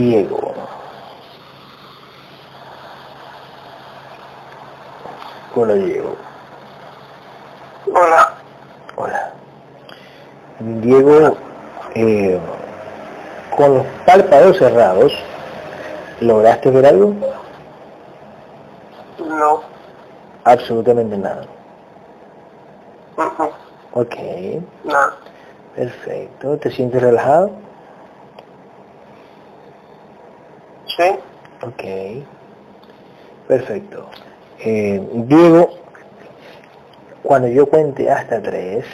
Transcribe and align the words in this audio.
Diego. 0.00 0.52
Hola 5.54 5.72
Diego. 5.72 6.14
Hola. 7.94 8.34
Hola. 8.96 9.32
Diego, 10.82 11.34
eh, 11.94 12.38
con 13.56 13.74
los 13.76 13.86
párpados 14.04 14.58
cerrados, 14.58 15.12
¿lograste 16.20 16.70
ver 16.70 16.84
algo? 16.86 17.14
No. 19.26 19.62
Absolutamente 20.44 21.16
nada. 21.16 21.46
Ujú. 23.16 23.50
Ok, 23.94 24.14
Nada. 24.84 25.14
perfecto. 25.74 26.58
¿Te 26.58 26.70
sientes 26.70 27.00
relajado? 27.00 27.50
¿Sí? 30.96 31.02
Ok, 31.62 32.24
perfecto. 33.46 34.08
Eh, 34.60 35.06
Diego, 35.26 35.70
cuando 37.22 37.48
yo 37.48 37.66
cuente 37.66 38.10
hasta 38.10 38.40
tres, 38.40 38.86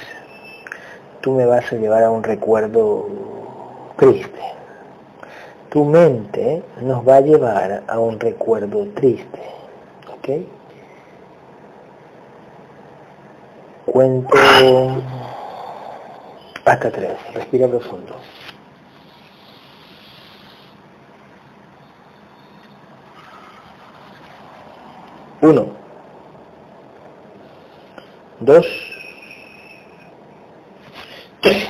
tú 1.21 1.33
me 1.33 1.47
vas 1.47 1.73
a 1.73 1.77
llevar 1.77 2.03
a 2.03 2.11
un 2.11 2.23
recuerdo 2.25 3.07
triste. 3.97 4.41
Tu 5.71 5.85
mente 5.85 6.63
nos 6.81 7.07
va 7.07 7.17
a 7.17 7.21
llevar 7.21 7.85
a 7.87 7.99
un 8.01 8.19
recuerdo 8.19 8.87
triste. 8.95 9.41
¿Ok? 10.13 10.29
Cuento 13.87 14.37
hasta 16.65 16.91
tres. 16.91 17.13
Respira 17.35 17.69
profundo. 17.69 18.17
Uno. 25.43 25.67
Dos. 28.41 28.67
Tres. 31.43 31.69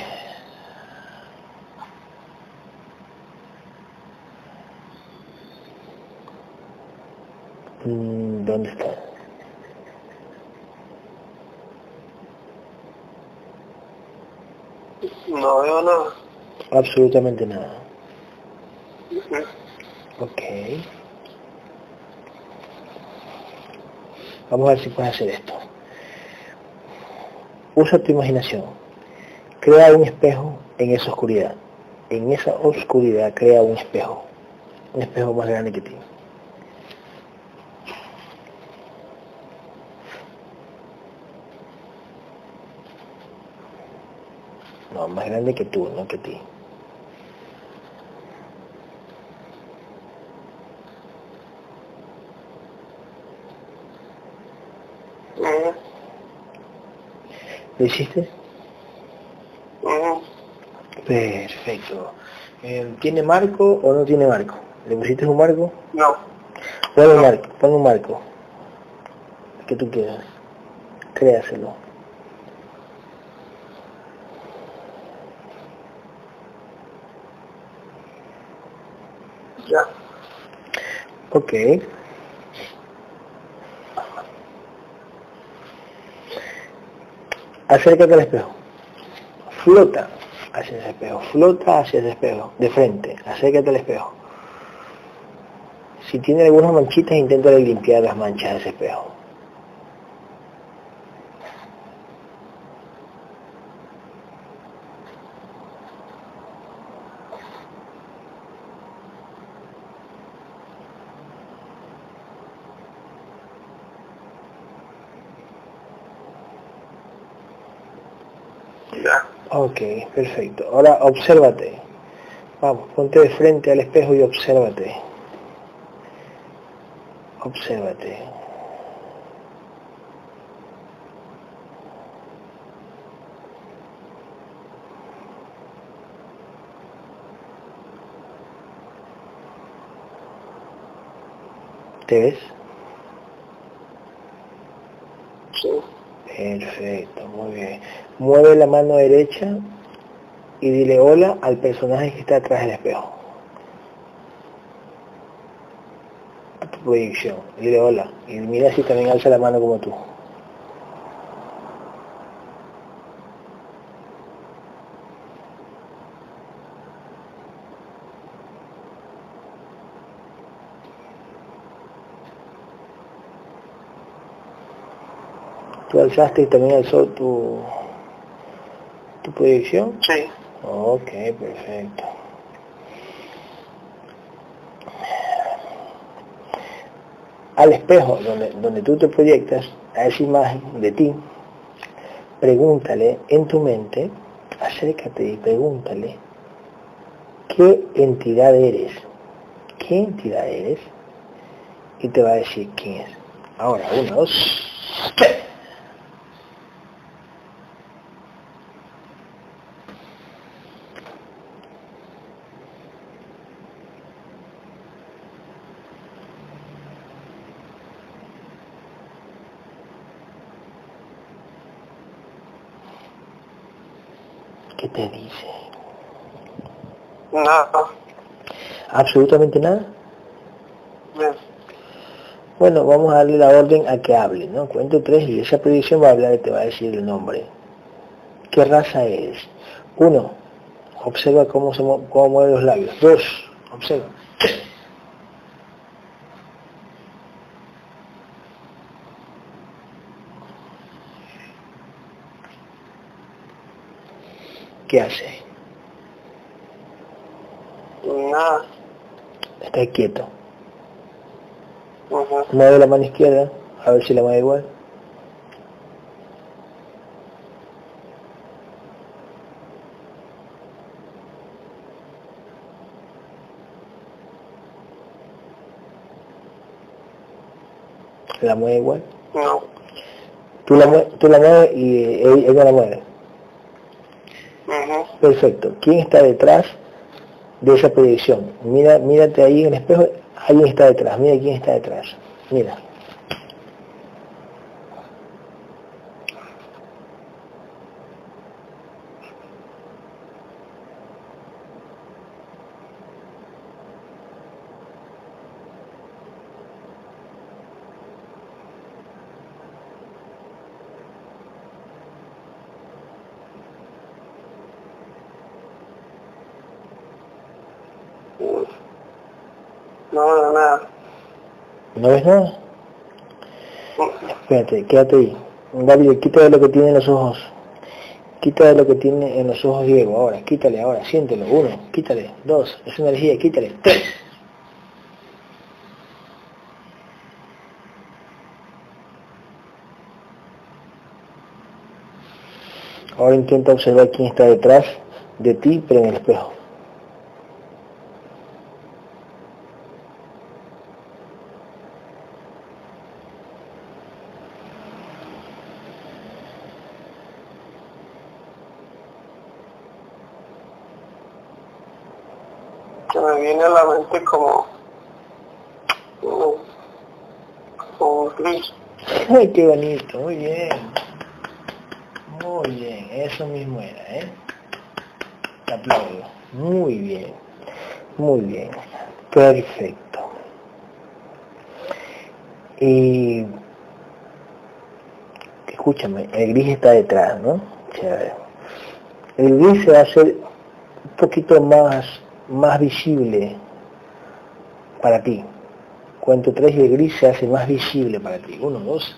Mm, 7.85 8.45
¿Dónde 8.45 8.69
está? 8.69 8.95
No 15.27 15.61
veo 15.61 15.81
nada. 15.83 16.13
Absolutamente 16.71 17.45
nada. 17.45 17.87
Ok. 20.19 20.41
Vamos 24.49 24.67
a 24.67 24.73
ver 24.73 24.83
si 24.83 24.89
puedes 24.89 25.13
hacer 25.13 25.29
esto. 25.29 25.53
Usa 27.75 27.99
tu 27.99 28.11
imaginación. 28.11 28.63
Crea 29.59 29.95
un 29.95 30.03
espejo 30.03 30.57
en 30.77 30.91
esa 30.91 31.09
oscuridad. 31.09 31.55
En 32.09 32.31
esa 32.31 32.53
oscuridad 32.55 33.33
crea 33.33 33.61
un 33.61 33.77
espejo. 33.77 34.23
Un 34.93 35.01
espejo 35.01 35.33
más 35.33 35.47
grande 35.47 35.71
que 35.71 35.81
ti. 35.81 35.95
No, 44.93 45.07
más 45.07 45.25
grande 45.25 45.55
que 45.55 45.65
tú, 45.65 45.89
no 45.95 46.07
que 46.07 46.17
ti. 46.19 46.39
¿Lo 57.79 57.85
hiciste? 57.85 58.29
Ujú. 59.81 60.21
Perfecto. 61.05 62.13
Eh, 62.61 62.95
¿Tiene 63.01 63.23
marco 63.23 63.79
o 63.83 63.93
no 63.93 64.05
tiene 64.05 64.27
marco? 64.27 64.55
¿Le 64.87 64.95
pusiste 64.95 65.25
un 65.25 65.37
marco? 65.37 65.71
No. 65.93 66.15
Pon 66.95 67.09
un 67.09 67.21
marco, 67.21 67.49
pon 67.59 67.73
un 67.73 67.83
marco. 67.83 68.21
Que 69.67 69.75
tú 69.75 69.89
quieras. 69.89 70.23
Créaselo. 71.13 71.73
Ya. 79.67 79.87
Ok. 81.31 81.53
Acércate 87.73 88.13
al 88.13 88.19
espejo. 88.19 88.51
Flota 89.63 90.07
hacia 90.53 90.77
ese 90.77 90.89
espejo. 90.89 91.19
Flota 91.31 91.79
hacia 91.79 92.01
ese 92.01 92.09
espejo. 92.09 92.53
De 92.59 92.69
frente. 92.69 93.15
Acércate 93.25 93.69
al 93.71 93.77
espejo. 93.77 94.13
Si 96.11 96.19
tiene 96.19 96.43
algunas 96.43 96.71
manchitas, 96.71 97.17
intenta 97.17 97.49
limpiar 97.49 98.03
las 98.03 98.15
manchas 98.15 98.51
de 98.51 98.57
ese 98.59 98.69
espejo. 98.69 99.13
Ya. 119.03 119.27
Ok, 119.65 119.79
perfecto. 120.13 120.61
Ahora 120.73 120.93
obsérvate. 121.01 121.69
Vamos, 122.61 122.89
ponte 122.95 123.19
de 123.19 123.29
frente 123.29 123.71
al 123.71 123.79
espejo 123.79 124.13
y 124.15 124.21
obsérvate. 124.21 124.93
Obsérvate. 127.49 128.11
¿Te 142.07 142.19
ves? 142.19 142.39
Sí. 145.61 145.69
Perfecto, 146.25 147.27
muy 147.27 147.53
bien. 147.53 147.81
Mueve 148.19 148.55
la 148.55 148.67
mano 148.67 148.95
derecha 148.95 149.57
y 150.61 150.69
dile 150.69 150.99
hola 150.99 151.37
al 151.41 151.57
personaje 151.57 152.13
que 152.13 152.19
está 152.21 152.37
atrás 152.37 152.61
del 152.61 152.71
espejo. 152.71 153.11
A 156.61 156.67
tu 156.67 156.79
proyección. 156.79 157.37
Dile 157.59 157.81
hola. 157.81 158.09
Y 158.27 158.35
mira 158.35 158.71
si 158.73 158.83
también 158.83 159.09
alza 159.09 159.29
la 159.29 159.37
mano 159.37 159.59
como 159.59 159.77
tú. 159.79 159.93
Tú 175.89 175.99
alzaste 175.99 176.43
y 176.43 176.45
también 176.45 176.77
alzó 176.77 177.05
tu, 177.07 177.59
tu 179.23 179.31
proyección. 179.31 179.97
Sí. 180.01 180.25
Ok, 180.63 181.09
perfecto. 181.39 182.03
Al 187.55 187.73
espejo 187.73 188.17
donde, 188.17 188.49
donde 188.51 188.81
tú 188.81 188.97
te 188.97 189.07
proyectas, 189.07 189.69
a 189.95 190.05
esa 190.05 190.23
imagen 190.23 190.81
de 190.81 190.91
ti, 190.91 191.13
pregúntale 192.39 193.19
en 193.27 193.47
tu 193.47 193.59
mente, 193.59 194.09
acércate 194.59 195.23
y 195.33 195.37
pregúntale, 195.37 196.17
¿qué 197.49 197.79
entidad 197.95 198.55
eres? 198.55 198.91
¿Qué 199.77 199.99
entidad 199.99 200.47
eres? 200.47 200.79
Y 201.99 202.09
te 202.09 202.23
va 202.23 202.31
a 202.31 202.35
decir 202.35 202.69
quién 202.75 203.01
es. 203.01 203.09
Ahora, 203.59 203.87
uno, 203.93 204.15
dos, 204.15 204.71
tres. 205.15 205.37
¿Qué 224.77 224.89
te 224.89 225.07
dice? 225.07 225.47
Nada. 227.43 227.85
Absolutamente 228.89 229.59
nada. 229.59 229.85
No. 231.15 231.35
Bueno, 232.59 232.85
vamos 232.85 233.11
a 233.13 233.17
darle 233.17 233.37
la 233.37 233.49
orden 233.49 233.87
a 233.87 233.97
que 234.01 234.15
hable, 234.15 234.47
¿no? 234.47 234.67
Cuento 234.67 235.01
tres 235.01 235.27
y 235.27 235.39
esa 235.39 235.57
predicción 235.57 236.01
va 236.01 236.09
a 236.09 236.11
hablar 236.11 236.35
y 236.35 236.37
te 236.37 236.51
va 236.51 236.59
a 236.59 236.65
decir 236.65 236.93
el 236.95 237.05
nombre. 237.05 237.45
¿Qué 238.51 238.63
raza 238.63 239.03
eres? 239.03 239.39
Uno, 239.97 240.31
observa 241.03 241.45
cómo, 241.47 241.73
se 241.73 241.81
mu- 241.83 242.07
cómo 242.09 242.29
mueve 242.29 242.51
los 242.53 242.63
labios. 242.63 242.95
Dos, 243.01 243.21
observa. 243.73 244.05
¿Qué 254.87 255.01
hace? 255.01 255.32
Nada. 258.13 258.65
Está 259.61 259.85
quieto. 259.87 260.27
Mueve 262.51 262.77
la 262.77 262.85
mano 262.87 263.03
izquierda, 263.03 263.51
a 263.83 263.91
ver 263.91 264.03
si 264.05 264.13
la 264.13 264.21
mueve 264.21 264.37
igual. 264.39 264.65
La 278.41 278.55
mueve 278.55 278.77
igual. 278.77 279.03
No. 279.33 279.63
Tú 280.65 280.75
la, 280.75 280.85
mue- 280.87 281.07
tú 281.19 281.27
la 281.27 281.39
mueves 281.39 281.71
y 281.75 282.03
eh, 282.03 282.21
ella, 282.23 282.51
ella 282.51 282.63
la 282.65 282.71
mueve. 282.71 283.03
Ujú. 284.67 285.17
Perfecto. 285.19 285.75
¿Quién 285.81 285.99
está 285.99 286.21
detrás 286.23 286.65
de 287.63 287.75
esa 287.75 287.89
proyección? 287.89 288.51
Mira, 288.63 288.99
mírate 288.99 289.41
ahí 289.41 289.61
en 289.61 289.67
el 289.67 289.73
espejo. 289.75 290.07
Alguien 290.47 290.67
está 290.67 290.87
detrás. 290.87 291.17
Mira 291.17 291.39
quién 291.39 291.55
está 291.55 291.73
detrás. 291.73 292.05
Mira. 292.51 292.77
No, 320.11 320.21
no, 320.37 320.53
nada. 320.53 320.81
¿No 321.95 322.07
ves 322.09 322.25
nada? 322.25 322.59
Ujú. 323.97 324.42
Espérate, 324.53 324.85
quédate 324.85 325.15
ahí. 325.15 325.37
David, 325.73 326.19
quítale 326.19 326.49
lo 326.51 326.59
que 326.59 326.69
tiene 326.69 326.89
en 326.89 326.93
los 326.93 327.09
ojos. 327.09 327.39
Quítale 328.39 328.75
lo 328.75 328.85
que 328.85 328.93
tiene 328.95 329.39
en 329.39 329.47
los 329.47 329.65
ojos 329.65 329.87
Diego. 329.87 330.15
Ahora, 330.15 330.43
quítale 330.43 330.79
ahora, 330.79 331.03
siéntelo. 331.05 331.47
Uno, 331.47 331.69
quítale. 331.91 332.29
Dos, 332.43 332.79
es 332.85 332.99
energía, 332.99 333.35
quítale. 333.39 333.71
Tres. 333.81 334.03
Ahora 343.17 343.33
intenta 343.33 343.71
observar 343.71 344.11
quién 344.11 344.27
está 344.27 344.45
detrás 344.45 344.85
de 345.39 345.55
ti, 345.55 345.83
pero 345.87 346.01
en 346.01 346.07
el 346.09 346.15
espejo. 346.15 346.53
Que 363.13 363.19
me 363.19 363.41
viene 363.41 363.63
a 363.63 363.69
la 363.69 363.85
mente 363.85 364.23
como... 364.23 364.65
Como, 366.19 366.55
como 367.99 368.21
un 368.23 368.35
gris. 368.39 368.73
Ay, 369.35 369.47
qué 369.47 369.65
bonito, 369.65 370.19
muy 370.19 370.35
bien. 370.35 370.69
Muy 372.43 372.69
bien, 372.69 373.07
eso 373.13 373.47
mismo 373.47 373.81
era, 373.81 374.19
¿eh? 374.19 374.29
Te 375.65 375.73
aplaudo. 375.73 376.23
Muy 376.51 376.99
bien, 376.99 377.33
muy 378.19 378.41
bien. 378.41 378.69
Perfecto. 379.31 380.19
Y 382.79 383.43
escúchame, 385.67 386.29
el 386.31 386.53
gris 386.53 386.67
está 386.67 386.91
detrás, 386.91 387.41
¿no? 387.41 387.59
Chévere. 387.93 388.33
El 389.37 389.57
gris 389.57 389.83
se 389.83 389.91
va 389.93 389.97
a 389.97 390.01
hacer 390.03 390.35
un 391.05 391.15
poquito 391.17 391.59
más, 391.59 392.05
más 392.49 392.79
visible 392.79 393.55
para 395.01 395.23
ti. 395.23 395.43
Cuento 396.19 396.53
tres 396.53 396.75
y 396.75 396.81
el 396.81 396.91
gris 396.91 397.17
se 397.17 397.29
hace 397.29 397.47
más 397.47 397.67
visible 397.67 398.19
para 398.19 398.37
ti. 398.37 398.59
Uno, 398.61 398.79
dos, 398.79 399.17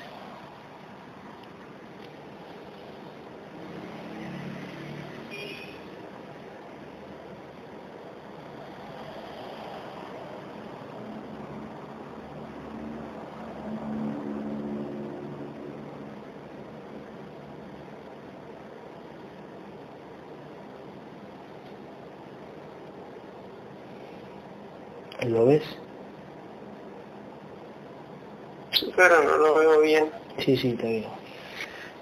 Sí, 30.43 30.57
sí, 30.57 30.73
bien. 30.73 31.05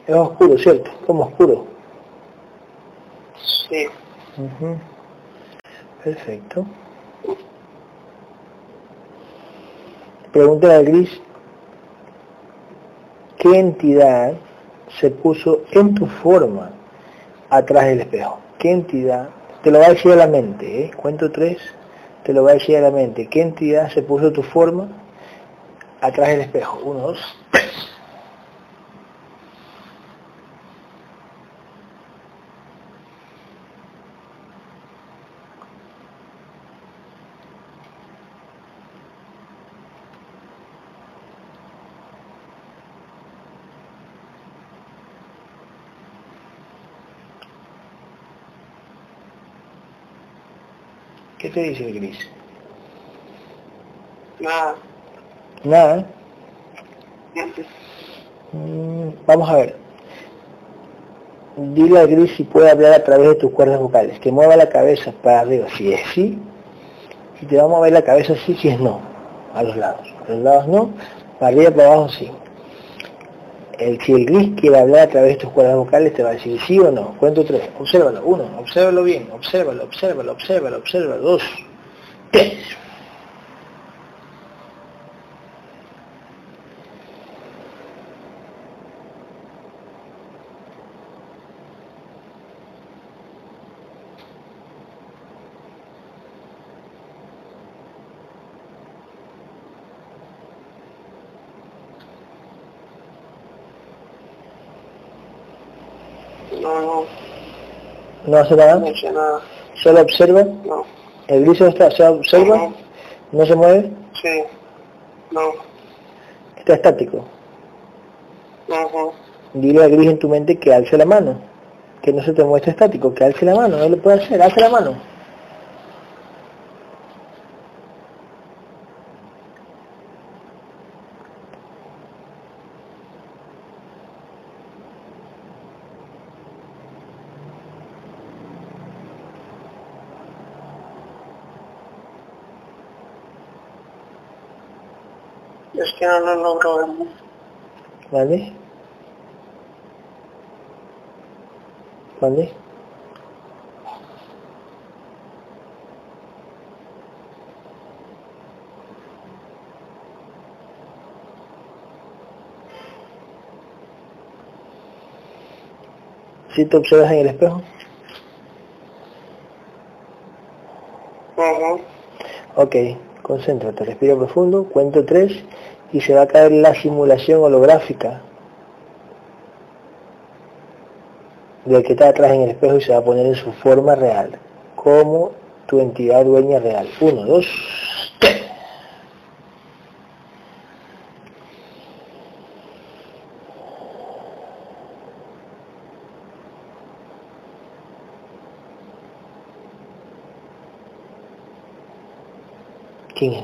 Es 0.07 0.15
oscuro, 0.15 0.57
¿cierto? 0.57 0.91
Como 1.05 1.25
oscuro. 1.25 1.67
Sí. 3.69 3.85
Perfecto. 6.03 6.65
Pregúntale 10.31 10.73
al 10.75 10.85
gris, 10.85 11.21
¿qué 13.37 13.59
entidad 13.59 14.33
se 14.99 15.09
puso 15.09 15.63
en 15.71 15.95
tu 15.95 16.05
forma 16.05 16.71
atrás 17.49 17.85
del 17.85 18.01
espejo? 18.01 18.39
¿Qué 18.57 18.71
entidad? 18.71 19.29
Te 19.63 19.71
lo 19.71 19.79
va 19.79 19.87
a 19.87 19.89
decir 19.89 20.11
a 20.13 20.15
la 20.15 20.27
mente, 20.27 20.85
¿eh? 20.85 20.91
Cuento 20.95 21.31
tres, 21.31 21.57
te 22.23 22.31
lo 22.31 22.43
va 22.43 22.51
a 22.51 22.53
decir 22.53 22.77
a 22.77 22.81
la 22.81 22.91
mente. 22.91 23.27
¿Qué 23.27 23.41
entidad 23.41 23.89
se 23.89 24.01
puso 24.03 24.31
tu 24.31 24.43
forma 24.43 24.87
atrás 25.99 26.29
del 26.29 26.41
espejo? 26.41 26.79
Uno, 26.85 26.99
dos, 26.99 27.37
tres. 27.51 27.98
¿Qué 51.59 51.65
dice 51.71 51.87
el 51.87 51.93
gris? 51.95 52.17
Nada. 54.39 54.75
Nada. 55.65 56.05
Ujú. 57.35 58.57
Mm, 58.57 59.09
Vamos 59.27 59.49
a 59.49 59.55
ver. 59.57 59.75
Dile 61.57 61.99
al 61.99 62.07
gris 62.07 62.31
si 62.37 62.45
puede 62.45 62.71
hablar 62.71 62.93
a 62.93 63.03
través 63.03 63.27
de 63.27 63.35
tus 63.35 63.51
cuerdas 63.51 63.77
vocales. 63.77 64.21
Que 64.21 64.31
mueva 64.31 64.55
la 64.55 64.69
cabeza 64.69 65.11
para 65.21 65.41
arriba 65.41 65.67
si 65.75 65.91
es 65.91 65.99
sí. 66.13 66.39
Y 67.41 67.45
te 67.45 67.57
va 67.57 67.63
a 67.63 67.67
mover 67.67 67.91
la 67.91 68.03
cabeza 68.03 68.35
sí 68.45 68.55
si 68.55 68.69
es 68.69 68.79
no. 68.79 69.01
A 69.53 69.61
los 69.61 69.75
lados. 69.75 70.07
A 70.29 70.31
los 70.31 70.41
lados 70.41 70.67
no. 70.69 70.91
Para 71.39 71.53
arriba 71.53 71.71
para 71.71 71.87
abajo 71.87 72.07
sí. 72.07 72.31
El, 73.79 73.97
si 74.01 74.11
el 74.11 74.25
gris 74.25 74.49
quiere 74.59 74.77
hablar 74.77 75.07
a 75.07 75.09
través 75.09 75.35
de 75.35 75.41
tus 75.41 75.51
cuerdas 75.51 75.77
vocales 75.77 76.13
te 76.13 76.21
va 76.21 76.31
a 76.31 76.33
decir 76.33 76.59
sí 76.67 76.77
o 76.79 76.91
no. 76.91 77.15
Cuento 77.17 77.45
tres. 77.45 77.69
Obsérvalo. 77.79 78.21
Uno. 78.25 78.43
Obsérvalo 78.59 79.03
bien. 79.03 79.29
Obsérvalo, 79.31 79.85
obsérvalo, 79.85 80.33
obsérvalo, 80.33 80.77
obsérvalo. 80.77 81.21
Dos. 81.21 81.43
Tres. 82.31 82.57
No, 106.61 106.81
no, 106.81 107.05
¿No 108.29 108.37
hace 108.37 108.55
nada? 108.55 108.75
no. 108.75 109.39
¿Solo 109.73 110.01
observa? 110.01 110.43
No. 110.43 110.85
¿El 111.27 111.45
gris 111.45 111.61
está, 111.61 111.89
se 111.89 112.07
observa? 112.07 112.69
¿No 113.31 113.45
se 113.45 113.55
mueve? 113.55 113.91
Sí. 114.21 114.43
No. 115.31 115.53
Está 116.55 116.75
estático. 116.75 117.25
Ujú. 118.67 119.11
Dile 119.55 119.83
al 119.83 119.91
gris 119.91 120.11
en 120.11 120.19
tu 120.19 120.29
mente 120.29 120.59
que 120.59 120.71
alce 120.71 120.95
la 120.95 121.05
mano. 121.05 121.41
Que 122.03 122.13
no 122.13 122.21
se 122.21 122.33
te 122.33 122.43
muestre 122.43 122.71
estático, 122.71 123.15
que 123.15 123.23
alce 123.23 123.45
la 123.45 123.55
mano. 123.55 123.81
Él 123.81 123.93
lo 123.93 123.97
puede 123.97 124.23
hacer, 124.23 124.39
alce 124.39 124.59
la 124.59 124.69
mano. 124.69 124.95
Es 145.79 145.93
que 145.93 146.05
no 146.19 146.35
lo 146.35 146.43
logro 146.43 146.77
ver. 146.77 147.07
¿Vale? 148.11 148.57
¿Vale? 152.19 152.55
¿Sí 166.55 166.65
te 166.65 166.77
observas 166.77 167.11
en 167.11 167.19
el 167.19 167.27
espejo? 167.27 167.63
Ok, 172.55 172.75
concéntrate, 173.21 173.85
respira 173.85 174.15
profundo, 174.17 174.67
cuento 174.69 175.05
tres 175.05 175.31
y 175.91 176.01
se 176.01 176.13
va 176.13 176.23
a 176.23 176.27
caer 176.27 176.51
la 176.51 176.73
simulación 176.75 177.43
holográfica 177.43 178.21
del 181.65 181.83
que 181.83 181.93
está 181.93 182.09
atrás 182.09 182.31
en 182.31 182.41
el 182.41 182.49
espejo 182.51 182.77
y 182.77 182.81
se 182.81 182.91
va 182.91 182.99
a 182.99 183.03
poner 183.03 183.25
en 183.25 183.35
su 183.35 183.51
forma 183.53 183.95
real, 183.95 184.37
como 184.75 185.31
tu 185.67 185.79
entidad 185.79 186.25
dueña 186.25 186.59
real. 186.59 186.87
Uno, 186.99 187.25
dos, 187.25 187.45
tres. 188.19 188.43
¿Quién 203.15 203.33
es? 203.33 203.43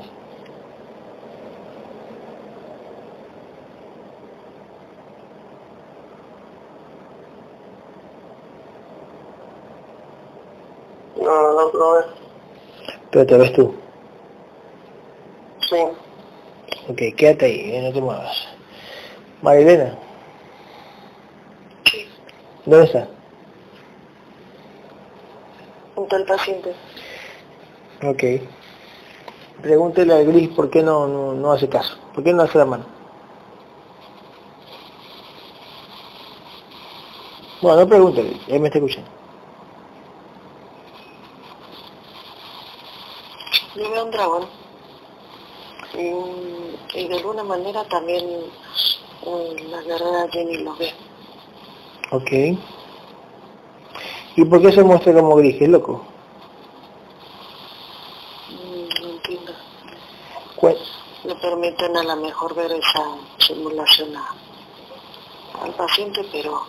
No 11.17 11.41
lo 11.41 11.51
logro 11.53 11.91
ver. 11.93 12.05
Pero 13.15 13.25
te 13.27 13.37
ves 13.37 13.53
tú. 13.53 13.73
Sí. 15.69 15.77
Ok, 16.89 17.01
quédate 17.15 17.45
ahí, 17.45 17.71
eh, 17.73 17.81
no 17.81 17.93
te 17.93 18.01
muevas. 18.01 18.45
Marilena, 19.41 19.97
Sí. 21.89 22.09
¿dónde 22.65 22.87
está? 22.87 23.07
Junto 25.95 26.13
al 26.17 26.25
paciente. 26.25 26.75
Ok. 28.03 28.23
Pregúntele 29.61 30.13
al 30.13 30.25
gris 30.25 30.49
por 30.49 30.69
qué 30.69 30.83
no, 30.83 31.07
no, 31.07 31.31
no 31.35 31.53
hace 31.53 31.69
caso. 31.69 31.97
¿Por 32.13 32.21
qué 32.21 32.33
no 32.33 32.43
hace 32.43 32.57
la 32.57 32.65
mano? 32.65 32.85
Bueno, 37.61 37.79
no 37.79 37.87
pregúntele, 37.87 38.41
él 38.49 38.59
me 38.59 38.67
está 38.67 38.79
escuchando. 38.79 39.15
Yo 43.75 43.91
veo 43.91 44.04
un 44.04 44.04
dragón. 44.15 44.45
Y, 45.93 46.99
y 46.99 47.07
de 47.07 47.15
alguna 47.17 47.43
manera 47.43 47.83
también 47.85 48.25
eh, 49.25 49.65
la 49.69 49.81
guerrera 49.81 50.27
Jenny 50.31 50.57
lo 50.57 50.75
ve. 50.75 50.93
Ok. 52.11 52.31
¿Y 54.37 54.45
por 54.45 54.61
qué 54.61 54.71
se 54.71 54.83
muestra 54.83 55.13
como 55.13 55.35
gris? 55.37 55.55
¿Qué 55.57 55.67
loco? 55.67 56.01
Mm, 58.49 59.01
No 59.03 59.09
entiendo. 59.11 59.53
Le 61.23 61.35
permiten 61.37 61.97
a 61.97 62.03
lo 62.03 62.15
mejor 62.17 62.53
ver 62.53 62.71
esa 62.71 63.03
simulación 63.39 64.15
a- 64.15 64.35
al 65.63 65.73
paciente, 65.73 66.21
pero 66.31 66.61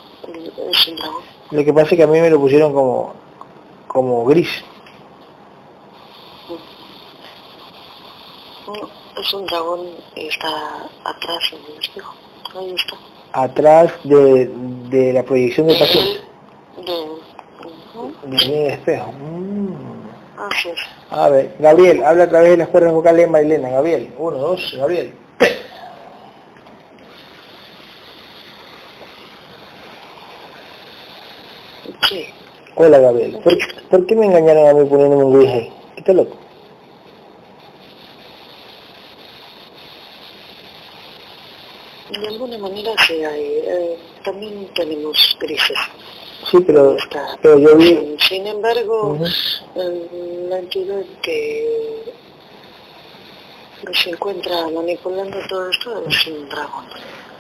es 0.71 0.89
un 0.89 0.97
dragón. 0.97 1.23
Lo 1.51 1.65
que 1.65 1.73
pasa 1.75 1.89
es 1.91 1.97
que 1.97 2.03
a 2.05 2.07
mí 2.07 2.21
me 2.21 2.31
lo 2.31 2.39
pusieron 2.41 2.73
como, 2.73 3.13
como 3.89 4.25
gris. 4.25 4.49
Mm, 8.67 9.06
Es 9.21 9.33
un 9.33 9.47
dragón 9.47 9.81
y 10.15 10.27
está 10.27 10.89
atrás 11.05 11.43
en 11.53 11.73
el 11.73 11.81
espejo. 11.81 12.15
Ahí 12.55 12.75
está. 12.75 12.97
Atrás 13.33 13.93
de, 14.05 14.51
de 14.91 15.13
la 15.13 15.23
proyección 15.23 15.67
del 15.67 15.79
paciente. 15.79 16.21
De, 16.85 18.37
De 18.37 18.37
en 18.47 18.53
el 18.55 18.71
espejo. 18.73 19.13
Mm. 19.13 19.75
así 20.39 20.69
es. 20.69 20.81
A 21.11 21.29
ver, 21.31 21.57
Gabriel, 21.59 22.05
habla 22.05 22.25
a 22.25 22.29
través 22.29 22.51
de 22.51 22.57
las 22.59 22.69
cuerdas 22.69 22.93
vocales 22.93 23.23
de 23.23 23.31
Marilena. 23.31 23.71
Gabriel, 23.71 24.13
uno, 24.19 24.37
dos, 24.37 24.75
Gabriel. 24.77 25.15
Sí. 32.09 32.27
Hola 32.77 32.99
Gabriel, 32.99 33.39
¿por, 33.43 33.57
por 33.89 34.07
qué 34.07 34.15
me 34.15 34.27
engañaron 34.27 34.69
a 34.69 34.75
mí 34.75 34.89
poniéndome 34.89 35.25
un 35.25 35.47
ahí? 35.47 35.73
¿Qué 35.95 36.01
está 36.01 36.13
loco? 36.13 36.37
Alguna 42.37 42.59
manera 42.59 42.93
hay. 43.09 43.61
eh, 43.65 43.97
también 44.25 44.69
tenemos 44.75 45.37
grises. 45.41 45.79
Sí, 46.51 46.59
pero, 46.67 46.97
Está. 46.97 47.37
pero 47.43 47.59
yo 47.59 47.77
vi... 47.77 48.17
Sin 48.21 48.47
embargo, 48.47 49.15
Ujú. 49.15 49.25
eh, 49.77 50.47
la 50.49 50.59
entidad 50.59 51.03
que, 51.23 52.03
que 53.87 53.95
se 53.95 54.11
encuentra 54.11 54.69
manipulando 54.69 55.37
todo 55.49 55.71
esto 55.71 56.05
es 56.09 56.27
un 56.27 56.49
dragón. 56.49 56.85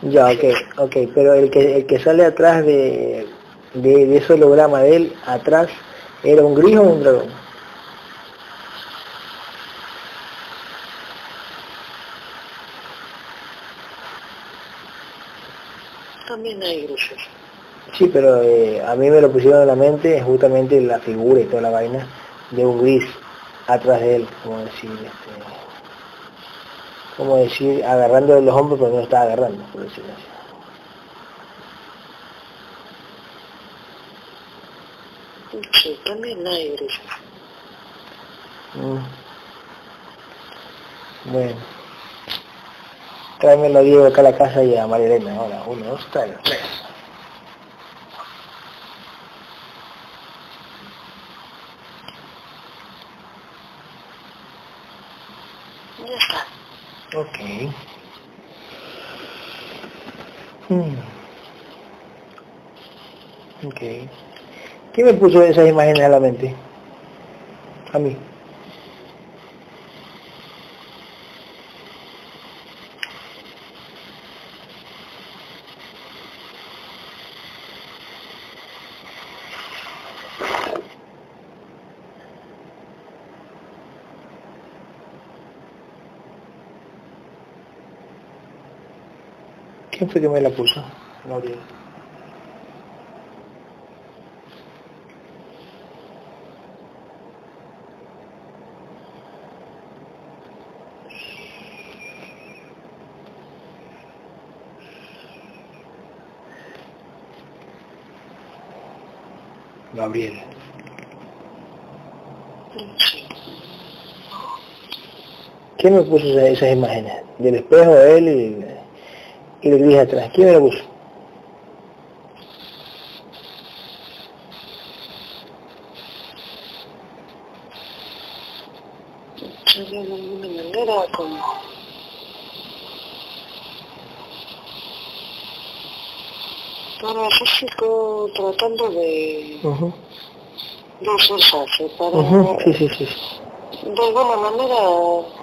Ya, 0.03 0.27
ok, 0.27 0.45
ok, 0.79 0.97
pero 1.15 1.35
el 1.35 1.51
que, 1.51 1.77
el 1.77 1.87
que 1.87 1.99
sale 1.99 2.25
atrás 2.25 2.65
de, 2.65 3.27
de, 3.75 4.07
de 4.07 4.17
ese 4.17 4.33
holograma 4.35 4.83
de 4.83 4.97
él, 4.97 5.13
atrás, 5.27 5.69
¿era 6.25 6.43
un 6.43 6.55
gris 6.55 6.77
o 6.77 6.83
un 6.83 7.03
dragón? 7.03 7.46
También 16.27 16.63
hay 16.63 16.87
grises. 16.87 17.19
Sí, 17.97 18.11
pero 18.13 18.43
eh, 18.43 18.83
a 18.85 18.95
mí 18.97 19.09
me 19.09 19.21
lo 19.21 19.31
pusieron 19.31 19.63
en 19.63 19.69
la 19.69 19.77
mente 19.77 20.21
justamente 20.23 20.81
la 20.81 20.99
figura 20.99 21.41
y 21.41 21.45
toda 21.45 21.63
la 21.63 21.71
vaina 21.71 22.07
de 22.51 22.67
un 22.67 22.83
gris 22.83 23.05
atrás 23.67 24.01
de 24.01 24.17
él, 24.17 24.29
como 24.43 24.59
decir, 24.59 24.91
este, 24.91 25.31
como 27.17 27.37
decir, 27.37 27.85
agarrando 27.85 28.35
de 28.35 28.43
los 28.43 28.55
hombros, 28.55 28.79
pero 28.79 28.93
no 28.93 29.01
estaba 29.01 29.23
agarrando, 29.25 29.65
por 29.73 29.83
decirlo 29.83 30.13
así. 30.13 30.23
Sí, 35.81 35.99
también 36.05 36.47
hay 36.47 36.77
grises. 36.77 37.01
Mm. 38.75 38.99
Bueno. 41.33 41.76
Tráemelo 43.39 43.79
a 43.79 43.83
Diego 43.83 44.07
acá 44.07 44.21
a 44.23 44.25
la 44.25 44.37
casa 44.37 44.63
y 44.65 44.77
a 44.77 44.87
María 44.87 45.07
Elena. 45.07 45.37
Ahora, 45.37 45.63
uno, 45.67 45.85
dos, 45.87 46.09
tres. 46.11 46.37
tres. 46.43 46.59
Ya 55.99 56.17
está. 56.17 57.19
Ok. 57.19 57.39
Mm. 60.69 60.97
Ok. 63.67 63.81
¿Quién 64.93 65.07
me 65.07 65.15
puso 65.15 65.43
esas 65.43 65.69
imágenes 65.69 66.03
a 66.03 66.09
la 66.09 66.21
mente? 66.21 66.55
A 67.93 67.99
mí. 67.99 68.17
¿Quién 89.97 90.11
fue 90.11 90.21
que 90.21 90.29
me 90.29 90.43
la 90.43 90.51
puso? 90.51 90.85
Gabriel. 91.27 91.59
Gabriel. 109.95 110.35
¿Quién 115.79 115.95
me 115.95 116.03
puso 116.03 116.27
esas, 116.27 116.45
esas 116.51 116.73
imágenes? 116.73 117.15
Del 117.39 117.55
espejo 117.55 117.95
de 117.95 118.19
él 118.19 118.29
y, 118.29 118.76
y 119.61 119.71
le 119.71 119.77
dije 119.79 120.01
atrás. 120.01 120.31
¿Quién 120.35 120.47
me 120.49 120.53
la 120.55 120.61
puso? 120.61 120.97
de 129.77 129.99
alguna 129.99 130.49
manera 130.49 130.95
como 131.15 131.39
para 137.03 137.31
físico 137.31 138.31
tratando 138.35 138.89
de 138.91 139.61
Ujú, 139.63 139.93
de 141.01 141.15
esforzarse 141.19 141.89
para 141.99 142.17
ujú, 142.17 142.57
Sí, 142.65 142.73
sí, 142.75 142.89
sí. 142.89 143.07
de 143.83 144.03
alguna 144.07 144.37
manera 144.37 144.81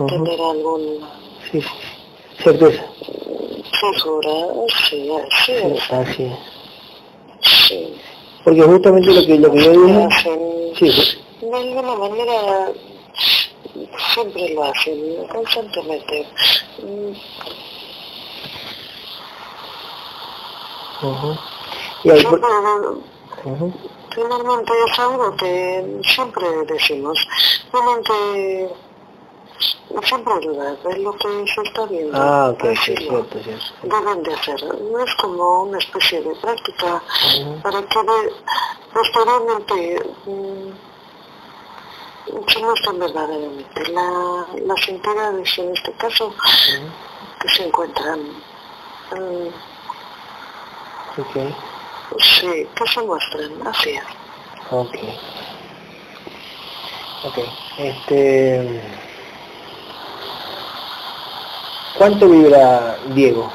tener 0.08 0.41
alguna 0.41 1.08
Sí, 1.52 1.62
sí. 1.62 1.67
Certeza. 2.43 2.92
Figura 3.93 4.32
sí 4.89 5.10
así 5.12 5.46
Sí, 5.46 5.54
es 5.76 5.91
así 5.91 6.24
es. 6.24 6.39
sí 7.67 7.93
Porque 8.43 8.62
justamente 8.62 9.12
lo 9.13 9.26
que, 9.26 9.39
lo 9.39 9.52
que 9.52 9.63
yo 9.63 9.72
dije... 9.72 10.04
hacen 10.06 10.39
Sí, 10.78 10.91
sí. 10.91 11.17
de 11.41 11.56
alguna 11.58 11.96
manera 11.96 12.72
siempre 14.13 14.50
lo 14.54 14.63
hacen 14.65 15.28
constantemente 15.32 16.28
Mm, 16.82 17.13
Ujú. 21.06 21.36
Y 22.06 22.10
ahí, 22.12 22.24
por- 22.24 22.39
siempre 22.39 23.04
ujú. 23.46 23.74
Finalmente 24.13 24.72
es 24.88 25.00
algo 25.00 25.36
que 25.38 26.00
siempre 26.06 26.46
decimos, 26.67 27.17
realmente 27.72 28.69
siempre 30.01 30.34
ayuda, 30.34 30.75
es 30.89 30.97
lo 30.99 31.13
que 31.13 31.45
se 31.53 31.62
está 31.62 31.86
viendo. 31.86 32.17
Ah, 32.19 32.49
ok, 32.49 32.63
sí, 32.84 32.95
cierto, 32.97 33.39
cierto. 33.43 33.65
Deben 33.84 34.23
de 34.23 34.34
hacer, 34.34 34.63
no 34.63 34.99
es 35.03 35.13
como 35.15 35.63
una 35.63 35.77
especie 35.77 36.21
de 36.21 36.36
práctica 36.36 37.01
Ujú. 37.41 37.62
para 37.62 37.82
que 37.84 37.99
posteriormente 38.93 40.03
mm, 40.25 40.69
se 42.47 42.60
muestren 42.60 42.99
verdaderamente 42.99 43.91
la, 43.91 44.45
las 44.65 44.88
entidades 44.88 45.58
en 45.60 45.71
este 45.75 45.91
caso 45.93 46.34
que 47.41 47.49
se 47.49 47.65
encuentran 47.67 48.19
mm, 49.12 49.47
Ok, 51.15 51.36
sí, 52.19 52.67
que 52.75 52.88
se 52.88 53.01
muestran 53.03 53.67
así 53.67 53.91
es. 53.91 54.03
ok. 54.71 54.95
Ok, 57.25 57.38
este... 57.77 58.82
¿Cuánto 61.97 62.27
vibra 62.29 62.97
Diego? 63.13 63.51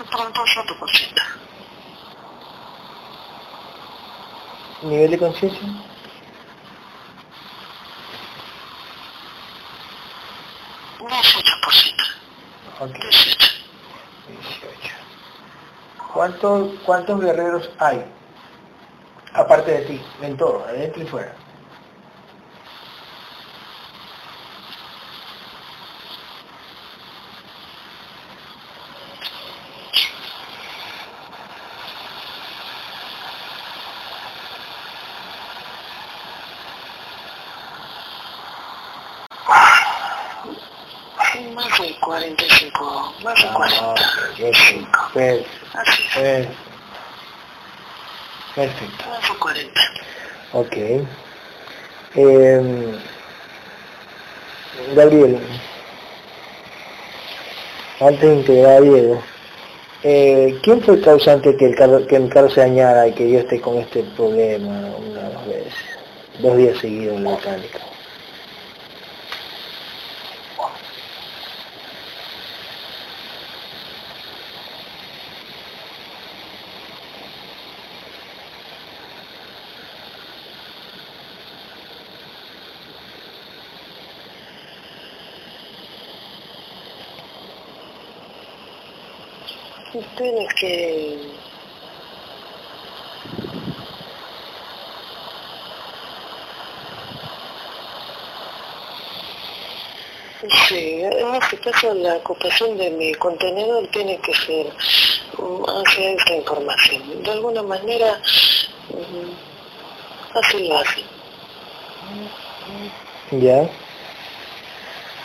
Un 0.00 0.06
37%. 0.06 1.22
¿Nivel 4.82 5.10
de 5.12 5.18
conciencia? 5.18 5.60
Un 11.00 11.08
18%. 11.08 12.04
Ok, 12.80 12.90
18. 12.94 13.52
18. 14.28 14.94
¿Cuántos, 16.12 16.78
¿Cuántos 16.84 17.20
guerreros 17.20 17.70
hay? 17.78 18.04
Aparte 19.34 19.70
de 19.70 19.82
ti, 19.86 20.02
en 20.20 20.36
todo, 20.36 20.64
adentro 20.66 21.02
y 21.02 21.06
fuera. 21.06 21.34
Más 41.54 41.78
de 41.78 41.96
45, 42.00 43.14
más 43.24 43.34
de 43.42 43.48
Ah, 43.48 43.54
40. 43.54 43.94
perfecto, 44.36 44.98
perfecto, 45.14 45.78
Así 45.78 46.02
es, 46.02 46.14
perfecto. 46.14 46.56
Perfecto. 48.54 49.04
de 49.32 49.38
40. 49.38 49.80
Ok. 50.52 50.76
Eh, 52.14 52.94
Gabriel, 54.94 55.38
antes 58.00 58.20
de 58.20 58.34
integrar 58.34 58.76
a 58.76 58.80
Diego, 58.80 59.22
eh, 60.02 60.58
¿quién 60.62 60.82
fue 60.82 60.96
el 60.96 61.02
causante 61.02 61.56
que 61.56 61.66
el, 61.66 61.74
carro, 61.74 62.06
que 62.06 62.16
el 62.16 62.28
carro 62.28 62.50
se 62.50 62.60
dañara 62.60 63.08
y 63.08 63.12
que 63.12 63.30
yo 63.30 63.38
esté 63.38 63.60
con 63.60 63.78
este 63.78 64.02
problema 64.16 64.96
una 64.98 65.30
dos 65.30 65.46
veces? 65.46 65.72
Dos 66.40 66.56
días 66.56 66.78
seguidos 66.78 67.16
en 67.16 67.24
la 67.24 67.30
mecánica. 67.30 67.91
Tienes 89.92 90.54
que... 90.54 91.18
Sí, 100.66 101.02
en 101.02 101.34
este 101.34 101.58
caso 101.58 101.92
la 101.92 102.16
ocupación 102.16 102.78
de 102.78 102.90
mi 102.90 103.12
contenedor 103.14 103.86
tiene 103.88 104.18
que 104.18 104.32
ser 104.34 104.66
mm, 105.38 105.62
hacia 105.68 106.10
esta 106.12 106.36
información. 106.36 107.22
De 107.22 107.30
alguna 107.30 107.62
manera, 107.62 108.18
mm, 108.88 110.38
así 110.38 110.68
lo 110.68 110.78
hacen. 110.78 111.04
¿Ya? 113.32 113.68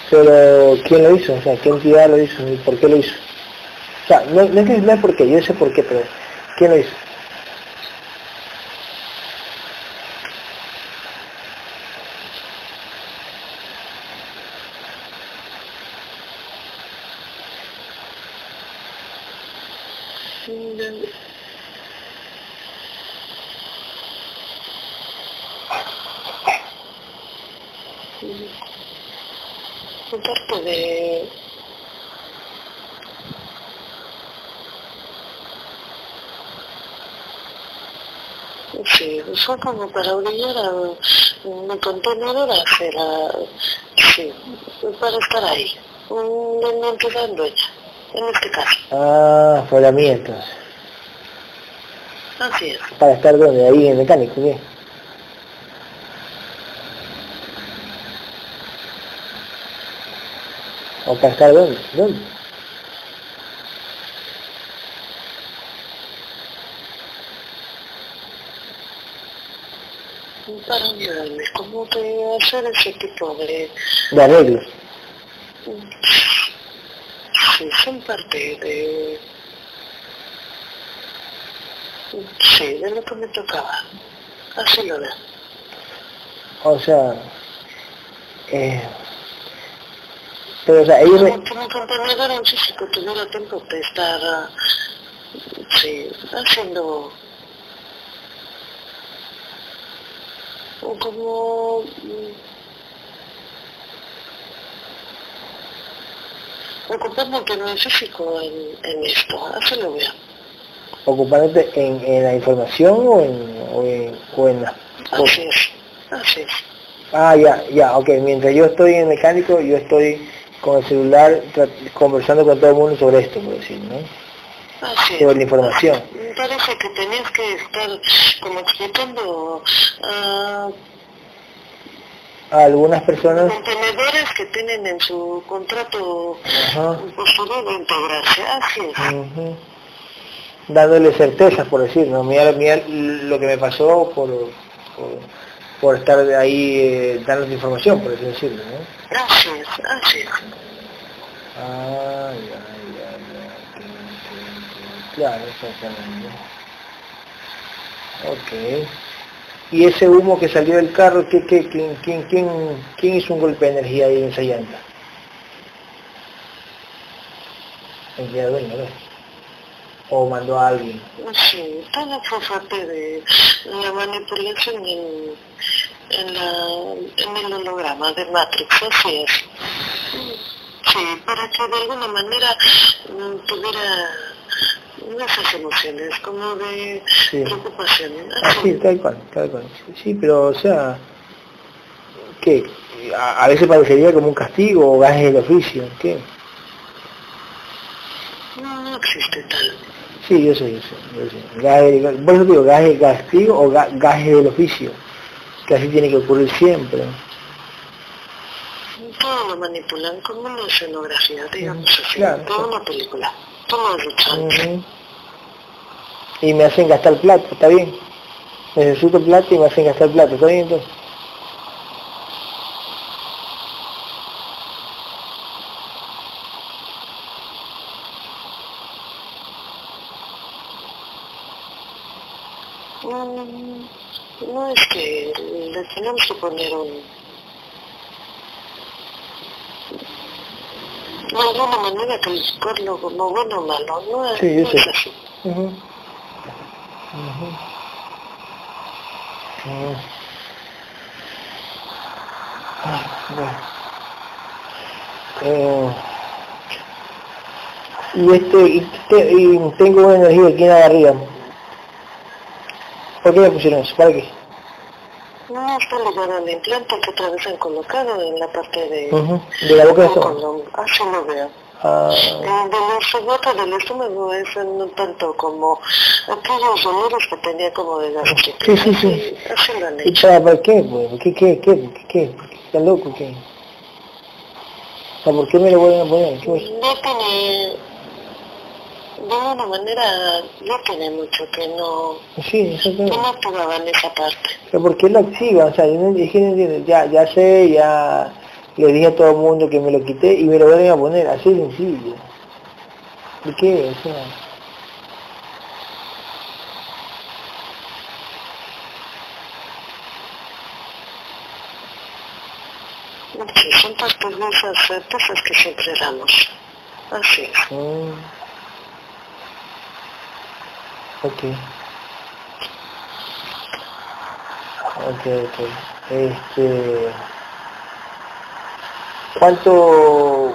Pero, 0.09 0.77
¿quién 0.83 1.03
lo 1.03 1.15
hizo? 1.15 1.33
O 1.33 1.41
sea, 1.41 1.55
¿qué 1.55 1.69
entidad 1.69 2.09
lo 2.09 2.21
hizo 2.21 2.47
y 2.47 2.57
por 2.57 2.77
qué 2.77 2.89
lo 2.89 2.97
hizo? 2.97 3.26
O 4.07 4.09
sea, 4.09 4.21
no, 4.25 4.45
no 4.47 4.61
es 4.61 4.67
que 4.67 4.77
no 4.79 5.01
por 5.01 5.15
qué, 5.17 5.29
yo 5.29 5.41
sé 5.41 5.53
por 5.53 5.73
qué, 5.73 5.83
pero 5.83 6.01
¿quién 6.57 6.71
lo 6.71 6.77
hizo? 6.77 6.95
Mm, 20.47 21.03
mm, 28.21 28.47
Parte 30.09 30.63
de... 30.63 31.29
Sí, 38.85 39.21
fue 39.47 39.57
como 39.59 39.87
para 39.87 40.13
obligar 40.13 40.57
a 40.57 40.71
un 41.45 41.77
contenedor 41.79 42.51
a 42.51 42.61
hacer, 42.63 42.93
a, 42.97 43.29
sí, 44.13 44.33
para 44.99 45.17
estar 45.17 45.43
ahí, 45.45 45.73
una 46.09 46.89
entidad 46.89 47.29
dueña, 47.29 47.63
en 48.13 48.25
este 48.25 48.51
caso. 48.51 48.77
Ah, 48.91 49.63
fue 49.69 49.79
la 49.79 49.93
mía 49.93 50.13
entonces. 50.13 50.51
Así 52.39 52.71
es. 52.71 52.79
¿Para 52.99 53.13
estar 53.13 53.37
donde? 53.37 53.69
Ahí 53.69 53.87
en 53.87 53.97
mecánico, 53.97 54.35
¿qué? 54.35 54.59
¿O 61.05 61.17
cascar 61.17 61.53
dónde? 61.53 61.79
¿Dónde? 61.93 62.37
Para 70.65 70.83
ayudarme, 70.83 71.43
¿cómo 71.53 71.85
hacer 72.47 72.65
ese 72.65 72.93
tipo 72.93 73.35
de... 73.35 73.69
De 74.11 74.23
arreglos. 74.23 74.65
Sí, 77.57 77.69
son 77.83 78.01
parte 78.01 78.57
de... 78.61 79.19
Sí, 82.39 82.73
de 82.75 82.91
lo 82.91 83.03
que 83.03 83.15
me 83.15 83.27
tocaba. 83.27 83.83
Así 84.55 84.83
lo 84.83 84.99
veo. 84.99 85.09
O 86.63 86.79
sea, 86.79 87.13
eh, 88.49 88.81
pero 90.65 90.81
o 90.81 90.85
sea, 90.85 91.01
ellos... 91.01 91.21
Como 91.21 91.43
que 91.43 91.53
mi 91.55 91.67
compañero 91.67 92.33
en 92.33 92.45
físico 92.45 92.87
tuviera 92.91 93.25
tiempo 93.29 93.61
de 93.69 93.79
estar, 93.79 94.49
sí, 95.81 96.09
haciendo 96.31 97.11
o 100.87 100.97
como 100.99 101.81
mm, 102.03 102.31
ocupándote 106.93 107.53
en 107.53 107.67
el 107.67 107.77
físico 107.79 108.39
en, 108.41 108.53
en 108.89 109.05
esto, 109.05 109.35
así 109.55 109.75
lo 109.81 109.93
veo. 109.93 110.11
ocupándote 111.05 111.69
en, 111.75 112.03
en 112.05 112.23
la 112.23 112.33
información 112.35 113.07
o 113.07 113.21
en, 113.21 113.67
o 113.73 113.83
en, 113.83 114.17
o 114.35 114.47
en 114.49 114.61
la... 114.61 114.75
Así 115.11 115.41
es, 115.41 115.69
así 116.11 116.41
es. 116.41 116.51
Ah, 117.13 117.35
ya, 117.35 117.63
ya, 117.71 117.97
ok. 117.97 118.09
Mientras 118.21 118.53
yo 118.53 118.65
estoy 118.65 118.95
en 118.95 119.07
mecánico, 119.09 119.59
yo 119.61 119.77
estoy 119.77 120.29
con 120.61 120.77
el 120.77 120.85
celular 120.85 121.41
conversando 121.93 122.43
con 122.45 122.59
todo 122.59 122.69
el 122.71 122.75
mundo 122.75 122.97
sobre 122.97 123.19
esto, 123.19 123.39
por 123.39 123.53
decir, 123.53 123.79
¿no? 123.79 124.26
Así 124.81 125.13
es. 125.15 125.19
Sobre 125.19 125.35
la 125.35 125.43
información. 125.43 126.03
Me 126.13 126.33
parece 126.35 126.77
que 126.77 126.89
tenías 126.89 127.31
que 127.31 127.53
estar 127.53 127.89
como 128.41 128.59
explicando 128.59 129.63
a 130.03 130.69
A 132.51 132.63
algunas 132.63 133.01
personas, 133.03 133.51
contenedores 133.51 134.33
que 134.35 134.45
tienen 134.45 134.85
en 134.87 134.99
su 134.99 135.43
contrato 135.47 136.37
de 136.43 137.73
integrarse. 137.73 138.41
Así 138.43 138.81
es. 138.81 139.13
ujú, 139.13 139.57
dándole 140.69 141.11
certezas, 141.13 141.67
por 141.67 141.81
decir, 141.81 142.07
¿no? 142.07 142.23
Mira, 142.23 142.51
mira 142.53 142.77
lo 142.87 143.39
que 143.39 143.45
me 143.47 143.57
pasó 143.57 144.11
por, 144.15 144.29
por, 144.95 145.19
por 145.81 145.95
estar 145.97 146.19
ahí 146.35 146.79
eh, 146.79 147.23
dando 147.25 147.51
información, 147.51 147.99
por 147.99 148.13
así 148.13 148.25
decirlo, 148.25 148.63
¿no? 148.63 149.19
Así 149.25 149.49
es, 149.49 149.67
así 149.85 150.19
es. 150.19 150.29
Ah, 151.59 152.31
ok, 152.33 152.43
ok, 152.43 152.55
ok. 153.15 153.16
Claro, 155.17 155.43
exactamente. 155.47 156.27
Ok. 158.29 158.87
¿Y 159.71 159.85
ese 159.85 160.07
humo 160.07 160.39
que 160.39 160.47
salió 160.47 160.75
del 160.75 160.93
carro, 160.93 161.27
¿qué, 161.27 161.43
qué, 161.47 161.67
quién, 161.67 161.95
quién, 162.03 162.21
quién, 162.95 163.15
hizo 163.15 163.33
un 163.33 163.39
golpe 163.39 163.65
de 163.65 163.71
energía 163.79 164.05
ahí 164.05 164.21
en 164.21 164.29
esa 164.29 164.41
llanta? 164.43 164.79
El 168.19 168.35
era 168.35 168.49
dueño, 168.49 168.77
¿no? 168.77 168.85
O 170.09 170.29
mandó 170.29 170.59
a 170.59 170.67
alguien. 170.67 171.01
Sí, 171.33 171.83
todo 171.91 172.21
fue 172.23 172.39
parte 172.41 172.85
de 172.85 173.23
la 173.65 173.91
manipulación 173.91 174.85
en, 174.85 175.35
en, 176.11 176.33
la, 176.35 176.93
en 177.17 177.37
el 177.37 177.53
holograma 177.53 178.13
de 178.13 178.25
Matrix, 178.31 178.83
así 178.83 179.23
es. 179.23 179.31
Sí, 180.93 181.21
para 181.25 181.49
que 181.49 181.67
de 181.67 181.81
alguna 181.81 182.07
manera 182.07 182.55
mm, 183.09 183.45
tuviera 183.47 184.26
esas 185.25 185.53
emociones 185.53 186.19
como 186.19 186.55
de 186.55 187.03
Sí. 187.29 187.41
preocupación. 187.43 188.11
Ah, 188.43 188.47
Así. 188.49 188.59
sí, 188.63 188.73
tal 188.81 188.97
cual, 188.99 189.17
tal 189.33 189.49
cual. 189.49 189.63
Sí, 190.01 190.13
pero, 190.19 190.47
o 190.47 190.53
sea, 190.53 190.97
¿qué? 192.41 192.63
A, 193.17 193.45
a 193.45 193.47
veces 193.47 193.67
parecería 193.67 194.13
como 194.13 194.27
un 194.29 194.33
castigo 194.33 194.93
o 194.93 194.99
gajes 194.99 195.23
del 195.33 195.37
oficio, 195.37 195.89
¿qué? 195.99 196.17
No, 198.61 198.81
no 198.83 198.97
existe 198.97 199.43
tal. 199.43 199.77
Sí, 200.27 200.45
yo 200.45 200.53
sé, 200.55 200.73
yo 200.73 200.81
sé, 200.81 200.95
yo 201.15 201.29
sé. 201.29 201.61
Gaje, 201.61 201.99
por 202.25 202.33
eso 202.35 202.43
digo, 202.45 202.63
gaje 202.63 202.97
castigo 202.99 203.59
o 203.59 203.71
ga- 203.71 203.89
gaje 203.97 204.33
del 204.35 204.47
oficio, 204.47 204.91
que 205.67 205.75
así 205.75 205.87
tiene 205.87 206.09
que 206.09 206.17
ocurrir 206.17 206.49
siempre. 206.51 207.03
Todo 209.19 209.49
lo 209.49 209.57
manipulan 209.57 210.19
como 210.21 210.41
una 210.41 210.67
escenografía, 210.67 211.45
digamos 211.53 211.89
así, 212.05 212.15
Claro, 212.17 212.43
toda 212.43 212.67
una 212.67 212.83
película. 212.83 213.31
Todo 213.67 213.97
es 213.97 214.05
luchante. 214.05 214.69
Ujú. 214.73 214.83
Y 216.41 216.53
me 216.53 216.65
hacen 216.65 216.87
gastar 216.87 217.19
plata, 217.19 217.47
está 217.51 217.67
bien. 217.67 217.97
Necesito 218.75 219.19
plata 219.21 219.47
y 219.53 219.57
me 219.57 219.65
hacen 219.65 219.85
gastar 219.85 220.09
plata, 220.09 220.33
está 220.35 220.45
bien 220.47 220.59
entonces. 220.61 220.87
Mm, 233.03 233.85
No 234.53 234.67
es 234.71 234.87
que 234.89 235.33
le 235.73 235.83
tenemos 235.95 236.21
que 236.27 236.33
poner 236.35 236.73
un... 236.75 237.16
De 241.31 241.39
alguna 241.39 241.77
manera 241.77 242.19
calificarlo 242.21 242.97
como 242.99 243.29
bueno 243.29 243.59
o 243.59 243.67
malo, 243.67 244.01
no 244.11 244.25
es, 244.33 244.39
Sí, 244.39 244.55
no 244.55 244.69
es 244.69 244.87
así. 244.87 245.13
Ujú. 245.43 245.61
Ujú. 247.13 247.47
Mm. 249.65 249.95
Ay, 252.83 253.05
bueno. 253.35 253.51
Eh, 255.41 255.95
y 258.15 258.33
este, 258.33 258.59
y, 258.69 258.81
te- 259.09 259.31
y 259.33 259.71
tengo 259.77 260.05
una 260.07 260.15
energía 260.15 260.47
aquí 260.47 260.63
en 260.63 260.69
la 260.69 260.79
barriga. 260.79 261.13
¿Por 263.23 263.33
qué 263.33 263.39
me 263.41 263.51
pusieron 263.51 263.81
eso? 263.81 263.95
¿Para 263.95 264.11
qué? 264.13 264.29
No 265.49 265.77
está 265.77 265.97
ligado 265.99 266.37
al 266.37 266.49
implante 266.49 266.99
que 267.01 267.09
otra 267.09 267.29
vez 267.29 267.47
han 267.47 267.57
colocado 267.57 268.21
en 268.21 268.39
la 268.39 268.47
parte 268.51 268.87
de... 268.89 269.09
Ujú. 269.13 269.41
De 269.61 269.75
la 269.75 269.85
boca 269.85 270.01
de. 270.03 270.63
Así 270.73 271.03
lo 271.11 271.25
veo. 271.25 271.49
Ah, 271.83 272.09
Eh, 272.11 272.69
De 272.69 272.77
los 272.95 273.05
sobotos 273.11 273.55
del 273.55 273.71
estómago 273.73 274.33
es 274.33 274.47
no 274.57 274.87
tanto 274.87 275.33
como 275.37 275.79
aquellos 276.27 276.83
dolores 276.83 277.27
que 277.29 277.37
tenía 277.37 277.71
como 277.73 277.99
de 277.99 278.11
gastritis. 278.13 278.57
Sí, 278.65 278.77
sí, 278.77 278.95
sí. 278.95 279.37
Así, 279.45 279.71
así 279.71 279.79
lo 279.79 279.87
han 279.87 279.99
¿Y 279.99 280.09
hecho. 280.09 280.27
para, 280.27 280.43
para 280.43 280.61
qué? 280.61 280.83
Pues? 280.89 281.07
¿Qué, 281.21 281.33
qué, 281.33 281.59
qué, 281.61 281.89
qué, 281.93 282.05
qué? 282.09 282.35
¿Está 282.65 282.79
loco 282.79 283.13
qué? 283.15 283.33
O 285.19 285.23
sea, 285.23 285.33
¿por 285.33 285.47
qué 285.49 285.59
me 285.59 285.71
lo 285.71 285.79
vuelven 285.79 286.01
a 286.07 286.09
poner? 286.09 286.39
¿Qué? 286.41 286.79
No 286.81 286.95
tiene, 287.01 287.75
de 289.17 289.33
alguna 289.33 289.65
manera, 289.65 290.41
no 290.63 290.79
tiene 290.85 291.09
mucho 291.09 291.43
que 291.51 291.67
no, 291.69 292.17
Sí, 292.43 292.75
eso 292.75 292.95
que 292.95 293.03
no 293.51 293.73
en 293.73 293.87
esa 293.87 294.13
parte. 294.13 294.49
Pero 294.69 294.83
¿por 294.83 294.97
qué 294.97 295.09
lo 295.09 295.19
activa? 295.19 295.65
O 295.65 295.73
sea, 295.73 295.87
yo 295.87 295.93
no, 295.93 296.13
que 296.13 296.39
no 296.39 296.47
entiendo. 296.49 296.85
Ya, 296.85 297.05
ya 297.05 297.25
sé, 297.33 297.71
ya 297.71 298.31
le 298.77 298.87
dije 298.87 299.07
a 299.07 299.15
todo 299.15 299.31
el 299.31 299.37
mundo 299.37 299.69
que 299.69 299.79
me 299.79 299.91
lo 299.91 300.03
quité 300.05 300.33
y 300.33 300.43
me 300.43 300.59
lo 300.59 300.67
vuelven 300.67 300.91
a 300.91 300.97
poner. 300.97 301.27
Así 301.27 301.49
de 301.51 301.61
sencillo. 301.61 302.15
¿Por 303.43 303.55
qué? 303.55 303.91
O 303.91 304.03
sea, 304.03 304.25
Sí, 313.55 313.71
son 313.81 313.93
partes 313.95 314.37
de 314.37 314.49
esas 314.49 314.89
eh, 314.89 315.01
cosas 315.11 315.41
que 315.43 315.53
siempre 315.53 315.93
damos. 315.99 316.49
Así 317.11 317.43
es. 317.43 317.71
mm. 317.71 318.46
Ok. 321.23 321.43
Ok, 325.09 325.25
ok. 325.25 326.11
Este... 326.11 327.11
¿Cuánto, 329.39 330.53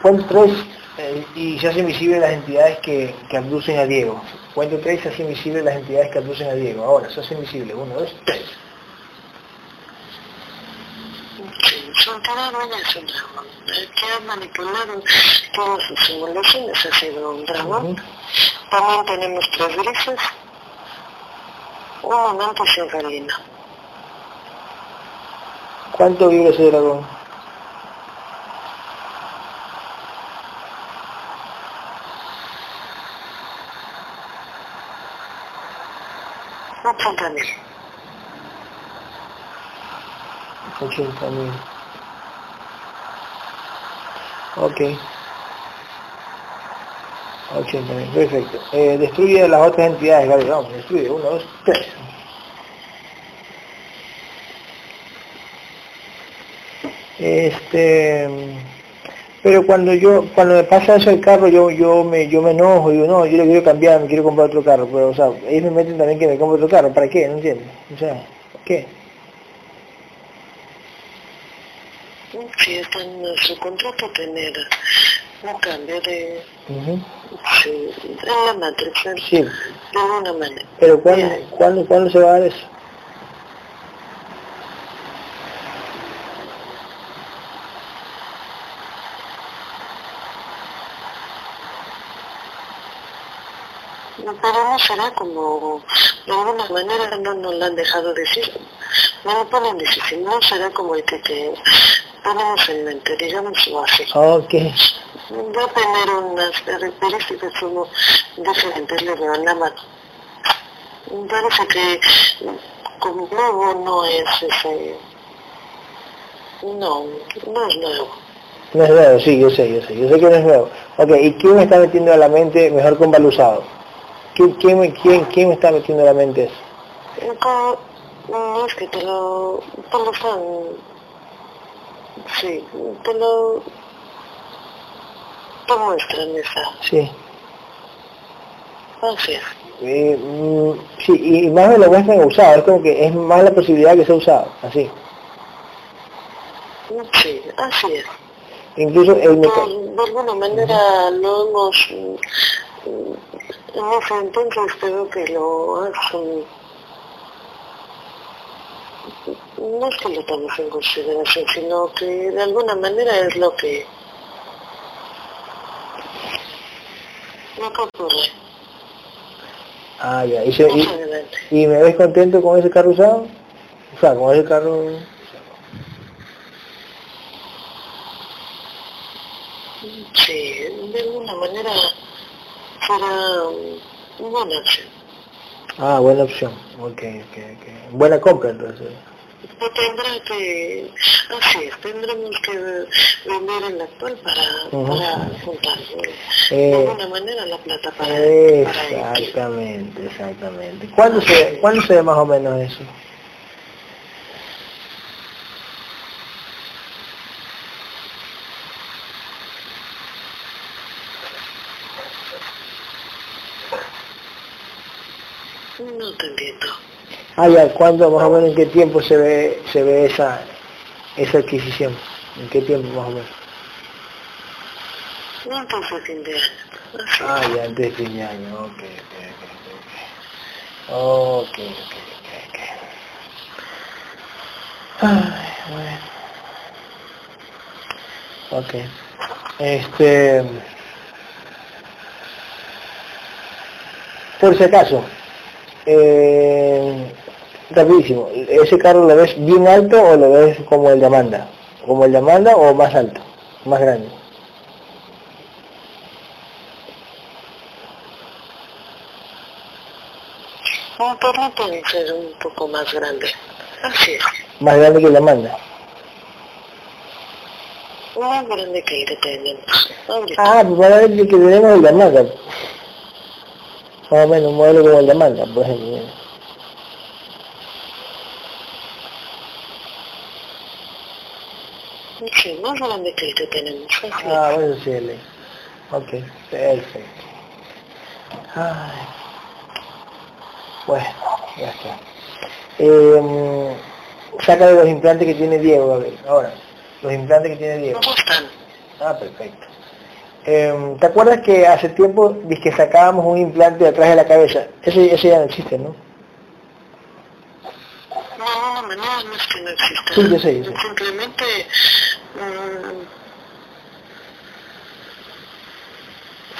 cuánto 0.00 0.24
traes 0.26 0.52
eh, 0.98 1.26
y 1.34 1.58
se 1.58 1.68
hacen 1.68 1.86
visibles 1.86 2.20
las 2.20 2.32
entidades 2.32 2.78
que, 2.78 3.14
que 3.28 3.36
abducen 3.36 3.78
a 3.78 3.84
Diego? 3.84 4.22
¿Cuánto 4.54 4.78
traes 4.78 5.00
y 5.00 5.02
se 5.02 5.08
hacen 5.08 5.28
visibles 5.28 5.64
las 5.64 5.76
entidades 5.76 6.12
que 6.12 6.18
abducen 6.18 6.48
a 6.48 6.54
Diego? 6.54 6.84
Ahora, 6.84 7.10
se 7.10 7.20
hacen 7.20 7.40
visibles. 7.40 7.74
Uno, 7.74 7.94
dos, 7.94 8.14
tres. 8.24 8.44
Santana 12.04 12.50
no 12.50 12.62
es 12.62 12.96
un 12.96 13.06
dragón, 13.06 13.46
que 13.64 14.06
ha 14.06 14.20
manipulado 14.26 15.00
todas 15.54 15.84
sus 15.86 16.10
evoluciones, 16.10 16.86
ha 16.86 16.98
sido 16.98 17.30
un 17.30 17.44
dragón. 17.44 17.96
También 18.70 19.06
tenemos 19.06 19.48
tres 19.52 19.76
grises, 19.76 20.20
un 22.02 22.10
momento 22.10 22.64
y 22.76 22.80
un 22.80 22.90
felino. 22.90 23.34
¿Cuánto 25.92 26.28
vive 26.28 26.50
ese 26.50 26.70
dragón? 26.72 27.06
No, 36.82 36.90
80 36.90 37.30
mil. 37.30 37.46
80 40.80 41.30
mil. 41.30 41.71
Ok. 44.56 44.80
80 47.54 47.94
mil, 47.94 48.08
perfecto. 48.08 48.58
Eh, 48.72 48.96
destruye 48.98 49.46
las 49.48 49.68
otras 49.68 49.88
entidades, 49.88 50.28
Gaby, 50.28 50.44
vamos, 50.44 50.72
destruye, 50.72 51.10
uno, 51.10 51.22
dos, 51.22 51.48
tres. 51.64 51.86
Este, 57.18 58.28
pero 59.42 59.64
cuando 59.66 59.94
yo, 59.94 60.24
cuando 60.34 60.54
me 60.54 60.64
pasa 60.64 60.96
eso 60.96 61.10
el 61.10 61.20
carro, 61.20 61.46
yo, 61.48 61.70
yo 61.70 62.04
me, 62.04 62.28
yo 62.28 62.42
me 62.42 62.50
enojo, 62.52 62.90
digo, 62.90 63.06
no, 63.06 63.26
yo 63.26 63.38
lo 63.38 63.44
quiero 63.44 63.62
cambiar, 63.62 64.00
me 64.00 64.06
quiero 64.06 64.24
comprar 64.24 64.48
otro 64.48 64.64
carro, 64.64 64.88
pero, 64.90 65.10
o 65.10 65.14
sea, 65.14 65.30
ellos 65.48 65.64
me 65.64 65.82
meten 65.82 65.98
también 65.98 66.18
que 66.18 66.26
me 66.26 66.38
compre 66.38 66.56
otro 66.56 66.68
carro, 66.68 66.92
¿para 66.92 67.08
qué? 67.08 67.28
No 67.28 67.34
entiendo, 67.34 67.64
o 67.94 67.98
sea, 67.98 68.26
¿qué? 68.64 68.86
Si 72.58 72.76
está 72.76 73.00
en 73.00 73.24
su 73.38 73.58
contrato 73.58 74.10
tener 74.10 74.52
un 75.42 75.58
cambio 75.58 76.00
de, 76.02 76.42
sí, 77.62 77.90
en 78.06 78.46
la 78.46 78.54
matriz, 78.54 78.92
Sí, 79.28 79.42
de 79.42 79.50
alguna 80.00 80.32
manera. 80.34 80.66
pero 80.78 81.00
¿cuándo, 81.02 81.28
¿cuándo, 81.50 81.86
¿cuándo 81.86 82.10
se 82.10 82.18
va 82.18 82.30
a 82.30 82.32
dar 82.40 82.42
eso? 82.48 82.66
Pero 94.16 94.64
no 94.64 94.78
será 94.78 95.10
como, 95.14 95.82
de 96.26 96.32
alguna 96.32 96.68
manera 96.68 97.16
no 97.18 97.34
nos 97.34 97.54
lo 97.54 97.64
han 97.64 97.74
dejado 97.74 98.12
decir. 98.14 98.44
No 99.24 99.32
lo 99.34 99.48
ponen 99.48 99.78
difícil, 99.78 100.22
no 100.24 100.40
será 100.42 100.70
como 100.70 100.94
el 100.94 101.04
que, 101.04 101.20
que 101.22 101.54
tenemos 102.22 102.68
en 102.68 102.84
mente, 102.84 103.16
digámoslo 103.16 103.82
así. 103.84 104.04
Ok, 104.14 104.54
Va 105.30 105.64
a 105.64 105.68
tener 105.68 106.14
unas 106.24 106.60
características 106.62 107.52
como 107.60 107.86
diferentes, 108.36 109.02
le 109.02 109.14
veo 109.14 109.34
en 109.34 109.44
la 109.44 109.54
mano. 109.54 109.76
Parece 111.28 111.66
que 111.68 112.00
como 112.98 113.26
nuevo 113.28 113.74
no 113.84 114.04
es 114.04 114.24
ese... 114.42 114.96
No, 116.62 117.04
no 117.04 117.66
es 117.68 117.76
nuevo. 117.78 118.08
no 118.74 118.84
es 118.84 118.90
nuevo, 118.90 119.20
sí, 119.20 119.38
yo 119.40 119.50
sé, 119.50 119.72
yo 119.74 119.82
sé, 119.86 119.96
yo 119.98 120.08
sé 120.08 120.14
que 120.20 120.26
no 120.30 120.34
es 120.36 120.44
nuevo. 120.44 120.68
Ok, 120.98 121.10
¿y 121.20 121.32
quién 121.34 121.56
me 121.56 121.62
está 121.64 121.78
metiendo 121.78 122.12
a 122.12 122.16
la 122.16 122.28
mente 122.28 122.70
mejor 122.70 122.98
con 122.98 123.10
Balusado? 123.10 123.62
¿Quién, 124.34 124.50
quién, 124.54 124.78
me- 124.80 124.92
quién, 124.92 125.24
¿Quién 125.26 125.48
me 125.48 125.54
está 125.54 125.70
metiendo 125.72 126.02
a 126.02 126.06
la 126.06 126.14
mente 126.14 126.44
eso? 126.44 127.78
No 128.28 128.66
es 128.66 128.74
que 128.74 128.86
te 128.86 129.02
lo, 129.02 129.60
te 129.90 129.98
lo 129.98 130.12
están, 130.12 130.40
sí, 132.40 132.64
te 133.04 133.14
lo, 133.14 133.62
te 135.66 135.76
muestran 135.76 136.28
esa, 136.36 136.70
Sí. 136.82 137.10
así 139.02 139.32
es. 139.34 139.42
Eh, 139.84 140.16
mm, 140.16 140.72
sí, 141.04 141.12
y 141.46 141.50
más 141.50 141.68
me 141.70 141.78
lo 141.78 141.88
muestran 141.88 142.24
usado, 142.24 142.56
es 142.58 142.62
como 142.64 142.82
que 142.82 143.06
es 143.06 143.14
más 143.14 143.42
la 143.42 143.50
posibilidad 143.52 143.96
que 143.96 144.04
sea 144.04 144.14
usado, 144.14 144.48
así. 144.62 144.90
Sí, 147.22 147.42
así 147.56 147.92
es. 147.94 148.04
Incluso 148.76 149.12
el 149.16 149.38
Por- 149.40 149.68
de 149.68 150.02
alguna 150.06 150.34
manera 150.34 151.10
lo 151.10 151.48
hemos, 151.48 151.88
mm, 152.86 153.12
en 153.78 153.92
ese 154.02 154.14
entonces 154.18 154.74
creo 154.80 155.08
que 155.10 155.26
lo 155.28 155.82
hacen, 155.84 156.44
no 159.62 159.88
es 159.88 159.96
que 159.98 160.08
lo 160.08 160.24
tomemos 160.24 160.58
en 160.58 160.68
consideración, 160.68 161.44
sino 161.54 161.92
que 161.94 162.04
de 162.30 162.42
alguna 162.42 162.74
manera 162.74 163.18
es 163.20 163.36
lo 163.36 163.54
que, 163.56 163.86
lo 167.58 167.72
que 167.72 167.82
ocurre. 167.82 168.32
Ah, 170.00 170.24
ya, 170.24 170.44
y, 170.44 170.52
se- 170.52 170.68
y, 170.70 170.88
y 171.62 171.66
me 171.66 171.80
ves 171.82 171.94
contento 171.96 172.42
con 172.42 172.58
ese 172.58 172.70
carro 172.70 172.90
usado? 172.90 173.26
O 173.96 174.00
sea, 174.00 174.14
con 174.14 174.34
ese 174.34 174.44
carro... 174.44 174.86
Sí, 180.14 180.42
de 180.92 181.00
alguna 181.00 181.34
manera 181.34 181.70
mm, 182.88 184.30
buena 184.30 184.58
opción. 184.58 184.86
Ah, 185.78 185.98
buena 186.00 186.24
opción. 186.24 186.52
Ok, 186.80 187.02
ok, 187.02 187.38
ok. 187.56 187.92
Buena 187.92 188.20
compra 188.20 188.50
entonces. 188.50 188.88
Tendrá 189.70 190.20
que, 190.26 190.90
así 191.40 191.58
es, 191.64 191.80
tendremos 191.80 192.30
que 192.40 192.58
vender 193.28 193.62
el 193.72 193.80
actual 193.80 194.18
para, 194.22 194.42
para 194.70 195.30
juntar 195.44 195.78
de 195.78 196.14
Eh, 196.50 196.74
alguna 196.74 197.06
manera 197.08 197.46
la 197.46 197.58
plata 197.58 197.90
para, 197.92 198.10
para. 198.10 199.12
Exactamente, 199.18 200.06
exactamente. 200.06 200.88
¿Cuándo 200.94 201.20
se, 201.22 201.58
¿Cuándo 201.60 201.80
se 201.82 201.94
ve 201.94 202.02
más 202.02 202.18
o 202.18 202.26
menos 202.26 202.60
eso? 202.60 202.80
No 215.78 216.12
te 216.16 216.26
entiendo. 216.26 216.66
Ah, 217.36 217.48
ya, 217.48 217.72
¿cuándo 217.72 218.10
más 218.10 218.24
o 218.24 218.30
menos 218.30 218.50
en 218.50 218.54
qué 218.54 218.66
tiempo 218.66 219.00
se 219.02 219.16
ve, 219.16 219.62
se 219.72 219.82
ve 219.82 220.06
esa, 220.06 220.42
esa 221.16 221.38
adquisición? 221.38 221.96
¿En 222.38 222.48
qué 222.50 222.60
tiempo 222.60 222.88
más 222.88 223.08
o 223.08 223.10
menos? 223.10 223.30
No 225.48 225.56
antes 225.56 225.80
de 225.90 226.00
fin 226.02 226.22
de 226.24 226.34
año. 226.34 226.42
Ah, 227.26 227.40
ya 227.56 227.64
antes 227.64 227.76
de 227.76 227.90
fin 227.92 228.14
de 228.14 228.22
año, 228.22 228.54
ok, 228.54 228.66
ok, 228.68 229.14
ok, 229.32 229.42
ok. 229.78 229.92
Ok, 230.90 231.58
ok, 231.58 231.94
ok, 232.18 232.28
ok. 232.48 232.58
Ay, 235.00 235.52
bueno. 235.70 236.12
Ok. 238.50 238.74
Este... 239.58 240.44
Por 244.38 244.56
si 244.58 244.64
acaso, 244.64 245.04
eh, 245.86 247.12
rapidísimo, 247.74 248.28
¿ese 248.32 248.78
carro 248.78 249.06
lo 249.06 249.16
ves 249.16 249.34
bien 249.44 249.66
alto 249.66 250.00
o 250.02 250.16
lo 250.16 250.30
ves 250.32 250.58
como 250.68 250.90
el 250.90 251.00
de 251.00 251.06
Amanda? 251.06 251.48
¿Como 251.86 252.04
el 252.04 252.12
de 252.12 252.18
Amanda 252.18 252.56
o 252.56 252.74
más 252.74 252.94
alto, 252.94 253.20
más 253.64 253.80
grande? 253.80 254.08
Un 260.98 261.16
perro 261.16 261.50
puede 261.56 261.82
ser 261.90 262.12
un 262.12 262.32
poco 262.40 262.68
más 262.68 262.92
grande. 262.92 263.26
Así 263.82 264.12
es. 264.12 264.22
Más 264.60 264.76
grande 264.76 265.00
que 265.00 265.06
el 265.06 265.12
de 265.12 265.18
Amanda. 265.18 265.58
Más 268.20 268.46
grande 268.46 268.84
que 268.84 269.00
el 269.00 269.08
que 269.08 269.16
tenemos. 269.16 269.92
Ahorita. 270.06 270.42
Ah, 270.42 270.64
pues 270.64 270.78
ver 270.78 271.16
que 271.16 271.24
tenemos 271.24 271.72
el 271.72 271.82
de 271.82 271.88
Amanda. 271.88 272.22
Más 274.10 274.24
o 274.24 274.28
menos 274.28 274.50
un 274.50 274.56
modelo 274.56 274.82
como 274.82 274.98
el 275.00 275.06
de 275.06 275.12
Amanda, 275.12 275.44
por 275.52 275.64
ejemplo. 275.64 276.21
Sí, 282.42 282.60
que 283.16 283.26
el 283.28 283.34
que 283.34 283.46
tenemos. 283.46 283.86
Así. 283.98 284.24
Ah, 284.26 284.52
bueno, 284.54 284.74
sí. 284.82 284.90
Ok, 285.92 286.08
perfecto. 286.50 287.22
Ay. 288.56 289.06
Bueno, 290.86 291.06
ya 291.56 291.70
está. 291.70 291.98
Eh, 292.78 293.76
saca 294.40 294.66
de 294.66 294.74
los 294.74 294.88
implantes 294.88 295.28
que 295.28 295.34
tiene 295.34 295.58
Diego, 295.58 295.94
a 295.94 295.98
ver, 295.98 296.14
ahora. 296.26 296.52
Los 297.02 297.12
implantes 297.12 297.52
que 297.52 297.58
tiene 297.58 297.78
Diego. 297.78 298.00
¿Cómo 298.00 298.16
están? 298.16 298.44
Ah, 299.00 299.16
perfecto. 299.18 299.66
Eh, 300.44 300.96
¿Te 300.98 301.06
acuerdas 301.06 301.40
que 301.42 301.66
hace 301.66 301.90
tiempo 301.90 302.36
que 302.60 302.72
sacábamos 302.72 303.24
un 303.24 303.38
implante 303.38 303.84
de 303.84 303.90
atrás 303.90 304.08
de 304.08 304.16
la 304.16 304.26
cabeza? 304.26 304.66
Ese, 304.82 305.14
ese 305.14 305.28
ya 305.28 305.38
no 305.38 305.44
existe, 305.44 305.78
¿no? 305.78 305.94
No, 308.38 308.82
no, 308.82 308.88
no, 308.88 309.22
no 309.24 309.34
es 309.36 309.46
que 309.46 309.60
no 309.60 309.70
exista. 309.70 310.14
Sí, 310.14 310.28
yo 310.28 310.38
sé, 310.40 310.58
yo 310.58 310.64
sé. 310.64 310.76
Simplemente, 310.80 311.44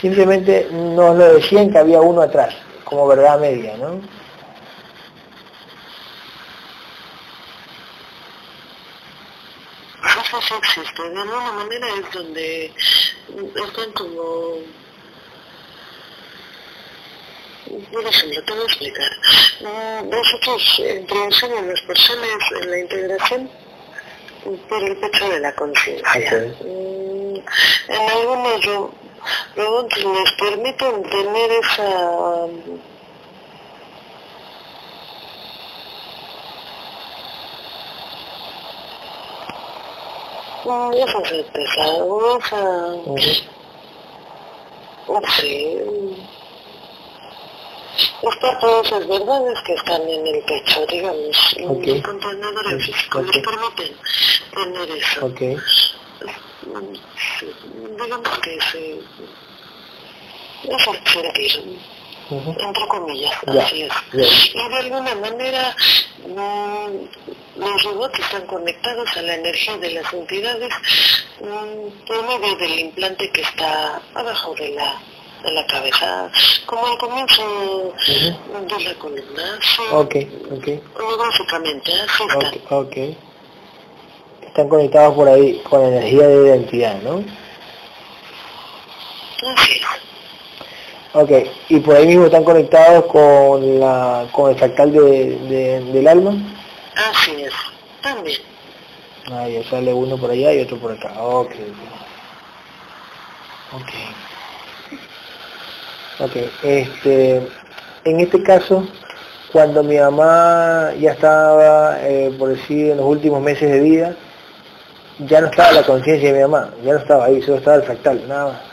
Simplemente 0.00 0.68
nos 0.72 1.16
lo 1.16 1.34
decían 1.34 1.70
que 1.70 1.78
había 1.78 2.00
uno 2.00 2.22
atrás, 2.22 2.54
como 2.84 3.06
verdad 3.06 3.38
media, 3.38 3.76
¿no? 3.76 4.00
sí 10.40 10.54
existe. 10.54 11.02
De 11.02 11.20
alguna 11.20 11.52
manera 11.52 11.86
es 11.88 12.10
donde 12.12 12.72
están 13.66 13.92
como 13.92 14.56
por 17.90 18.04
ejemplo, 18.04 18.44
te 18.44 18.52
voy 18.52 18.62
a 18.62 18.64
explicar. 18.64 19.10
Mm, 19.60 20.10
Nosotros 20.10 20.82
introducimos 20.98 21.58
a 21.58 21.62
las 21.62 21.80
personas 21.82 22.38
en 22.60 22.70
la 22.70 22.78
integración 22.78 23.50
por 24.68 24.82
el 24.82 24.96
pecho 24.96 25.28
de 25.28 25.40
la 25.40 25.52
conciencia. 25.54 26.54
Mm, 26.64 27.36
En 27.88 28.10
algunos 28.10 28.64
ro- 28.66 28.90
robots 29.56 29.96
les 30.04 30.32
permiten 30.32 31.02
tener 31.04 31.50
esa 31.52 32.46
esa 40.94 41.20
certeza 41.24 41.82
esa 42.38 42.94
Ujú. 43.06 43.16
sí 45.40 45.78
estas 48.22 48.60
todas 48.60 48.86
esas 48.86 49.06
verdades 49.08 49.58
que 49.66 49.74
están 49.74 50.02
en 50.08 50.26
el 50.26 50.42
pecho 50.44 50.86
digamos 50.86 51.56
Ok. 51.66 51.86
el 51.86 52.02
contenedor 52.02 52.80
Sí, 52.80 52.92
físico 52.92 53.18
ok. 53.20 53.34
les 53.34 53.44
permiten 53.44 53.96
tener 54.54 54.90
eso 54.98 55.26
digamos 57.98 58.38
que 58.40 58.58
se 58.60 59.00
es 61.34 61.58
Ujú. 62.30 62.54
entre 62.58 62.86
comillas, 62.86 63.34
así 63.46 63.82
es. 63.82 63.92
Y 64.54 64.68
de 64.68 64.76
alguna 64.78 65.14
manera 65.16 65.76
mm, 66.26 67.58
los 67.60 67.82
robots 67.82 68.18
están 68.18 68.46
conectados 68.46 69.16
a 69.16 69.22
la 69.22 69.34
energía 69.34 69.76
de 69.78 69.90
las 69.90 70.10
entidades 70.14 70.72
por 72.06 72.40
medio 72.40 72.56
del 72.56 72.78
implante 72.78 73.28
que 73.32 73.42
está 73.42 74.00
abajo 74.14 74.54
de 74.54 74.70
la 74.70 74.94
de 75.42 75.50
la 75.52 75.66
cabeza, 75.66 76.30
como 76.66 76.86
al 76.86 76.98
comienzo 76.98 77.42
de 78.06 78.84
la 78.84 78.94
columna. 78.98 79.58
Sí, 79.60 79.82
Ok, 79.90 80.16
ok. 80.52 81.18
Básicamente, 81.18 81.92
así 81.92 82.22
está. 82.24 82.48
Ok, 82.48 82.72
ok. 82.86 82.96
Están 84.46 84.68
conectados 84.68 85.14
por 85.14 85.28
ahí 85.28 85.60
con 85.68 85.80
la 85.82 85.88
energía 85.88 86.26
de 86.28 86.46
identidad, 86.46 87.00
¿no? 87.02 87.24
Así 89.56 89.72
es. 89.72 89.86
Ok, 91.14 91.30
y 91.68 91.80
por 91.80 91.96
ahí 91.96 92.06
mismo 92.06 92.26
están 92.26 92.44
conectados 92.44 93.04
con 93.06 93.80
la 93.80 94.26
con 94.32 94.50
el 94.50 94.56
fractal 94.56 94.92
de, 94.92 95.00
de- 95.36 95.80
del 95.92 96.08
alma. 96.08 96.32
Así 97.10 97.32
es. 97.42 97.52
También. 98.02 98.40
Ah, 99.30 99.46
ya 99.48 99.62
sale 99.68 99.92
uno 99.92 100.16
por 100.18 100.30
allá 100.30 100.52
y 100.54 100.60
otro 100.62 100.78
por 100.78 100.92
acá. 100.92 101.12
Ok, 101.22 101.52
ok. 103.74 103.90
Ok. 106.18 106.36
Este, 106.62 107.36
en 108.04 108.20
este 108.20 108.42
caso, 108.42 108.86
cuando 109.52 109.82
mi 109.82 109.98
mamá 109.98 110.92
ya 110.98 111.12
estaba, 111.12 111.98
eh, 112.00 112.34
por 112.38 112.50
decir, 112.50 112.92
en 112.92 112.96
los 112.98 113.06
últimos 113.06 113.42
meses 113.42 113.70
de 113.70 113.80
vida, 113.80 114.16
ya 115.18 115.40
no 115.40 115.48
estaba 115.48 115.72
la 115.72 115.82
conciencia 115.82 116.32
de 116.32 116.38
mi 116.38 116.42
mamá, 116.48 116.70
ya 116.82 116.94
no 116.94 116.98
estaba 116.98 117.26
ahí, 117.26 117.42
solo 117.42 117.58
estaba 117.58 117.76
el 117.76 117.82
fractal, 117.82 118.26
nada 118.28 118.52
más. 118.52 118.72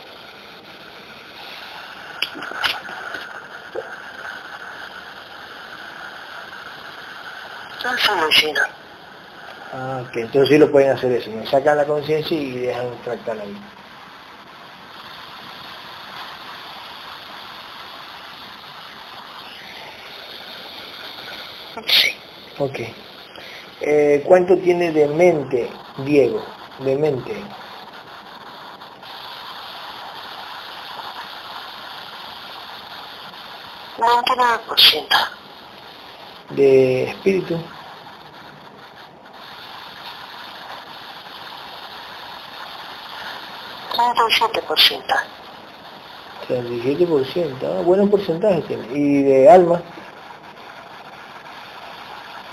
Ah, 9.73 10.03
ok, 10.07 10.17
entonces 10.17 10.49
sí 10.49 10.57
lo 10.57 10.71
pueden 10.71 10.91
hacer 10.91 11.11
eso, 11.11 11.29
¿no? 11.29 11.45
sacan 11.45 11.77
la 11.77 11.85
conciencia 11.85 12.37
y 12.37 12.59
dejan 12.59 12.87
el 12.87 12.97
fractal 13.03 13.39
ahí. 13.39 13.57
Sí. 21.87 22.11
Ok. 22.57 22.79
Eh, 23.81 24.23
¿Cuánto 24.25 24.57
tiene 24.57 24.91
de 24.91 25.07
mente, 25.07 25.69
Diego? 26.05 26.43
De 26.79 26.95
mente. 26.95 27.33
Ciento. 34.77 35.17
De 36.51 37.03
espíritu. 37.03 37.59
Treinta 43.93 44.21
y 44.27 44.31
siete 44.31 44.61
por 44.61 44.79
ciento. 44.79 45.15
37%, 46.47 47.57
ah, 47.63 47.81
buenos 47.83 48.09
porcentajes 48.09 48.65
tiene. 48.65 48.87
Y 48.91 49.21
de 49.21 49.49
alma, 49.49 49.81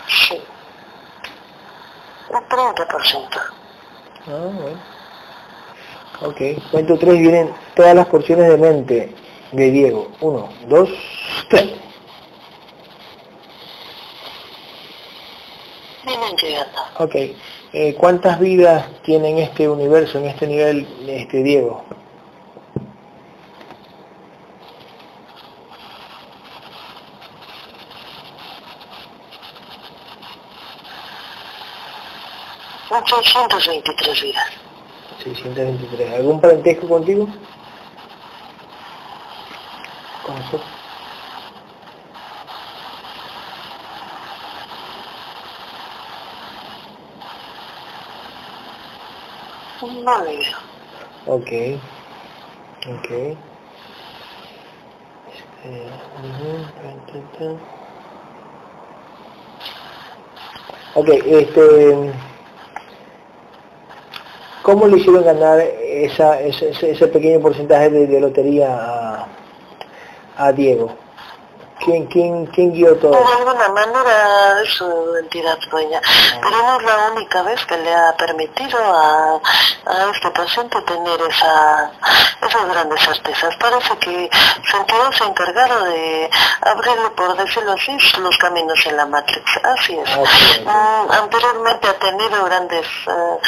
Sí. 0.09 0.43
Un 2.29 2.46
30%. 2.57 3.29
ah, 4.27 4.51
bueno. 4.61 4.97
Ok, 6.23 6.41
cuento 6.71 6.99
tres, 6.99 7.19
vienen 7.19 7.53
todas 7.75 7.95
las 7.95 8.07
porciones 8.07 8.49
de 8.49 8.57
mente 8.57 9.15
de 9.53 9.71
Diego. 9.71 10.09
Uno, 10.21 10.49
dos, 10.67 10.89
tres. 11.51 11.75
Vienen 16.07 16.37
llegando. 16.37 16.81
Ok, 16.99 17.15
eh, 17.73 17.95
¿cuántas 17.99 18.41
vidas 18.41 18.87
tiene 19.03 19.31
en 19.31 19.39
este 19.39 19.69
universo, 19.69 20.19
en 20.19 20.27
este 20.27 20.47
nivel, 20.47 20.87
este 21.07 21.43
Diego? 21.43 21.85
Son 33.05 33.23
623 33.23 34.23
vidas. 34.23 34.47
623. 35.23 36.15
¿Algún 36.15 36.41
parentesco 36.41 36.89
contigo? 36.89 37.29
Con 40.25 40.35
nosotros. 40.37 40.63
No 49.83 50.25
veo. 50.25 50.57
Ok, 51.27 51.51
ok. 52.89 53.11
Este, 55.33 55.91
tan, 56.81 57.07
tan. 57.39 57.61
Ok, 60.95 61.09
este, 61.27 62.13
¿cómo 64.67 64.89
le 64.89 64.97
hicieron 64.97 65.25
ganar 65.25 65.61
ese, 65.61 67.07
pequeño 67.07 67.39
porcentaje 67.39 67.89
de, 67.89 68.21
lotería 68.21 69.25
a 70.37 70.53
Diego? 70.53 71.06
¿Quién, 71.87 72.05
quién, 72.07 72.47
quién 72.47 72.73
guió 72.73 72.97
todo? 72.97 73.13
De 73.13 73.33
alguna 73.39 73.69
manera 73.69 74.61
es 74.61 74.71
su 74.71 75.17
entidad 75.23 75.57
dueña, 75.71 76.01
pero 76.43 76.51
no 76.51 76.81
es 76.81 76.85
la 76.85 77.13
única 77.13 77.43
vez 77.43 77.65
que 77.65 77.79
le 77.79 77.95
ha 77.95 78.13
permitido 78.17 78.77
a, 78.77 79.41
a 79.87 80.11
este 80.13 80.29
paciente 80.33 80.83
tener 80.83 81.21
esa, 81.31 81.93
esas 82.45 82.69
grandes 82.71 83.01
certezas. 83.01 83.55
Parece 83.61 83.97
que 83.99 84.29
su 84.69 84.77
entidad 84.79 85.13
se 85.13 85.23
ha 85.23 85.27
encargado 85.29 85.85
de 85.85 86.29
abrirle, 86.63 87.11
por 87.11 87.37
decirlo 87.37 87.73
así, 87.75 87.97
los 88.19 88.37
caminos 88.39 88.85
en 88.87 88.97
la 88.97 89.07
Matrix. 89.07 89.49
Así 89.63 89.97
es. 89.97 90.11
Ah, 90.11 90.25
sí, 90.27 90.55
sí. 90.55 90.61
Mm, 90.65 91.13
anteriormente 91.13 91.87
ha 91.87 91.99
tenido 92.01 92.45
grandes, 92.47 92.87
eh, 93.07 93.39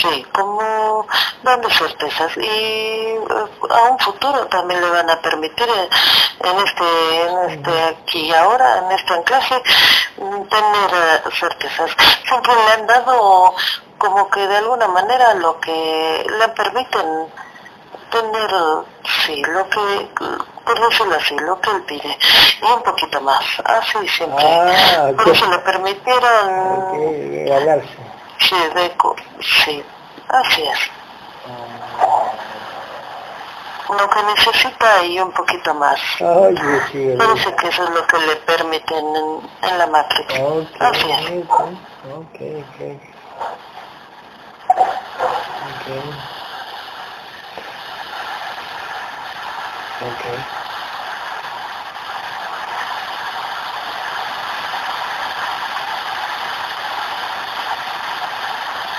sí, 0.00 0.26
como 0.32 1.06
grandes 1.42 1.76
certezas 1.76 2.38
y 2.38 2.40
eh, 2.40 3.20
a 3.68 3.90
un 3.90 3.98
futuro 3.98 4.46
también 4.46 4.80
le 4.80 4.88
van 4.88 5.10
a 5.10 5.20
permitir 5.20 5.68
eh, 5.68 5.88
en 6.40 6.58
este, 6.66 7.22
en 7.26 7.50
este 7.50 7.81
aquí 7.82 8.20
y 8.28 8.32
ahora, 8.34 8.78
en 8.78 8.92
este 8.92 9.12
anclaje, 9.14 9.62
mm, 10.18 10.42
tener 10.48 10.90
eh, 10.94 11.22
certezas. 11.38 11.90
Siempre 12.26 12.52
le 12.54 12.72
han 12.72 12.86
dado 12.86 13.54
como 13.98 14.28
que 14.30 14.46
de 14.46 14.56
alguna 14.56 14.88
manera 14.88 15.34
lo 15.34 15.58
que 15.60 16.26
le 16.38 16.48
permiten 16.48 17.28
tener, 18.10 18.50
sí, 19.24 19.42
lo 19.42 19.68
que, 19.70 20.08
por 20.64 20.88
decirlo 20.88 21.16
así, 21.16 21.34
lo 21.38 21.60
que 21.60 21.70
él 21.70 21.82
pide, 21.84 22.18
y 22.60 22.64
un 22.64 22.82
poquito 22.82 23.20
más, 23.22 23.44
así 23.64 24.06
siempre. 24.08 24.44
Ah, 24.44 25.10
Por 25.16 25.28
ok. 25.28 25.34
eso 25.34 25.50
le 25.50 25.58
permitieron, 25.60 26.78
Ok, 26.78 27.48
ganarse. 27.48 27.88
sí, 28.38 28.56
de 28.74 28.96
sí, 29.64 29.84
así 30.28 30.62
es 30.62 30.78
lo 33.88 34.08
que 34.08 34.22
necesita 34.22 35.04
y 35.04 35.18
un 35.18 35.32
poquito 35.32 35.74
más. 35.74 35.98
Ay, 36.20 36.54
Parece 37.18 37.54
que 37.56 37.68
eso 37.68 37.84
es 37.84 37.90
lo 37.90 38.06
que 38.06 38.18
le 38.18 38.36
permiten 38.36 39.04
en, 39.62 39.78
la 39.78 39.86
Matrix. 39.86 40.34
Okay, 40.38 40.76
Así 40.80 41.10
es. 41.10 41.44
Okay, 42.04 42.64
okay. 42.64 43.00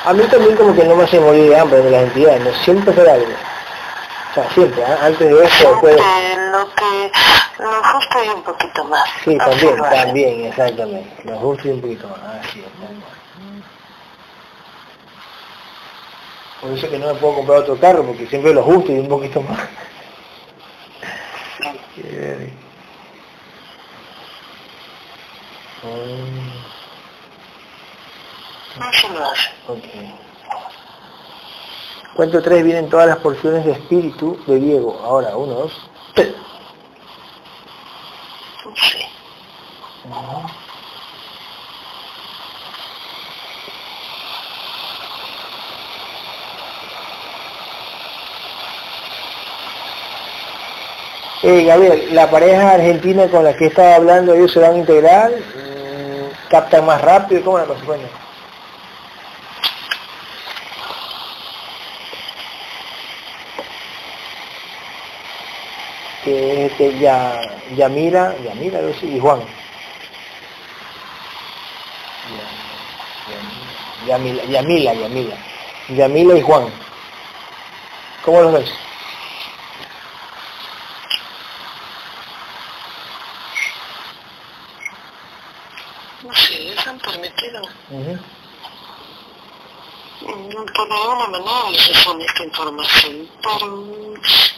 A 0.06 0.12
mí 0.12 0.22
también 0.24 0.58
como 0.58 0.76
que 0.76 0.84
no 0.84 0.96
me 0.96 1.06
hace 1.06 1.18
morir 1.18 1.50
de 1.50 1.58
hambre 1.58 1.82
de 1.82 1.90
las 1.90 2.04
entidades, 2.04 2.44
¿no? 2.44 2.54
siempre 2.66 2.94
será 2.94 3.14
algo. 3.14 3.32
O 4.34 4.36
sea, 4.36 4.50
siempre, 4.50 4.82
¿eh? 4.82 4.98
antes 5.00 5.30
de 5.30 5.46
eso, 5.46 5.70
después... 5.70 5.96
Lo 5.96 6.68
que, 6.74 7.12
lo 7.60 7.84
justo 7.84 8.24
y 8.24 8.30
un 8.30 8.42
poquito 8.42 8.84
más. 8.86 9.08
Sí, 9.24 9.38
también, 9.38 9.78
también, 9.78 10.46
exactamente. 10.46 11.24
Lo 11.24 11.38
justo 11.38 11.68
y 11.68 11.72
un 11.72 11.82
poquito 11.82 12.08
más, 12.08 12.20
así 12.40 12.60
es. 12.62 12.66
Por 16.62 16.72
eso 16.72 16.90
que 16.90 16.98
no 16.98 17.14
me 17.14 17.16
puedo 17.20 17.36
comprar 17.36 17.60
otro 17.60 17.80
carro, 17.80 18.04
porque 18.04 18.26
siempre 18.26 18.56
lo 18.56 18.64
justo 18.64 18.92
y 18.92 18.98
un 18.98 19.08
poquito 19.08 19.40
más. 19.44 19.60
Okay. 29.68 30.14
Cuento 32.16 32.43
tres 32.43 32.64
vienen 32.64 32.89
todas 32.89 33.07
las 33.07 33.18
porciones 33.18 33.66
de 33.66 33.72
espíritu 33.72 34.38
de 34.45 34.59
Diego. 34.59 34.99
Ahora, 35.03 35.36
uno, 35.36 35.53
dos, 35.53 35.89
tres. 36.14 36.36
Sí. 38.76 38.99
Eh, 51.41 51.66
Gabriel, 51.66 52.16
la 52.16 52.30
pareja 52.30 52.72
argentina 52.76 53.28
con 53.28 53.43
la 53.43 53.55
que 53.55 53.66
estaba 53.66 53.95
hablando, 53.95 54.34
ellos 54.34 54.51
se 54.53 54.59
van 54.59 54.76
a 54.76 54.78
integrar, 54.78 55.32
mm, 55.32 56.49
captan 56.49 56.86
más 56.86 57.01
rápido, 57.01 57.43
¿cómo 57.43 57.57
la 57.57 57.66
consecuencia? 57.66 58.22
Que 66.24 66.65
es 66.65 66.71
este 66.71 66.99
ya, 66.99 67.39
Yamira, 67.76 68.36
Yamira 68.43 68.80
y 69.01 69.19
Juan. 69.19 69.41
Yamila, 74.07 74.43
Yamila, 74.45 74.93
Yamila. 74.93 75.36
Yamila 75.89 76.36
y 76.36 76.41
Juan. 76.41 76.74
¿Cómo 78.24 78.41
los 78.41 78.53
ves? 78.53 78.71
No 86.24 86.34
sé, 86.34 86.59
les 86.59 86.88
han 86.88 86.99
permitido. 86.99 87.61
Uh 87.89 87.99
-huh. 87.99 88.19
De 90.24 90.30
alguna 90.30 91.28
manera 91.28 91.69
les 91.69 91.89
esta 91.89 92.43
información, 92.45 93.30
pero 93.41 93.67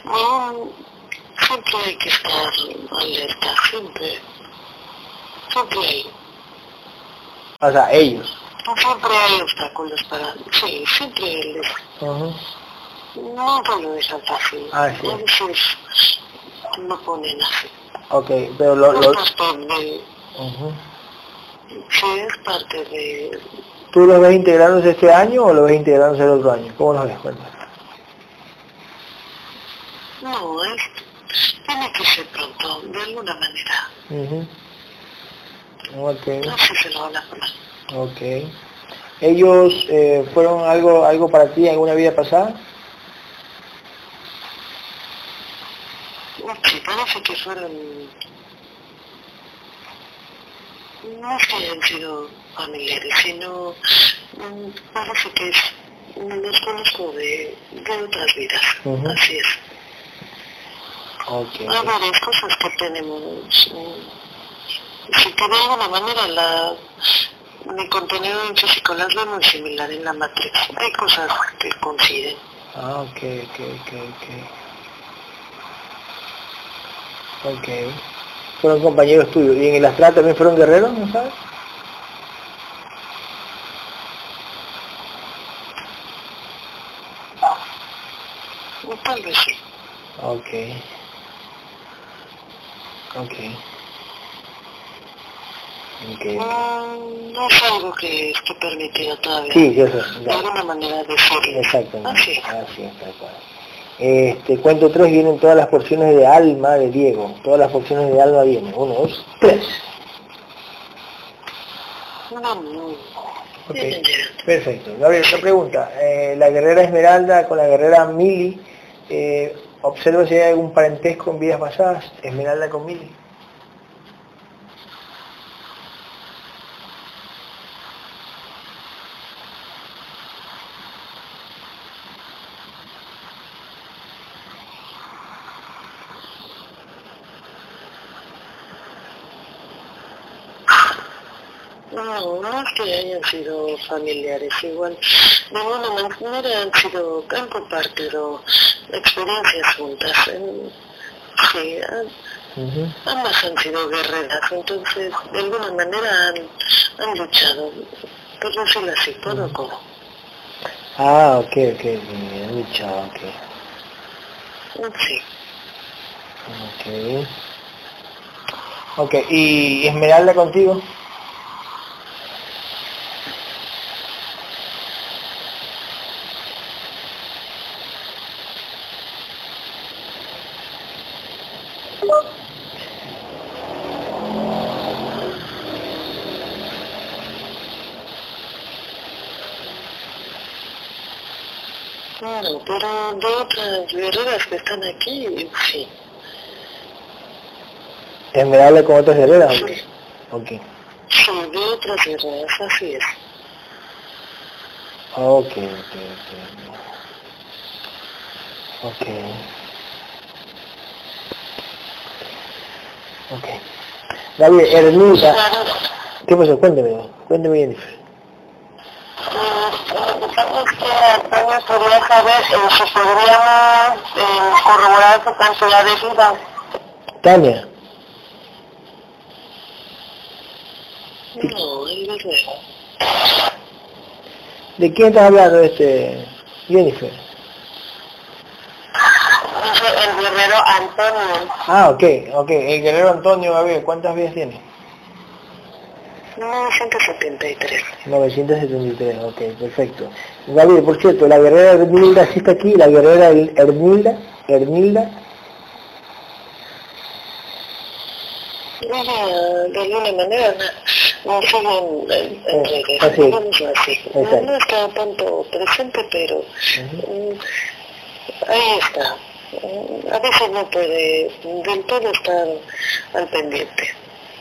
no, 0.06 0.70
siempre 1.40 1.78
hay 1.86 1.98
que 1.98 2.10
estar 2.10 2.50
alerta, 3.02 3.56
siempre, 3.70 4.20
siempre 5.52 5.80
hay. 5.80 6.12
O 7.62 7.72
sea, 7.72 7.92
ellos. 7.92 8.38
Siempre 8.78 9.12
hay 9.16 9.42
obstáculos 9.42 10.04
para, 10.10 10.34
sí, 10.52 10.84
siempre 10.98 11.26
les, 11.26 11.68
uh 12.02 12.06
-huh. 12.06 12.36
nunca 13.16 13.76
lo 13.78 13.92
dejan 13.92 14.22
fácil. 14.24 14.68
Ah, 14.72 14.90
sí. 15.00 15.08
A 15.08 15.16
veces 15.16 15.78
no 16.80 17.00
ponen 17.02 17.42
así. 17.42 17.68
Ok, 18.10 18.30
pero 18.58 18.76
lo... 18.76 18.92
lo... 18.92 19.10
Uh 19.10 19.14
-huh. 19.14 20.74
Sí, 21.90 22.06
es 22.20 22.38
parte 22.44 22.86
de... 22.86 23.40
¿Tú 23.92 24.06
lo 24.06 24.20
ves 24.20 24.36
integrándose 24.36 24.92
este 24.92 25.12
año 25.12 25.46
o 25.46 25.54
lo 25.54 25.64
ves 25.64 25.76
integrándose 25.76 26.24
el 26.24 26.30
otro 26.30 26.52
año? 26.52 26.74
¿Cómo 26.78 26.94
lo 26.94 27.06
ves? 27.06 27.18
Cuenta. 27.20 27.44
No, 30.22 30.64
es 30.64 31.05
tiene 31.66 31.92
que 31.94 32.06
ser 32.06 32.26
pronto, 32.28 32.82
de 32.82 33.02
alguna 33.02 33.34
manera. 33.36 33.90
Uh 34.10 34.16
-huh. 34.16 34.48
okay. 36.12 36.40
No 36.42 36.58
sé 36.58 36.68
si 36.68 36.84
se 36.84 36.90
lo 36.92 37.02
van 37.02 37.18
a 37.18 37.22
poner. 37.30 37.50
Ok. 37.94 38.22
¿Ellos 39.22 39.74
eh, 39.90 40.26
fueron 40.34 40.68
algo 40.68 41.06
algo 41.06 41.30
para 41.30 41.54
ti 41.54 41.66
en 41.66 41.72
alguna 41.74 41.94
vida 41.94 42.14
pasada? 42.14 42.54
Sí, 46.64 46.82
parece 46.86 47.22
que 47.22 47.36
fueron... 47.36 47.72
No 51.20 51.38
es 51.38 51.48
que 51.48 51.56
hayan 51.56 51.82
sido 51.84 52.30
familiares, 52.56 53.14
sino 53.22 53.76
mm, 54.38 54.70
parece 54.92 55.30
que 55.32 55.50
es, 55.50 55.58
los 56.16 56.60
conozco 56.62 57.12
de, 57.12 57.56
de 57.72 58.04
otras 58.04 58.36
vidas, 58.36 58.62
uh 58.86 58.98
-huh. 58.98 59.14
así 59.14 59.38
es. 59.38 59.75
Okay. 61.28 61.68
Hay 61.68 61.86
varias 61.86 62.20
cosas 62.20 62.56
que 62.58 62.70
tenemos. 62.78 63.72
Si 65.14 65.32
que 65.34 65.48
de 65.48 65.56
alguna 65.56 65.88
manera 65.88 66.28
la, 66.28 66.76
mi 67.74 67.88
contenido 67.90 68.42
en 68.48 68.56
físico 68.56 68.94
las 68.94 69.14
veo 69.14 69.26
muy 69.26 69.44
similar 69.44 69.92
en 69.92 70.04
la 70.04 70.14
matriz. 70.14 70.52
Hay 70.78 70.92
cosas 70.94 71.32
que 71.60 71.70
coinciden. 71.80 72.38
Ah, 72.76 73.02
ok, 73.02 73.18
ok, 73.44 73.60
ok, 73.60 73.94
ok. 74.12 74.26
Ok. 77.58 77.68
Fueron 78.62 78.82
compañeros 78.82 79.32
tuyos. 79.32 79.56
¿Y 79.56 79.70
en 79.70 79.76
el 79.76 79.86
astral 79.86 80.14
también 80.14 80.36
fueron 80.36 80.56
guerreros, 80.56 80.92
no 80.92 81.12
sabes? 81.12 81.34
Tal 89.04 89.22
vez 89.22 89.38
sí. 89.38 89.52
Ok. 90.22 90.50
Ok. 93.18 93.34
Okay. 96.16 96.36
No, 96.36 96.98
no 97.34 97.48
es 97.50 97.64
algo 97.64 97.94
que 97.94 98.32
esté 98.32 98.54
permitido 98.56 99.18
todavía. 99.18 99.54
Sí, 99.54 99.74
yo 99.74 99.88
sé. 99.88 100.20
De 100.20 100.32
alguna 100.32 100.64
manera 100.64 101.04
de 101.04 101.18
ser. 101.18 101.58
Exactamente. 101.58 102.10
Así. 102.10 102.42
Así 102.44 102.84
es, 102.84 103.00
tal 103.00 103.14
cual. 103.14 103.34
Este, 103.98 104.58
cuento 104.58 104.92
tres 104.92 105.10
vienen 105.10 105.40
todas 105.40 105.56
las 105.56 105.68
porciones 105.68 106.16
de 106.16 106.28
alma 106.28 106.76
de 106.76 106.90
Diego. 106.90 107.34
Todas 107.44 107.60
las 107.60 107.72
porciones 107.72 108.12
de 108.12 108.22
alma 108.22 108.44
vienen. 108.44 108.74
Uno, 108.76 108.94
dos, 108.94 109.26
tres. 109.40 109.66
No, 112.32 112.42
no. 112.56 112.88
Ok, 113.68 113.78
perfecto. 114.46 114.92
Gabriel, 115.00 115.24
otra 115.26 115.40
pregunta. 115.40 115.92
Eh, 116.00 116.36
la 116.38 116.50
guerrera 116.50 116.84
Esmeralda 116.84 117.48
con 117.48 117.58
la 117.58 117.68
guerrera 117.68 118.06
Mili, 118.06 118.60
eh, 119.10 119.56
observo 119.86 120.26
si 120.26 120.36
hay 120.36 120.52
algún 120.52 120.74
parentesco 120.74 121.32
en 121.32 121.40
vidas 121.40 121.60
pasadas. 121.60 122.12
Esmeralda 122.24 122.70
con 122.70 122.86
Mili. 122.86 123.12
No, 141.92 142.42
no 142.42 142.62
es 142.62 142.66
que 142.76 142.84
hayan 142.84 143.24
sido 143.24 143.78
familiares, 143.88 144.52
igual 144.64 144.98
de 145.52 145.58
alguna 145.58 146.10
manera 146.20 146.62
han 146.64 146.74
sido, 146.74 147.24
han 147.30 147.48
compartido 147.48 148.42
experiencias 148.92 149.76
juntas. 149.76 150.28
En, 150.28 150.72
sí, 151.52 151.78
han, 151.90 152.06
uh 152.64 152.72
-huh. 152.72 152.94
ambas 153.06 153.44
han 153.44 153.58
sido 153.58 153.90
guerreras, 153.90 154.52
entonces 154.52 155.14
de 155.32 155.40
alguna 155.40 155.72
manera 155.72 156.28
han, 156.28 156.36
han 157.00 157.18
luchado, 157.18 157.72
por 158.42 158.56
decirlo 158.56 158.94
así, 158.98 159.12
por 159.24 159.34
uh 159.34 159.48
-huh. 159.48 159.78
Ah, 160.98 161.40
ok, 161.40 161.52
ok, 161.76 161.86
han 161.86 162.56
luchado, 162.56 163.10
ok. 163.10 163.20
Sí. 164.98 165.22
Ok. 166.48 167.28
Ok, 168.98 169.14
¿y 169.30 169.88
Esmeralda 169.88 170.34
contigo? 170.34 170.82
Claro, 192.20 192.62
pero 192.66 193.14
de 193.86 194.05
guerreras 194.16 194.46
que 194.48 194.56
están 194.56 194.84
aquí, 194.84 195.50
sí. 195.72 195.88
¿Esmeralda 198.34 198.84
con 198.84 198.98
otras 198.98 199.18
guerreras? 199.18 199.56
Sí. 199.56 199.82
Ok. 200.32 200.48
Sí, 201.10 201.32
de 201.52 201.58
otras 201.58 202.06
guerreras, 202.06 202.62
así 202.62 202.96
es. 202.96 203.04
Ok, 205.18 205.48
ok, 205.48 205.56
ok. 205.56 206.36
Ok. 208.84 209.08
Ok. 213.32 213.46
David, 214.38 214.66
Ermita. 214.66 215.36
¿Qué 216.28 216.36
pasó? 216.36 216.60
Cuénteme, 216.60 217.10
cuénteme 217.28 217.58
Jennifer. 217.60 217.96
Lo 219.94 220.28
que 220.28 220.36
pasa 220.36 220.64
es 220.64 220.78
que 220.78 220.86
Antonio 221.14 221.60
podría 221.68 222.08
saber 222.08 222.44
si 222.44 222.84
podríamos 222.94 224.00
eh, 224.16 224.54
corroborar 224.64 225.24
su 225.24 225.36
cantidad 225.36 225.84
de 225.86 225.96
vida. 225.96 226.34
Tania. 227.22 227.68
¿De 234.78 234.94
quién 234.94 235.08
estás 235.10 235.24
hablando, 235.28 235.60
este, 235.60 236.28
Jennifer? 236.68 237.12
Dice 239.64 239.86
el 240.04 240.16
guerrero 240.22 240.56
Antonio. 240.66 241.54
Ah, 241.68 241.90
ok, 241.90 242.04
ok. 242.34 242.50
El 242.52 242.82
guerrero 242.82 243.12
Antonio 243.12 243.54
Gabriel, 243.54 243.84
¿cuántas 243.84 244.16
vidas 244.16 244.34
tiene? 244.34 244.75
973. 246.38 247.84
973, 248.08 249.18
ok, 249.24 249.42
perfecto. 249.60 250.10
Gabriel, 250.48 250.84
por 250.84 251.00
cierto, 251.02 251.28
la 251.28 251.40
guerrera 251.40 251.72
Hermilda 251.74 252.26
sí 252.28 252.40
está 252.40 252.52
aquí, 252.52 252.74
la 252.74 252.88
guerrera 252.88 253.30
Hermilda, 253.30 254.18
Hermilda, 254.48 255.12
de 258.82 259.82
alguna 259.82 260.12
manera, 260.12 260.54
no 261.26 261.42
siguen 261.42 261.66
en, 262.10 262.40
en 262.48 262.66
Eh, 262.66 262.98
así. 263.02 263.22
digámoslo 263.22 263.72
así. 263.76 263.92
Exacto. 263.92 264.42
No 264.42 264.58
está 264.58 264.88
tanto 264.90 265.46
presente, 265.52 266.00
pero 266.12 266.38
mm, 266.40 267.34
ahí 268.48 268.80
está. 268.80 269.16
Mm, 269.62 270.14
A 270.14 270.20
veces 270.20 270.50
no 270.52 270.70
puede 270.70 271.32
del 271.66 271.84
todo 271.86 272.12
estar 272.12 272.48
al 273.14 273.28
pendiente. 273.30 273.84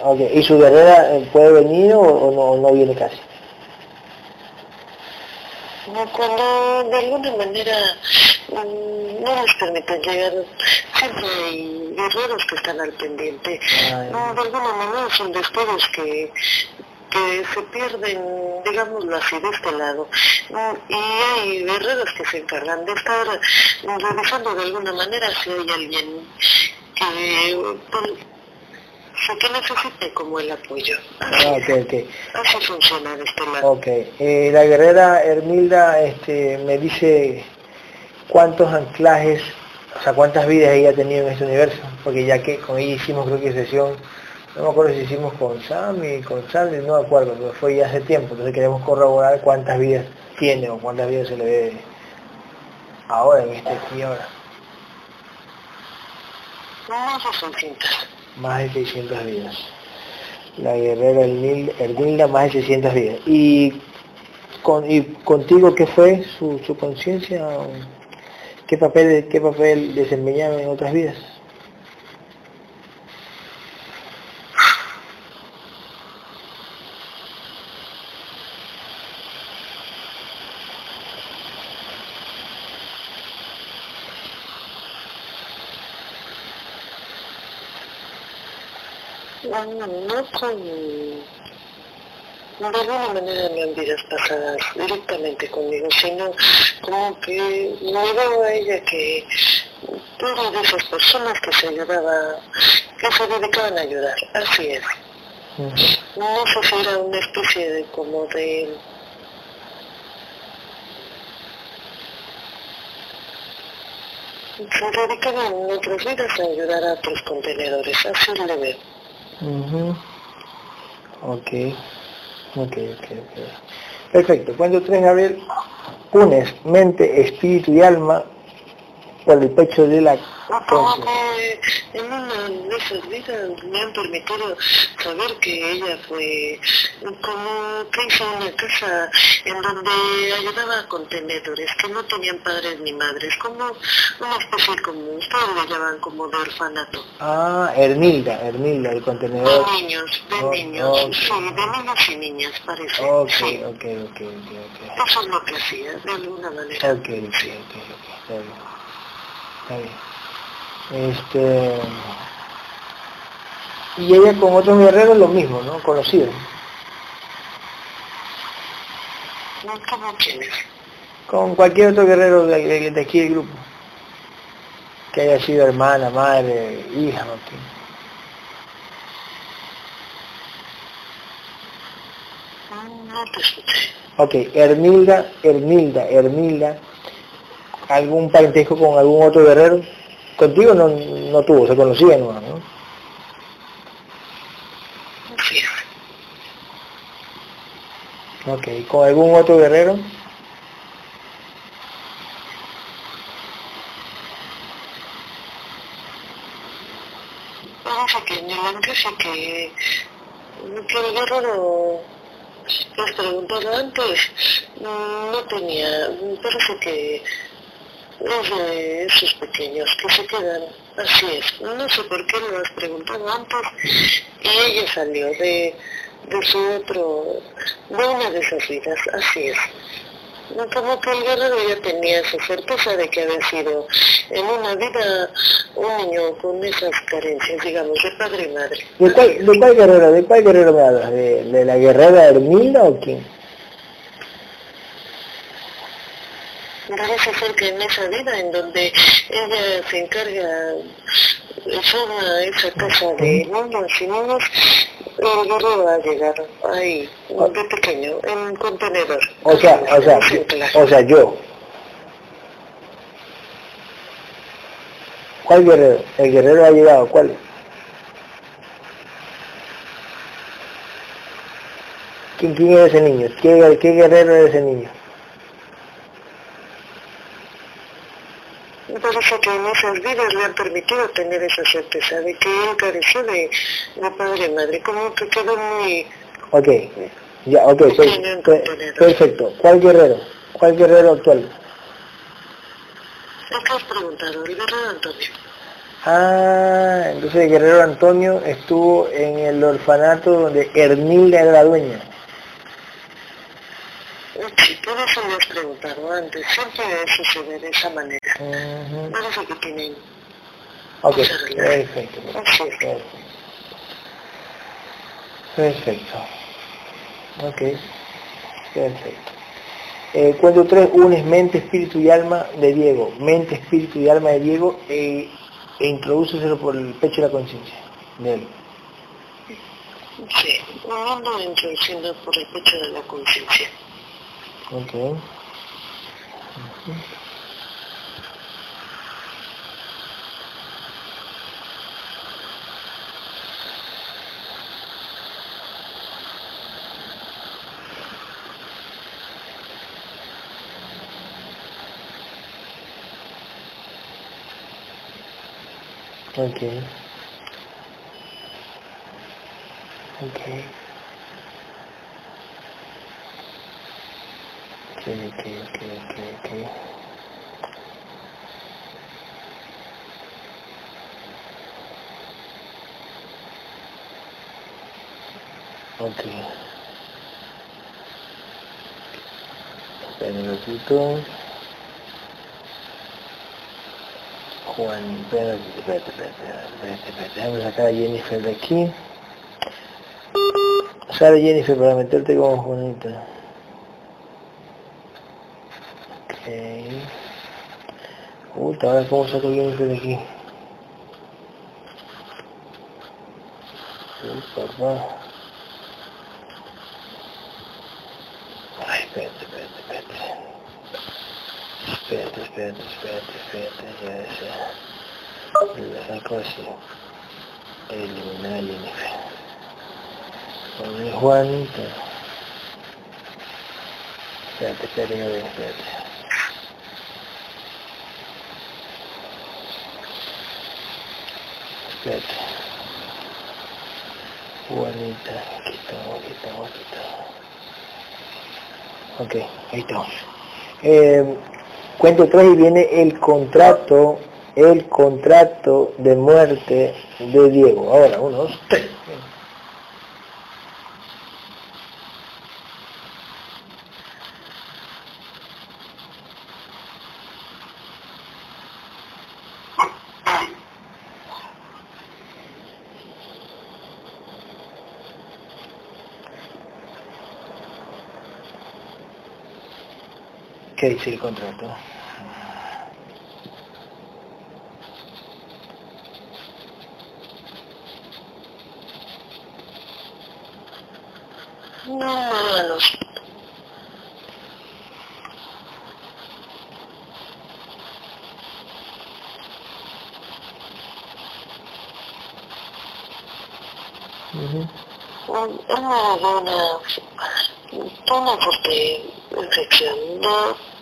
Ok. 0.00 0.20
¿Y 0.32 0.42
su 0.42 0.58
guerrera 0.58 1.16
eh, 1.16 1.28
puede 1.32 1.52
venir 1.52 1.92
o, 1.94 2.00
o 2.00 2.32
no, 2.32 2.40
o 2.40 2.56
no 2.58 2.72
viene 2.72 2.94
casi? 2.94 3.18
Cuando 6.12 6.88
de 6.90 6.96
alguna 6.96 7.36
manera 7.36 7.76
mm, 8.48 9.22
no 9.22 9.42
les 9.42 9.54
permiten 9.60 10.02
llegar, 10.02 10.32
siempre 10.98 11.26
hay 11.26 11.94
guerreros 11.94 12.44
que 12.46 12.56
están 12.56 12.80
al 12.80 12.92
pendiente. 12.94 13.60
No, 14.10 14.34
de 14.34 14.40
alguna 14.40 14.72
manera 14.72 15.08
son 15.14 15.32
destellos 15.32 15.88
que, 15.94 16.32
que 17.10 17.44
se 17.54 17.62
pierden, 17.62 18.62
digámoslo 18.64 19.16
así, 19.16 19.38
de 19.38 19.48
este 19.50 19.72
lado. 19.72 20.08
Y 20.88 20.94
hay 20.94 21.64
guerreros 21.64 22.12
que 22.16 22.24
se 22.24 22.38
encargan 22.38 22.84
de 22.84 22.92
estar 22.92 23.26
revisando 23.82 24.54
de 24.54 24.62
alguna 24.62 24.92
manera 24.92 25.28
si 25.42 25.50
hay 25.50 25.70
alguien 25.70 26.28
que, 26.94 28.33
por- 29.26 29.38
que 29.38 29.48
necesite 29.50 30.12
como 30.12 30.40
el 30.40 30.50
apoyo. 30.50 30.96
Ah, 31.20 31.52
ok, 31.52 31.70
ok. 31.84 31.94
Así 32.34 32.66
funciona 32.66 33.16
de 33.16 33.24
este 33.24 33.46
lado. 33.46 33.72
Ok, 33.72 33.86
eh, 33.86 34.50
la 34.52 34.64
guerrera 34.64 35.22
Hermilda 35.22 36.00
este, 36.00 36.58
me 36.58 36.78
dice 36.78 37.44
cuántos 38.28 38.72
anclajes, 38.72 39.42
o 39.98 40.02
sea, 40.02 40.12
cuántas 40.12 40.46
vidas 40.46 40.72
ella 40.72 40.90
ha 40.90 40.94
tenido 40.94 41.26
en 41.26 41.32
este 41.32 41.44
universo, 41.44 41.78
porque 42.02 42.24
ya 42.24 42.42
que 42.42 42.58
con 42.58 42.78
ella 42.78 42.94
hicimos 42.94 43.26
creo 43.26 43.40
que 43.40 43.52
sesión, 43.52 43.96
no 44.56 44.62
me 44.64 44.70
acuerdo 44.70 44.92
si 44.94 45.00
hicimos 45.00 45.32
con 45.34 45.60
Sammy, 45.62 46.22
con 46.22 46.48
Sandy, 46.50 46.78
no 46.86 47.00
me 47.00 47.06
acuerdo, 47.06 47.34
pero 47.34 47.52
fue 47.54 47.76
ya 47.76 47.86
hace 47.86 48.00
tiempo, 48.00 48.30
entonces 48.32 48.54
queremos 48.54 48.82
corroborar 48.84 49.40
cuántas 49.40 49.78
vidas 49.78 50.06
tiene 50.38 50.68
o 50.70 50.78
cuántas 50.78 51.08
vidas 51.08 51.28
se 51.28 51.36
le 51.36 51.44
ve 51.44 51.72
ahora, 53.08 53.42
en 53.44 53.54
este 53.54 53.68
aquí 53.70 53.98
y 53.98 54.02
ahora. 54.02 54.28
No 56.88 57.20
son 57.32 57.54
cintas. 57.54 58.08
Más 58.36 58.62
de 58.62 58.70
600 58.70 59.26
vidas. 59.26 59.56
La 60.58 60.76
guerrera 60.76 61.22
Hermilda, 61.78 62.26
más 62.28 62.44
de 62.46 62.60
600 62.60 62.94
vidas. 62.94 63.16
¿Y, 63.26 63.72
con, 64.62 64.90
y 64.90 65.02
contigo 65.24 65.74
qué 65.74 65.86
fue 65.86 66.24
su, 66.38 66.58
su 66.66 66.76
conciencia? 66.76 67.46
¿Qué 68.66 68.78
papel, 68.78 69.28
¿Qué 69.28 69.40
papel 69.40 69.94
desempeñaba 69.94 70.60
en 70.60 70.68
otras 70.68 70.92
vidas? 70.92 71.33
No, 89.74 89.86
no 89.88 90.30
con... 90.38 90.62
De 92.60 92.66
alguna 92.66 93.08
manera 93.08 93.48
no 93.48 93.56
en 93.56 93.74
vidas 93.74 94.00
pasadas 94.08 94.56
directamente 94.76 95.50
conmigo, 95.50 95.88
sino 95.90 96.30
como 96.82 97.20
que 97.20 97.74
me 97.82 98.12
veo 98.12 98.44
a 98.44 98.52
ella 98.52 98.80
que 98.84 99.26
de 100.20 100.60
esas 100.62 100.84
personas 100.84 101.40
que 101.40 101.52
se 101.52 101.68
ayudaba, 101.68 102.40
que 103.00 103.10
se 103.10 103.26
dedicaban 103.26 103.76
a 103.76 103.80
ayudar, 103.80 104.14
así 104.34 104.68
es. 104.68 104.84
No 106.16 106.46
sé 106.46 106.68
si 106.68 106.80
era 106.80 106.98
una 106.98 107.18
especie 107.18 107.72
de 107.72 107.84
como 107.86 108.26
de... 108.26 108.76
Se 114.56 115.00
dedicaban 115.00 115.46
en 115.46 115.72
otras 115.72 116.04
vidas 116.04 116.38
a 116.38 116.42
ayudar 116.44 116.84
a 116.84 116.92
otros 116.92 117.20
contenedores, 117.22 118.06
así 118.06 118.32
le 118.32 118.56
veo. 118.56 118.93
Ujú. 119.40 119.96
Ok, 121.22 121.48
ok, 122.56 122.76
ok, 122.94 123.06
ok. 123.22 123.38
Perfecto, 124.12 124.56
cuando 124.56 124.82
tres, 124.82 125.02
Gabriel, 125.02 125.42
unes 126.12 126.54
mente, 126.64 127.20
espíritu 127.22 127.72
y 127.72 127.80
alma 127.82 128.24
por 129.24 129.42
el 129.42 129.50
pecho 129.50 129.86
de 129.86 130.00
la 130.00 130.16
conciencia. 130.68 131.04
que 131.92 131.98
en 131.98 132.06
una 132.06 132.48
de 132.48 132.76
esas 132.76 133.08
vidas 133.08 133.62
me 133.64 133.80
han 133.80 133.92
permitido 133.92 134.56
saber 135.02 135.34
que 135.40 135.72
ella 135.72 135.98
fue 136.08 136.60
como 137.22 137.90
que 137.90 138.06
hizo 138.06 138.24
una 138.36 138.50
casa 138.52 139.10
en 139.44 139.62
donde 139.62 139.90
ayudaba 140.38 140.80
a 140.80 140.88
contenedores 140.88 141.70
que 141.76 141.88
no 141.88 142.04
tenían 142.04 142.38
padres 142.38 142.78
ni 142.80 142.92
madres, 142.92 143.34
como 143.38 143.56
una 144.20 144.36
especie 144.36 144.82
como 144.82 145.00
ustedes 145.16 145.48
le 145.54 145.68
llaman 145.74 145.98
como 146.00 146.28
de 146.28 146.36
orfanato. 146.36 147.04
Ah, 147.20 147.72
Hermilda, 147.76 148.40
Hermilda, 148.46 148.90
el 148.90 148.98
De 148.98 149.02
contenedor. 149.02 149.72
niños, 149.72 150.22
de 150.28 150.34
Oh, 150.44 150.50
niños, 150.52 150.98
ok. 151.06 151.14
sí, 151.14 151.32
de 151.32 151.66
niños 151.78 152.08
y 152.10 152.16
niñas 152.16 152.52
parece. 152.66 153.02
Ok, 153.04 153.30
sí. 153.30 153.60
ok, 153.64 153.84
ok, 154.10 154.20
ok, 154.20 155.08
Eso 155.08 155.20
es 155.20 155.26
lo 155.28 155.44
que 155.44 155.56
hacía, 155.56 155.92
de 155.94 156.12
alguna 156.12 156.50
manera. 156.50 156.92
ok. 156.92 156.98
Ok, 156.98 157.08
ok, 157.08 157.44
ok, 157.60 158.30
ok, 158.30 158.73
está 159.64 159.76
bien. 159.78 161.10
Este... 161.10 161.80
Y 163.96 164.12
ella 164.14 164.34
con 164.40 164.54
otros 164.54 164.78
guerreros 164.78 165.16
lo 165.16 165.28
mismo, 165.28 165.62
¿no? 165.62 165.80
Conocidos. 165.82 166.34
Con 171.26 171.54
cualquier 171.54 171.88
otro 171.92 172.04
guerrero 172.06 172.46
de, 172.46 172.90
de- 172.90 173.00
aquí 173.00 173.20
del 173.20 173.30
grupo. 173.30 173.54
Que 175.12 175.20
haya 175.22 175.40
sido 175.44 175.66
hermana, 175.66 176.10
madre, 176.10 176.84
hija, 176.96 177.24
¿no? 177.24 177.34
Ok, 184.16 184.34
Hermilda, 184.54 185.32
Hermilda, 185.42 186.04
Hermilda, 186.08 186.78
¿algún 187.88 188.30
parentesco 188.30 188.76
con 188.76 188.98
algún 188.98 189.26
otro 189.26 189.44
guerrero? 189.44 189.80
Contigo 190.36 190.74
no, 190.74 190.88
no 190.88 191.42
tuvo, 191.42 191.66
se 191.66 191.76
conocían 191.76 192.20
¿no? 192.20 192.60
Sí. 195.48 195.60
Ok, 198.46 198.86
¿con 198.88 199.06
algún 199.06 199.34
otro 199.34 199.58
guerrero? 199.58 199.98
Parece 207.84 208.24
que 208.26 208.38
en 208.40 208.50
el 208.50 208.58
anuncio 208.58 209.16
que, 209.18 209.72
el 210.64 211.14
guerrero 211.14 212.00
has 212.98 213.12
preguntado 213.12 213.76
antes 213.76 214.32
no 214.80 215.44
tenía, 215.48 216.08
parece 216.42 216.78
que 216.80 217.22
es 218.26 218.50
de 218.50 219.04
esos 219.04 219.34
pequeños 219.34 219.88
que 220.00 220.14
se 220.14 220.26
quedan, 220.26 220.62
así 220.96 221.26
es, 221.38 221.60
no 221.60 221.88
sé 221.88 222.02
por 222.04 222.26
qué 222.26 222.38
lo 222.40 222.58
has 222.58 222.70
preguntado 222.72 223.28
antes 223.28 223.60
y 224.42 224.48
ella 224.70 224.92
salió 224.94 225.26
de, 225.26 225.74
de 226.28 226.46
su 226.46 226.58
otro, 226.58 227.40
de 227.90 227.96
una 228.06 228.30
de 228.30 228.38
esas 228.40 228.68
vidas, 228.68 228.98
así 229.12 229.48
es. 229.48 229.58
como 230.72 231.00
que 231.00 231.10
el 231.10 231.22
guerrero 231.24 231.56
ya 231.68 231.76
tenía 231.82 232.20
esa 232.20 232.38
certeza 232.46 232.96
de 232.96 233.08
que 233.08 233.22
había 233.22 233.40
sido 233.48 233.86
en 234.30 234.44
una 234.46 234.74
vida 234.74 235.30
un 235.74 235.96
niño 235.98 236.36
con 236.40 236.62
esas 236.64 236.92
carencias, 237.06 237.62
digamos, 237.64 237.98
de 238.02 238.10
padre 238.18 238.44
y 238.44 238.54
madre. 238.54 238.86
¿De 238.98 239.12
cuál, 239.12 239.46
de 239.46 239.58
cuál 239.58 239.76
guerrero? 239.76 240.12
¿De 240.12 240.24
cuál 240.24 240.44
guerrero 240.44 240.72
me 240.72 240.82
hablas? 240.82 241.10
¿De, 241.10 241.44
de 241.44 241.64
la 241.64 241.76
guerrera 241.76 242.28
Hermila 242.28 242.84
o 242.84 243.00
quién? 243.00 243.33
Parece 246.96 247.34
ser 247.34 247.54
que 247.56 247.68
en 247.68 247.82
esa 247.82 248.06
vida 248.08 248.38
en 248.38 248.52
donde 248.52 248.92
ella 249.30 249.88
se 249.90 249.98
encarga 249.98 250.74
forma 251.82 252.44
esa 252.44 252.70
casa 252.72 253.12
de 253.14 253.44
niños 253.46 254.00
y 254.00 254.06
niños, 254.06 254.44
el 255.18 255.48
guerrero 255.48 255.84
va 255.84 255.94
a 255.94 255.98
llegar 255.98 256.34
ahí, 256.72 257.08
de 257.28 257.64
pequeño, 257.64 258.18
en 258.22 258.56
contenedor. 258.56 259.20
O 259.42 259.56
sea, 259.56 259.82
o 259.96 260.02
sea, 260.02 260.18
o 260.74 260.88
sea, 260.88 261.00
yo. 261.00 261.36
¿Cuál 265.44 265.64
guerrero? 265.64 266.04
El 266.18 266.32
guerrero 266.32 266.64
ha 266.64 266.70
llegado, 266.70 267.06
¿cuál? 267.08 267.36
¿Quién, 272.38 272.54
quién 272.54 272.72
es 272.72 272.86
ese 272.86 273.00
niño? 273.00 273.28
¿Qué, 273.40 273.78
qué 273.80 273.90
guerrero 273.92 274.36
es 274.36 274.50
ese 274.50 274.60
niño? 274.60 274.90
Parece 279.00 279.40
que 279.40 279.54
en 279.54 279.66
esas 279.66 279.94
vidas 279.94 280.34
le 280.34 280.44
han 280.44 280.54
permitido 280.54 281.08
tener 281.10 281.42
esa 281.42 281.64
certeza 281.64 282.20
de 282.20 282.34
que 282.34 282.48
él 282.48 282.76
careció 282.76 283.22
de 283.24 283.50
la 283.96 284.10
padre 284.10 284.46
y 284.46 284.50
madre, 284.50 284.80
como 284.82 285.14
que 285.14 285.28
quedó 285.28 285.56
muy... 285.56 286.06
Ok, 286.50 286.68
ya, 287.46 287.64
ok, 287.66 287.82
perfecto. 288.98 289.52
¿Cuál 289.58 289.80
guerrero? 289.80 290.16
¿Cuál 290.52 290.76
guerrero 290.76 291.12
actual? 291.12 291.50
¿Qué 293.48 293.72
has 293.72 293.82
preguntado? 293.84 294.44
El 294.44 294.56
guerrero 294.56 294.88
Antonio. 294.90 295.30
Ah, 296.06 297.02
entonces 297.12 297.42
el 297.42 297.50
guerrero 297.50 297.82
Antonio 297.82 298.42
estuvo 298.44 299.08
en 299.08 299.38
el 299.38 299.64
orfanato 299.64 300.30
donde 300.32 300.70
Hermilda 300.74 301.40
era 301.40 301.52
la 301.52 301.64
dueña. 301.64 302.00
Eso 304.34 305.20
me 305.28 305.34
has 305.34 305.46
preguntado 305.46 306.12
antes. 306.12 306.44
Siempre 306.48 306.84
sucede 307.16 307.58
de 307.60 307.68
esa 307.68 307.90
manera. 307.90 308.34
Uh 308.40 309.10
-huh. 309.10 309.46
que 309.46 309.54
tienen. 309.56 309.94
Ok, 311.02 311.16
perfecto. 311.56 312.20
Perfecto. 312.32 313.02
Perfecto. 315.54 316.18
Ok, 317.42 317.62
perfecto. 318.74 319.32
Eh, 320.14 320.36
cuento 320.40 320.64
3, 320.64 320.88
unes 320.92 321.24
mente, 321.24 321.58
espíritu 321.58 321.98
y 322.00 322.10
alma 322.10 322.46
de 322.58 322.72
Diego. 322.72 323.12
Mente, 323.18 323.56
espíritu 323.56 323.98
y 323.98 324.08
alma 324.08 324.30
de 324.30 324.40
Diego 324.40 324.80
eh, 324.88 325.28
e 325.78 325.86
introduceselo 325.86 326.58
por 326.58 326.76
el 326.76 326.94
pecho 326.94 327.20
de 327.20 327.26
la 327.28 327.32
conciencia 327.32 327.74
de 328.18 328.34
él. 328.34 328.48
Sí, 330.40 330.58
ando 330.90 331.40
introduciendo 331.40 332.14
por 332.24 332.36
el 332.38 332.46
pecho 332.46 332.76
de 332.78 332.88
la 332.90 333.00
conciencia. 333.02 333.68
Ok. 334.70 334.94
Uh 336.56 336.70
-huh. 336.84 337.02
Okay. 356.36 356.90
Okay. 360.22 360.83
Okay, 365.04 365.28
okay, 365.28 365.60
okay, 365.60 365.90
okay, 366.00 366.28
okay. 366.40 366.64
Okay. 376.00 376.40
Espera 380.08 380.32
un 380.40 380.48
ratito. 380.48 381.20
Juan, 384.72 385.20
espérate, 385.20 385.60
espérate, 385.76 386.10
espérate, 386.10 386.32
espérate, 386.32 387.08
espérate, 387.10 387.34
déjame 387.34 387.62
sacar 387.62 387.86
a 387.88 387.92
Jennifer 387.92 388.40
de 388.40 388.50
aquí. 388.52 388.90
Sale 391.10 391.42
Jennifer 391.42 391.76
para 391.76 391.94
meterte 391.94 392.34
como 392.34 392.56
Juanita. 392.56 393.33
Puta, 398.54 398.86
ahora 398.86 399.08
cómo 399.08 399.26
saco 399.26 399.48
a 399.48 399.50
Jennifer 399.50 399.88
de 399.88 399.96
aquí. 399.96 400.18
Uy, 404.22 404.44
papá. 404.54 404.90
Ay, 408.86 409.00
espérate, 409.04 409.44
espérate, 409.44 409.78
espérate. 409.80 410.16
Espérate, 411.92 412.40
espérate, 412.42 412.82
espérate, 412.82 413.32
espérate, 413.38 413.84
ya 414.02 414.12
sé. 414.36 414.48
La 415.94 416.00
saco 416.06 416.36
así. 416.36 416.64
Eliminar 417.88 418.52
a 418.52 418.56
Jennifer. 418.56 419.12
Poner 420.76 421.12
Juanita. 421.14 421.84
Espérate, 424.52 424.84
espérate, 424.84 425.38
espérate. 425.38 426.03
Juanita, 432.04 432.20
aquí 435.58 435.72
estamos, 435.72 436.18
aquí 436.18 436.32
estamos, 436.32 436.68
aquí. 436.68 436.80
Ok, 439.20 439.34
ahí 439.72 439.80
estamos. 439.80 440.08
Eh, 440.82 441.34
cuento 441.96 442.28
3 442.28 442.44
y 442.44 442.56
viene 442.56 443.00
el 443.00 443.18
contrato, 443.18 444.18
el 444.54 444.86
contrato 444.88 445.94
de 445.96 446.14
muerte 446.14 446.94
de 447.20 447.50
Diego. 447.50 447.90
Ahora, 447.90 448.20
uno, 448.20 448.36
dos, 448.36 448.60
tres. 448.68 448.93
¿Qué 470.84 470.90
dice 470.90 471.14
el 471.14 471.18
contrato? 471.18 471.74
No, 481.86 482.68
no. 482.68 482.76
Ujú. 494.34 494.68
Una, 495.28 496.14
una, 496.14 496.78
una 498.12 498.36
fuerte 498.36 499.14
infección, 499.34 500.20
no, 500.20 500.73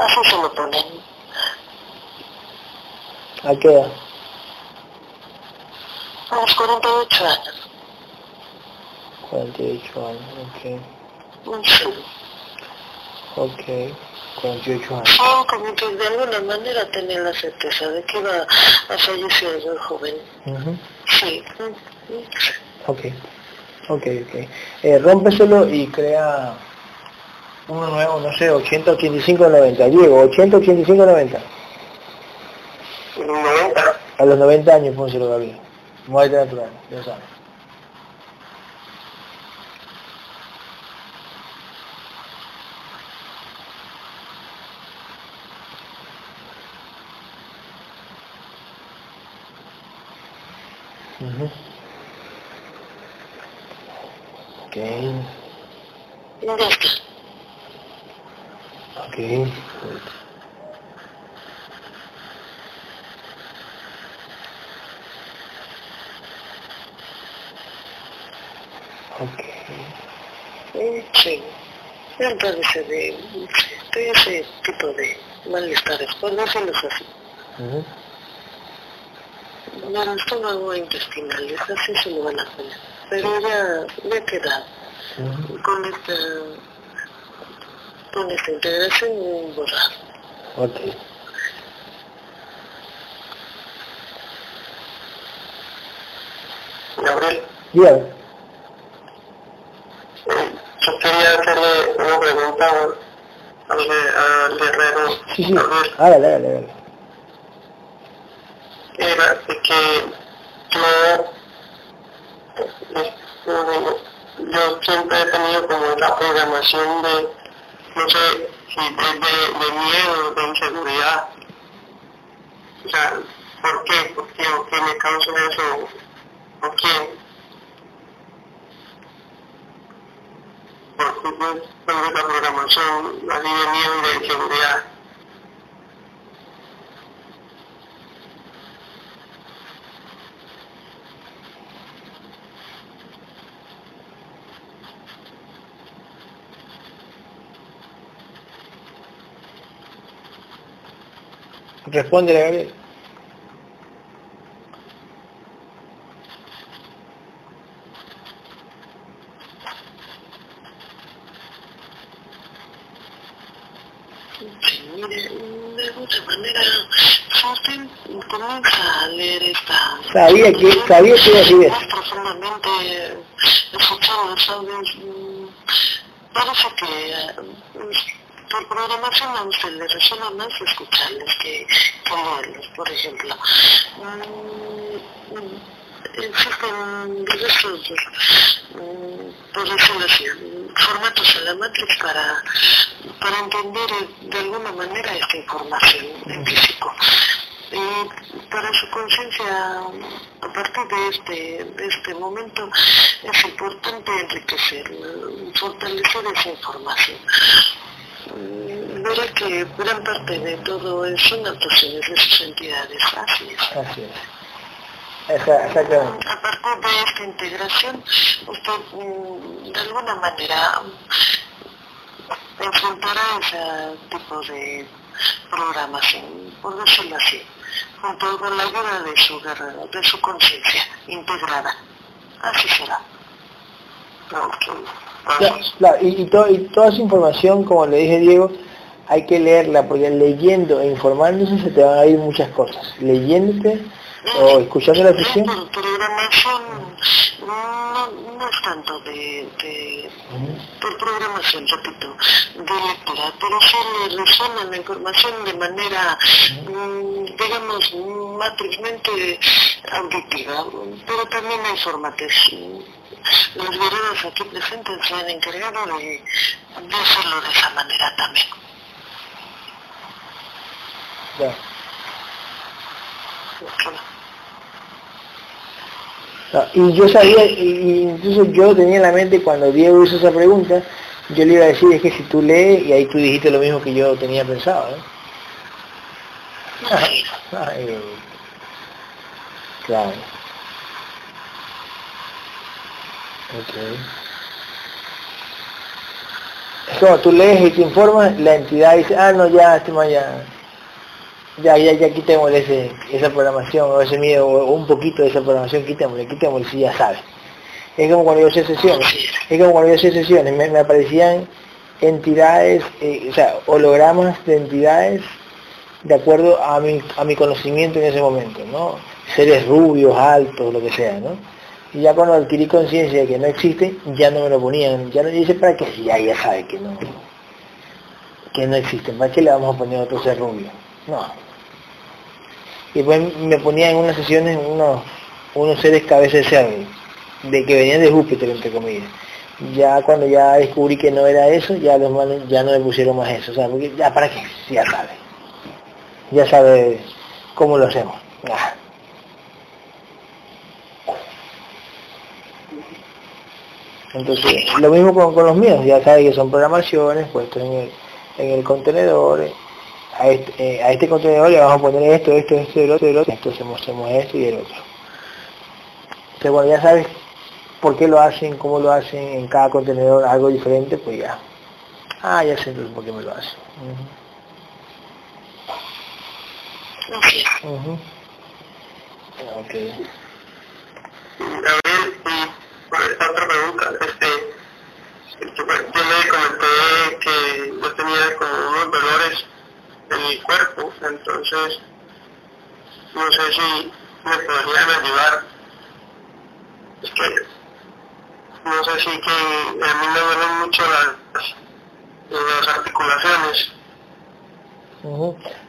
así 0.00 0.30
se 0.30 0.36
lo 0.36 0.52
ponen. 0.54 0.84
¿A 3.44 3.54
qué 3.56 3.68
edad? 3.68 3.90
A 6.30 6.36
los 6.36 6.54
48 6.54 7.24
años. 7.24 7.68
48 9.30 10.08
años, 10.08 10.22
ok. 10.42 11.64
Sí. 11.64 11.84
Ok, 13.36 13.62
48 14.42 14.94
años. 14.94 15.08
Sí, 15.08 15.18
como 15.48 15.74
que 15.74 15.96
de 15.96 16.06
alguna 16.06 16.40
manera 16.40 16.90
tenía 16.90 17.20
la 17.20 17.32
certeza 17.32 17.88
de 17.88 18.02
que 18.04 18.18
iba 18.18 18.46
a 18.88 18.98
fallecer 18.98 19.62
el 19.66 19.78
joven. 19.78 20.14
Ujú. 20.46 20.76
Sí. 21.06 21.42
Ok, 22.86 23.00
ok, 23.88 24.06
ok. 24.26 24.48
Eh, 24.82 24.98
rómpeselo 24.98 25.68
y 25.68 25.86
crea 25.88 26.56
Uno 27.70 27.86
nuevo, 27.88 28.18
no 28.20 28.32
sé, 28.36 28.50
80, 28.50 28.90
85, 28.90 29.48
90. 29.48 29.84
Diego, 29.88 30.18
80, 30.22 30.56
85, 30.56 31.06
90. 31.06 31.38
90. 33.16 33.96
A 34.18 34.24
los 34.24 34.38
90 34.38 34.74
años, 34.74 34.96
pónselo 34.96 35.28
Gabriel. 35.30 35.56
Muerte 36.08 36.36
natural, 36.36 36.70
ya 36.90 37.02
sabes. 37.04 37.24
Ujú. 51.20 51.44
Ok, 54.66 54.76
Ya 56.42 56.54
está. 56.54 56.88
ok. 59.06 59.18
Ok. 69.20 69.40
Mm, 70.74 71.00
Sí. 71.14 71.42
Me 72.18 72.34
parece 72.36 72.82
de, 72.84 73.16
de 73.94 74.10
ese 74.10 74.44
tipo 74.64 74.86
de 74.88 75.16
malestares, 76.54 76.80
por 76.80 76.90
decirlo 76.90 76.90
así. 76.94 77.06
Ujú. 77.58 77.84
Bueno, 79.90 80.14
estómago 80.14 80.74
intestinal, 80.74 81.50
es 81.50 81.60
así 81.60 81.94
se 82.02 82.10
lo 82.10 82.24
van 82.24 82.38
a 82.40 82.44
poner. 82.56 82.76
Pero 83.08 83.40
ya 83.40 83.86
me 84.08 84.16
he 84.16 84.24
quedado 84.24 84.64
Ujú. 85.18 85.62
con 85.62 85.84
esta, 85.84 86.14
con 88.12 88.30
esta 88.30 88.50
integración 88.52 89.54
borrado. 89.54 89.90
Ok. 90.56 90.76
Gabriel, 96.96 97.42
Dígame. 97.72 98.02
yo 100.80 100.98
quería 100.98 101.30
hacerle 101.38 101.94
una 101.98 102.20
pregunta 102.20 102.70
al, 103.68 103.78
al 103.78 104.58
guerrero. 104.58 105.08
Sí, 105.40 105.46
sí. 105.46 105.54
Hágale, 105.96 106.26
hágale, 106.26 106.68
era 108.98 109.34
de 109.34 109.62
que 109.62 110.04
yo, 110.70 110.82
yo, 114.38 114.82
siempre 114.82 115.22
he 115.22 115.26
tenido 115.26 115.66
como 115.66 115.86
la 115.96 116.16
programación 116.18 117.02
de, 117.02 117.28
no 117.96 118.08
sé, 118.10 118.50
si 118.68 118.80
de, 118.80 119.06
de, 119.14 119.32
de 119.58 119.72
miedo, 119.80 120.34
de 120.34 120.42
inseguridad. 120.48 121.28
O 122.84 122.88
sea, 122.90 123.20
¿por 123.62 123.84
qué? 123.84 124.12
¿Por 124.14 124.26
qué? 124.34 124.46
¿O 124.46 124.66
qué 124.66 124.82
me 124.82 124.96
causa 124.98 125.30
eso? 125.48 125.88
¿Por 126.60 126.76
qué? 126.76 127.18
Porque 130.98 131.28
yo 131.40 131.62
tengo 131.86 132.10
la 132.10 132.22
programación 132.26 133.22
así 133.30 133.48
de 133.48 133.70
miedo 133.70 133.94
y 133.96 134.02
de 134.02 134.26
inseguridad. 134.26 134.90
Respóndele, 151.79 151.79
Gabriel. 151.79 151.79
Sí, 151.79 151.79
mire, 151.79 151.79
de 151.79 151.79
alguna 151.79 151.79
manera, 151.79 151.79
si 151.79 151.79
usted 151.79 151.79
comienza 151.79 151.79
a 151.79 151.79
leer 169.08 169.42
esta... 169.42 169.98
Sabía 170.12 170.52
que, 170.52 170.72
sabía 170.86 171.14
que 171.14 171.30
iba 171.30 171.38
a 171.38 171.42
decir 171.42 171.62
eso. 171.62 171.76
Profundamente, 171.90 172.68
mm, 174.96 175.48
que 176.76 177.09
programación 178.70 179.36
a 179.36 179.42
usted 179.42 179.72
le 179.72 179.88
resuena 179.88 180.30
más 180.30 180.48
escucharles 180.60 181.34
que, 181.42 181.66
que 181.66 182.68
por 182.76 182.88
ejemplo. 182.88 183.34
Mm, 183.98 185.34
mm, 185.34 185.80
existen 186.22 187.24
diversos, 187.24 187.92
mm, 188.74 189.52
por 189.52 189.68
decirlo 189.68 190.06
así, 190.06 190.24
formatos 190.76 191.36
en 191.36 191.44
la 191.46 191.54
Matrix 191.56 191.96
para, 191.96 192.44
para 193.20 193.38
entender 193.40 193.90
de 194.20 194.38
alguna 194.38 194.72
manera 194.72 195.16
esta 195.16 195.36
información 195.36 196.06
en 196.26 196.46
físico. 196.46 196.94
Y 197.72 198.50
para 198.50 198.72
su 198.72 198.90
conciencia, 198.90 199.80
a 200.42 200.52
partir 200.52 200.86
de 200.88 201.08
este, 201.08 201.64
de 201.64 201.86
este 201.86 202.14
momento, 202.14 202.68
es 203.22 203.44
importante 203.44 204.10
enriquecer, 204.20 204.84
fortalecer 205.54 206.24
esa 206.34 206.48
información. 206.50 207.18
Mm, 208.26 209.02
Verá 209.02 209.26
que 209.34 209.64
gran 209.78 210.04
parte 210.04 210.38
de 210.38 210.56
todo 210.58 211.18
son 211.18 211.46
actuaciones 211.46 212.08
de 212.08 212.16
sus 212.16 212.40
entidades, 212.42 213.02
así 213.16 213.48
es. 213.50 213.76
Así 213.76 214.02
es. 214.02 214.10
Exactamente. 215.28 216.28
A 216.28 216.40
partir 216.42 216.76
de 216.82 217.02
esta 217.06 217.24
integración, 217.24 218.04
usted 218.46 218.72
mm, 218.92 219.72
de 219.72 219.80
alguna 219.80 220.14
manera 220.16 220.82
mm, 220.82 222.62
enfrentará 222.62 223.22
ese 223.40 223.96
tipo 224.10 224.40
de 224.42 224.88
programación, 225.50 226.54
por 226.60 226.84
decirlo 226.84 227.16
así, 227.16 227.42
junto 228.00 228.38
con 228.38 228.56
la 228.56 228.62
ayuda 228.64 229.02
de 229.02 229.16
su 229.16 229.40
guerrero, 229.40 229.88
de 229.92 230.02
su 230.02 230.20
conciencia 230.20 230.82
integrada. 231.06 231.74
Así 232.42 232.68
será. 232.68 233.00
Claro, 234.28 234.50
y, 236.00 236.06
y, 236.06 236.22
y 236.22 236.24
toda 236.26 236.88
esa 236.88 237.00
información, 237.00 237.64
como 237.64 237.86
le 237.86 237.98
dije 237.98 238.20
Diego, 238.20 238.50
hay 239.10 239.26
que 239.26 239.40
leerla, 239.40 239.88
porque 239.88 240.08
leyendo 240.08 240.80
e 240.80 240.86
informándose 240.86 241.58
se 241.58 241.70
te 241.70 241.82
van 241.82 241.98
a 241.98 242.06
ir 242.06 242.18
muchas 242.18 242.48
cosas. 242.50 242.94
Leyéndote 243.00 243.82
o 244.40 244.60
escuchando 244.60 245.02
la 245.02 245.10
programación 245.10 245.46
no, 247.46 248.06
no 248.10 248.48
es 248.48 248.62
tanto 248.62 249.00
de, 249.00 249.48
de, 249.58 250.10
de 250.80 250.96
programación, 250.98 251.66
repito, 251.66 252.16
de 252.54 252.86
lectura, 252.88 253.32
pero 253.40 253.60
sí 253.62 253.76
le 254.08 254.16
resuena 254.24 254.64
la 254.64 254.76
información 254.76 255.44
de 255.44 255.54
manera, 255.54 256.18
mm, 256.66 257.24
digamos, 257.24 257.94
matrizmente 258.38 259.40
auditiva, 259.92 260.64
pero 261.06 261.26
también 261.26 261.60
hay 261.64 261.78
formatos. 261.78 262.50
Los 263.54 263.70
guerreros 263.70 264.24
aquí 264.24 264.44
presentes 264.44 265.06
se 265.06 265.14
han 265.14 265.28
encargado 265.28 265.84
de, 265.98 266.24
de 266.82 266.96
hacerlo 266.96 267.40
de 267.40 267.50
esa 267.50 267.70
manera 267.70 268.16
también. 268.16 268.46
Ya. 271.38 271.56
No, 276.52 276.64
y 276.74 276.92
yo 276.94 277.08
sabía, 277.08 277.44
y, 277.46 278.02
incluso 278.02 278.44
yo 278.52 278.74
tenía 278.74 278.96
en 278.96 279.02
la 279.02 279.12
mente 279.12 279.42
cuando 279.42 279.70
Diego 279.70 280.04
hizo 280.04 280.16
esa 280.16 280.32
pregunta, 280.32 280.82
yo 281.30 281.44
le 281.44 281.54
iba 281.54 281.64
a 281.64 281.68
decir, 281.68 281.92
es 281.92 282.02
que 282.02 282.10
si 282.10 282.22
tú 282.24 282.42
lees, 282.42 282.86
y 282.86 282.92
ahí 282.92 283.06
tú 283.06 283.18
dijiste 283.18 283.50
lo 283.50 283.60
mismo 283.60 283.80
que 283.80 283.94
yo 283.94 284.16
tenía 284.16 284.44
pensado, 284.44 284.96
¿eh? 284.96 285.00
Ay, 287.52 287.98
claro. 289.86 290.12
Ok. 293.58 293.74
Es 296.92 296.98
como 296.98 297.18
tú 297.18 297.32
lees 297.32 297.60
y 297.60 297.70
te 297.70 297.82
informas, 297.82 298.38
la 298.40 298.56
entidad 298.56 298.96
dice, 298.96 299.16
ah, 299.16 299.32
no, 299.32 299.48
ya, 299.48 299.76
este 299.76 299.92
ya, 300.10 300.44
ya, 301.62 301.76
ya, 301.76 301.92
ya 301.92 302.10
quitémosle 302.10 302.58
ese, 302.58 302.90
esa 303.12 303.30
programación 303.30 303.90
o 303.90 304.00
ese 304.00 304.18
miedo 304.18 304.46
o 304.46 304.72
un 304.72 304.86
poquito 304.86 305.22
de 305.22 305.28
esa 305.28 305.40
programación, 305.40 305.84
quitémosle, 305.84 306.26
quitémosle 306.26 306.68
si 306.68 306.80
ya 306.80 306.92
sabes. 306.96 307.20
Es 307.96 308.10
como 308.10 308.24
cuando 308.24 308.42
yo 308.42 308.48
hacía 308.48 308.66
sesiones, 308.66 309.08
es 309.48 309.58
como 309.58 309.72
cuando 309.72 309.90
yo 309.90 309.96
hacía 309.96 310.12
sesiones, 310.12 310.54
me, 310.54 310.78
aparecían 310.78 311.46
entidades, 312.00 312.82
eh, 313.00 313.26
o 313.30 313.34
sea, 313.34 313.58
hologramas 313.66 314.44
de 314.46 314.56
entidades 314.56 315.22
de 316.02 316.14
acuerdo 316.14 316.62
a 316.62 316.80
mi, 316.80 317.02
a 317.16 317.24
mi 317.24 317.36
conocimiento 317.36 317.98
en 317.98 318.06
ese 318.06 318.20
momento, 318.20 318.60
¿no? 318.72 318.96
Seres 319.36 319.66
rubios, 319.66 320.16
altos, 320.16 320.72
lo 320.72 320.80
que 320.80 320.90
sea, 320.90 321.20
¿no? 321.20 321.36
Y 321.92 322.02
ya 322.02 322.14
cuando 322.14 322.34
adquirí 322.34 322.66
conciencia 322.66 323.20
de 323.20 323.26
que 323.26 323.38
no 323.38 323.46
existe, 323.46 323.96
ya 324.14 324.30
no 324.30 324.44
me 324.44 324.48
lo 324.48 324.60
ponían, 324.60 325.10
ya 325.10 325.22
no 325.22 325.28
dice 325.28 325.54
para 325.54 325.76
qué 325.76 325.86
si 325.86 326.04
ya, 326.04 326.18
ya 326.18 326.36
sabe 326.36 326.64
que 326.66 326.78
no, 326.78 326.96
que 328.54 328.66
no 328.66 328.76
existen. 328.76 329.18
¿Para 329.18 329.32
qué 329.32 329.42
le 329.42 329.50
vamos 329.50 329.74
a 329.74 329.78
poner 329.78 330.00
otro 330.00 330.22
ser 330.22 330.38
rubio? 330.38 330.70
No. 331.06 331.49
Y 332.94 332.98
después 332.98 333.36
me 333.38 333.58
ponía 333.58 333.90
en 333.90 333.96
unas 333.96 334.16
sesiones 334.16 334.58
unos, 334.66 335.02
unos 335.54 335.80
seres 335.80 336.02
cabeza 336.04 336.38
de 336.38 336.44
cerdo, 336.44 336.84
de 337.44 337.64
que 337.64 337.74
venían 337.74 338.00
de 338.00 338.10
Júpiter, 338.10 338.50
entre 338.50 338.70
comillas. 338.70 339.08
Ya 339.74 340.02
cuando 340.02 340.26
ya 340.26 340.54
descubrí 340.54 340.96
que 340.96 341.10
no 341.10 341.26
era 341.26 341.48
eso, 341.48 341.76
ya 341.76 341.98
los 341.98 342.48
ya 342.48 342.62
no 342.62 342.72
me 342.72 342.80
pusieron 342.80 343.16
más 343.16 343.30
eso. 343.30 343.52
O 343.52 343.54
sea, 343.54 343.68
ya 343.96 344.12
para 344.12 344.28
qué, 344.28 344.42
ya 344.70 344.84
sabe. 344.86 345.10
Ya 346.30 346.46
sabe 346.46 347.00
cómo 347.54 347.76
lo 347.76 347.86
hacemos. 347.86 348.16
Ah. 348.50 348.74
Entonces, 354.14 354.64
lo 354.80 354.90
mismo 354.90 355.14
con, 355.14 355.34
con 355.34 355.46
los 355.46 355.56
míos, 355.56 355.84
ya 355.84 356.02
sabe 356.02 356.24
que 356.24 356.32
son 356.32 356.50
programaciones 356.50 357.28
puestos 357.28 357.62
en 357.62 357.72
el, 357.72 357.90
en 358.38 358.50
el 358.58 358.64
contenedor, 358.64 359.48
a 360.20 360.28
este, 360.28 360.52
eh, 360.58 360.82
a 360.82 360.92
este 360.92 361.08
contenedor 361.08 361.50
le 361.50 361.58
vamos 361.58 361.78
a 361.78 361.80
poner 361.80 362.12
esto, 362.12 362.32
esto, 362.32 362.54
esto, 362.54 362.80
el 362.80 362.90
otro, 362.90 363.08
el 363.08 363.16
otro, 363.16 363.32
entonces 363.32 363.62
hacemos 363.62 364.10
esto 364.10 364.36
y 364.36 364.44
el 364.44 364.58
otro. 364.58 364.74
Entonces, 366.34 366.50
bueno, 366.50 366.68
ya 366.70 366.82
sabes 366.82 367.06
por 367.80 367.96
qué 367.96 368.06
lo 368.06 368.20
hacen, 368.20 368.58
cómo 368.58 368.78
lo 368.80 368.92
hacen 368.92 369.28
en 369.28 369.48
cada 369.48 369.70
contenedor, 369.70 370.26
algo 370.26 370.48
diferente, 370.48 370.98
pues 370.98 371.18
ya. 371.20 371.38
Ah, 372.22 372.44
ya 372.44 372.54
sé 372.58 372.70
entonces 372.70 372.94
por 372.94 373.02
qué 373.02 373.12
me 373.12 373.22
lo 373.22 373.32
hacen. 373.32 373.58
Uh 377.62 377.68
-huh. 377.68 377.98
okay. 379.64 380.06
Gabriel, 381.38 382.14
y 382.22 382.48
otra 383.24 383.48
pregunta, 383.48 383.90
este, 384.02 384.26
yo 385.40 385.64
le 385.64 386.28
comenté 386.28 386.66
que 387.20 387.34
yo 387.80 387.94
tenía 387.94 388.36
como 388.36 388.68
unos 388.68 388.90
dolores 388.92 389.49
en 390.10 390.22
mi 390.28 390.36
cuerpo, 390.42 390.92
entonces 391.02 391.80
no 393.14 393.32
sé 393.32 393.52
si 393.52 393.92
me 394.24 394.36
podrían 394.38 394.90
ayudar. 395.02 395.42
Es 397.02 397.10
que 397.10 397.22
no 398.64 398.84
sé 398.84 399.00
si 399.00 399.20
que 399.20 399.30
a 399.30 399.94
mí 399.94 400.06
me 400.12 400.20
duelen 400.20 400.60
mucho 400.60 400.82
las, 400.82 401.54
las 402.30 402.76
articulaciones. 402.76 403.72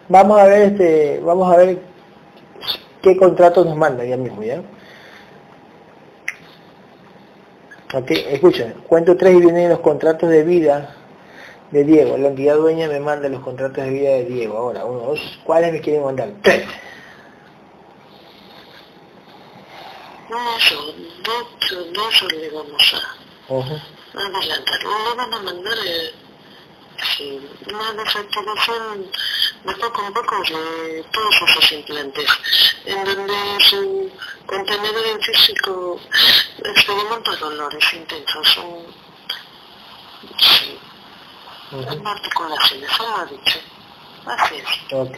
Vamos 0.10 0.40
a 0.40 0.46
ver 0.46 0.74
este, 0.74 1.22
vamos 1.24 1.54
a 1.54 1.58
ver 1.58 1.80
qué 3.02 3.16
contrato 3.16 3.64
nos 3.64 3.78
manda 3.78 4.04
ya 4.04 4.18
mismo, 4.18 4.44
¿ya? 4.44 4.62
Ok, 7.94 8.12
escuchen, 8.12 8.74
cuento 8.88 9.18
tres 9.18 9.36
y 9.36 9.42
vienen 9.42 9.70
los 9.70 9.80
contratos 9.80 10.30
de 10.30 10.44
vida 10.44 10.96
de 11.72 11.84
Diego. 11.84 12.18
La 12.18 12.28
entidad 12.30 12.56
dueña 12.58 12.88
me 12.88 13.00
manda 13.00 13.30
los 13.30 13.42
contratos 13.42 13.84
de 13.84 13.90
vida 13.90 14.10
de 14.12 14.26
Diego. 14.26 14.58
Ahora, 14.58 14.86
uno, 14.86 15.00
dos, 15.08 15.40
¿cuáles 15.44 15.72
me 15.74 15.82
quieren 15.82 16.04
mandar? 16.04 16.30
Tres. 16.42 16.66
No, 20.30 20.38
no, 20.40 21.92
no 21.94 22.10
eso 22.10 22.28
le 22.28 22.50
vamos 22.50 22.94
a, 22.94 23.54
Uh 23.54 23.62
-huh. 23.64 23.82
a 24.14 24.38
adelantar. 24.38 24.84
No 24.84 25.10
le 25.10 25.16
van 25.16 25.34
a 25.34 25.42
mandar 25.42 25.78
eh, 25.86 26.14
sí, 27.18 27.50
una 27.68 27.92
desactivación 28.04 29.12
de 29.66 29.74
poco 29.76 30.02
a 30.06 30.12
poco 30.12 30.36
de 30.44 31.04
todos 31.12 31.36
esos 31.50 31.72
implantes, 31.74 32.30
en 32.86 33.04
donde 33.04 33.34
su 33.60 34.10
contenedor 34.46 35.06
en 35.06 35.22
físico 35.22 36.00
experimenta 36.64 37.36
dolores 37.36 37.94
intensos. 37.94 38.48
Son, 38.48 38.86
sí, 40.40 40.80
Uh 41.72 41.76
-huh. 41.78 42.08
articulaciones, 42.08 42.92
se 42.92 43.04
lo 43.04 43.16
ha 43.16 43.26
dicho. 43.26 43.60
Así 44.26 44.56
es. 44.56 44.94
Ok. 44.94 45.18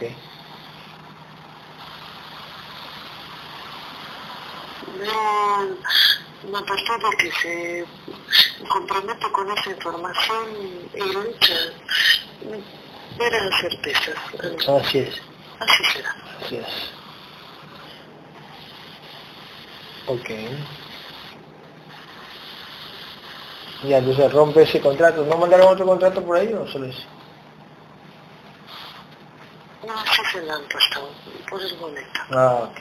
de 4.98 6.48
una 6.48 6.62
persona 6.62 7.08
que 7.18 7.32
se 7.32 7.84
compromete 8.68 9.30
con 9.32 9.50
esa 9.50 9.70
información 9.70 10.44
y 10.94 11.12
lucha, 11.12 11.54
verá 13.18 13.60
certezas. 13.60 14.14
Así 14.68 14.98
es, 14.98 15.20
Así 15.60 15.84
será. 15.92 16.16
así 16.44 16.56
es. 16.56 16.66
Ok. 20.06 20.30
Ya, 23.86 23.98
entonces 23.98 24.32
rompe 24.32 24.62
ese 24.62 24.80
contrato. 24.80 25.24
¿No 25.24 25.36
mandaron 25.36 25.68
otro 25.68 25.84
contrato 25.86 26.22
por 26.24 26.36
ahí 26.38 26.52
o 26.52 26.66
solo 26.66 26.86
ese? 26.86 27.04
No, 29.86 29.92
así 29.98 30.22
se 30.32 30.42
la 30.42 30.54
han 30.54 30.68
puesto 30.68 31.10
por 31.50 31.60
el 31.62 31.76
momento. 31.78 32.20
Ah, 32.30 32.70
ok. 32.70 32.78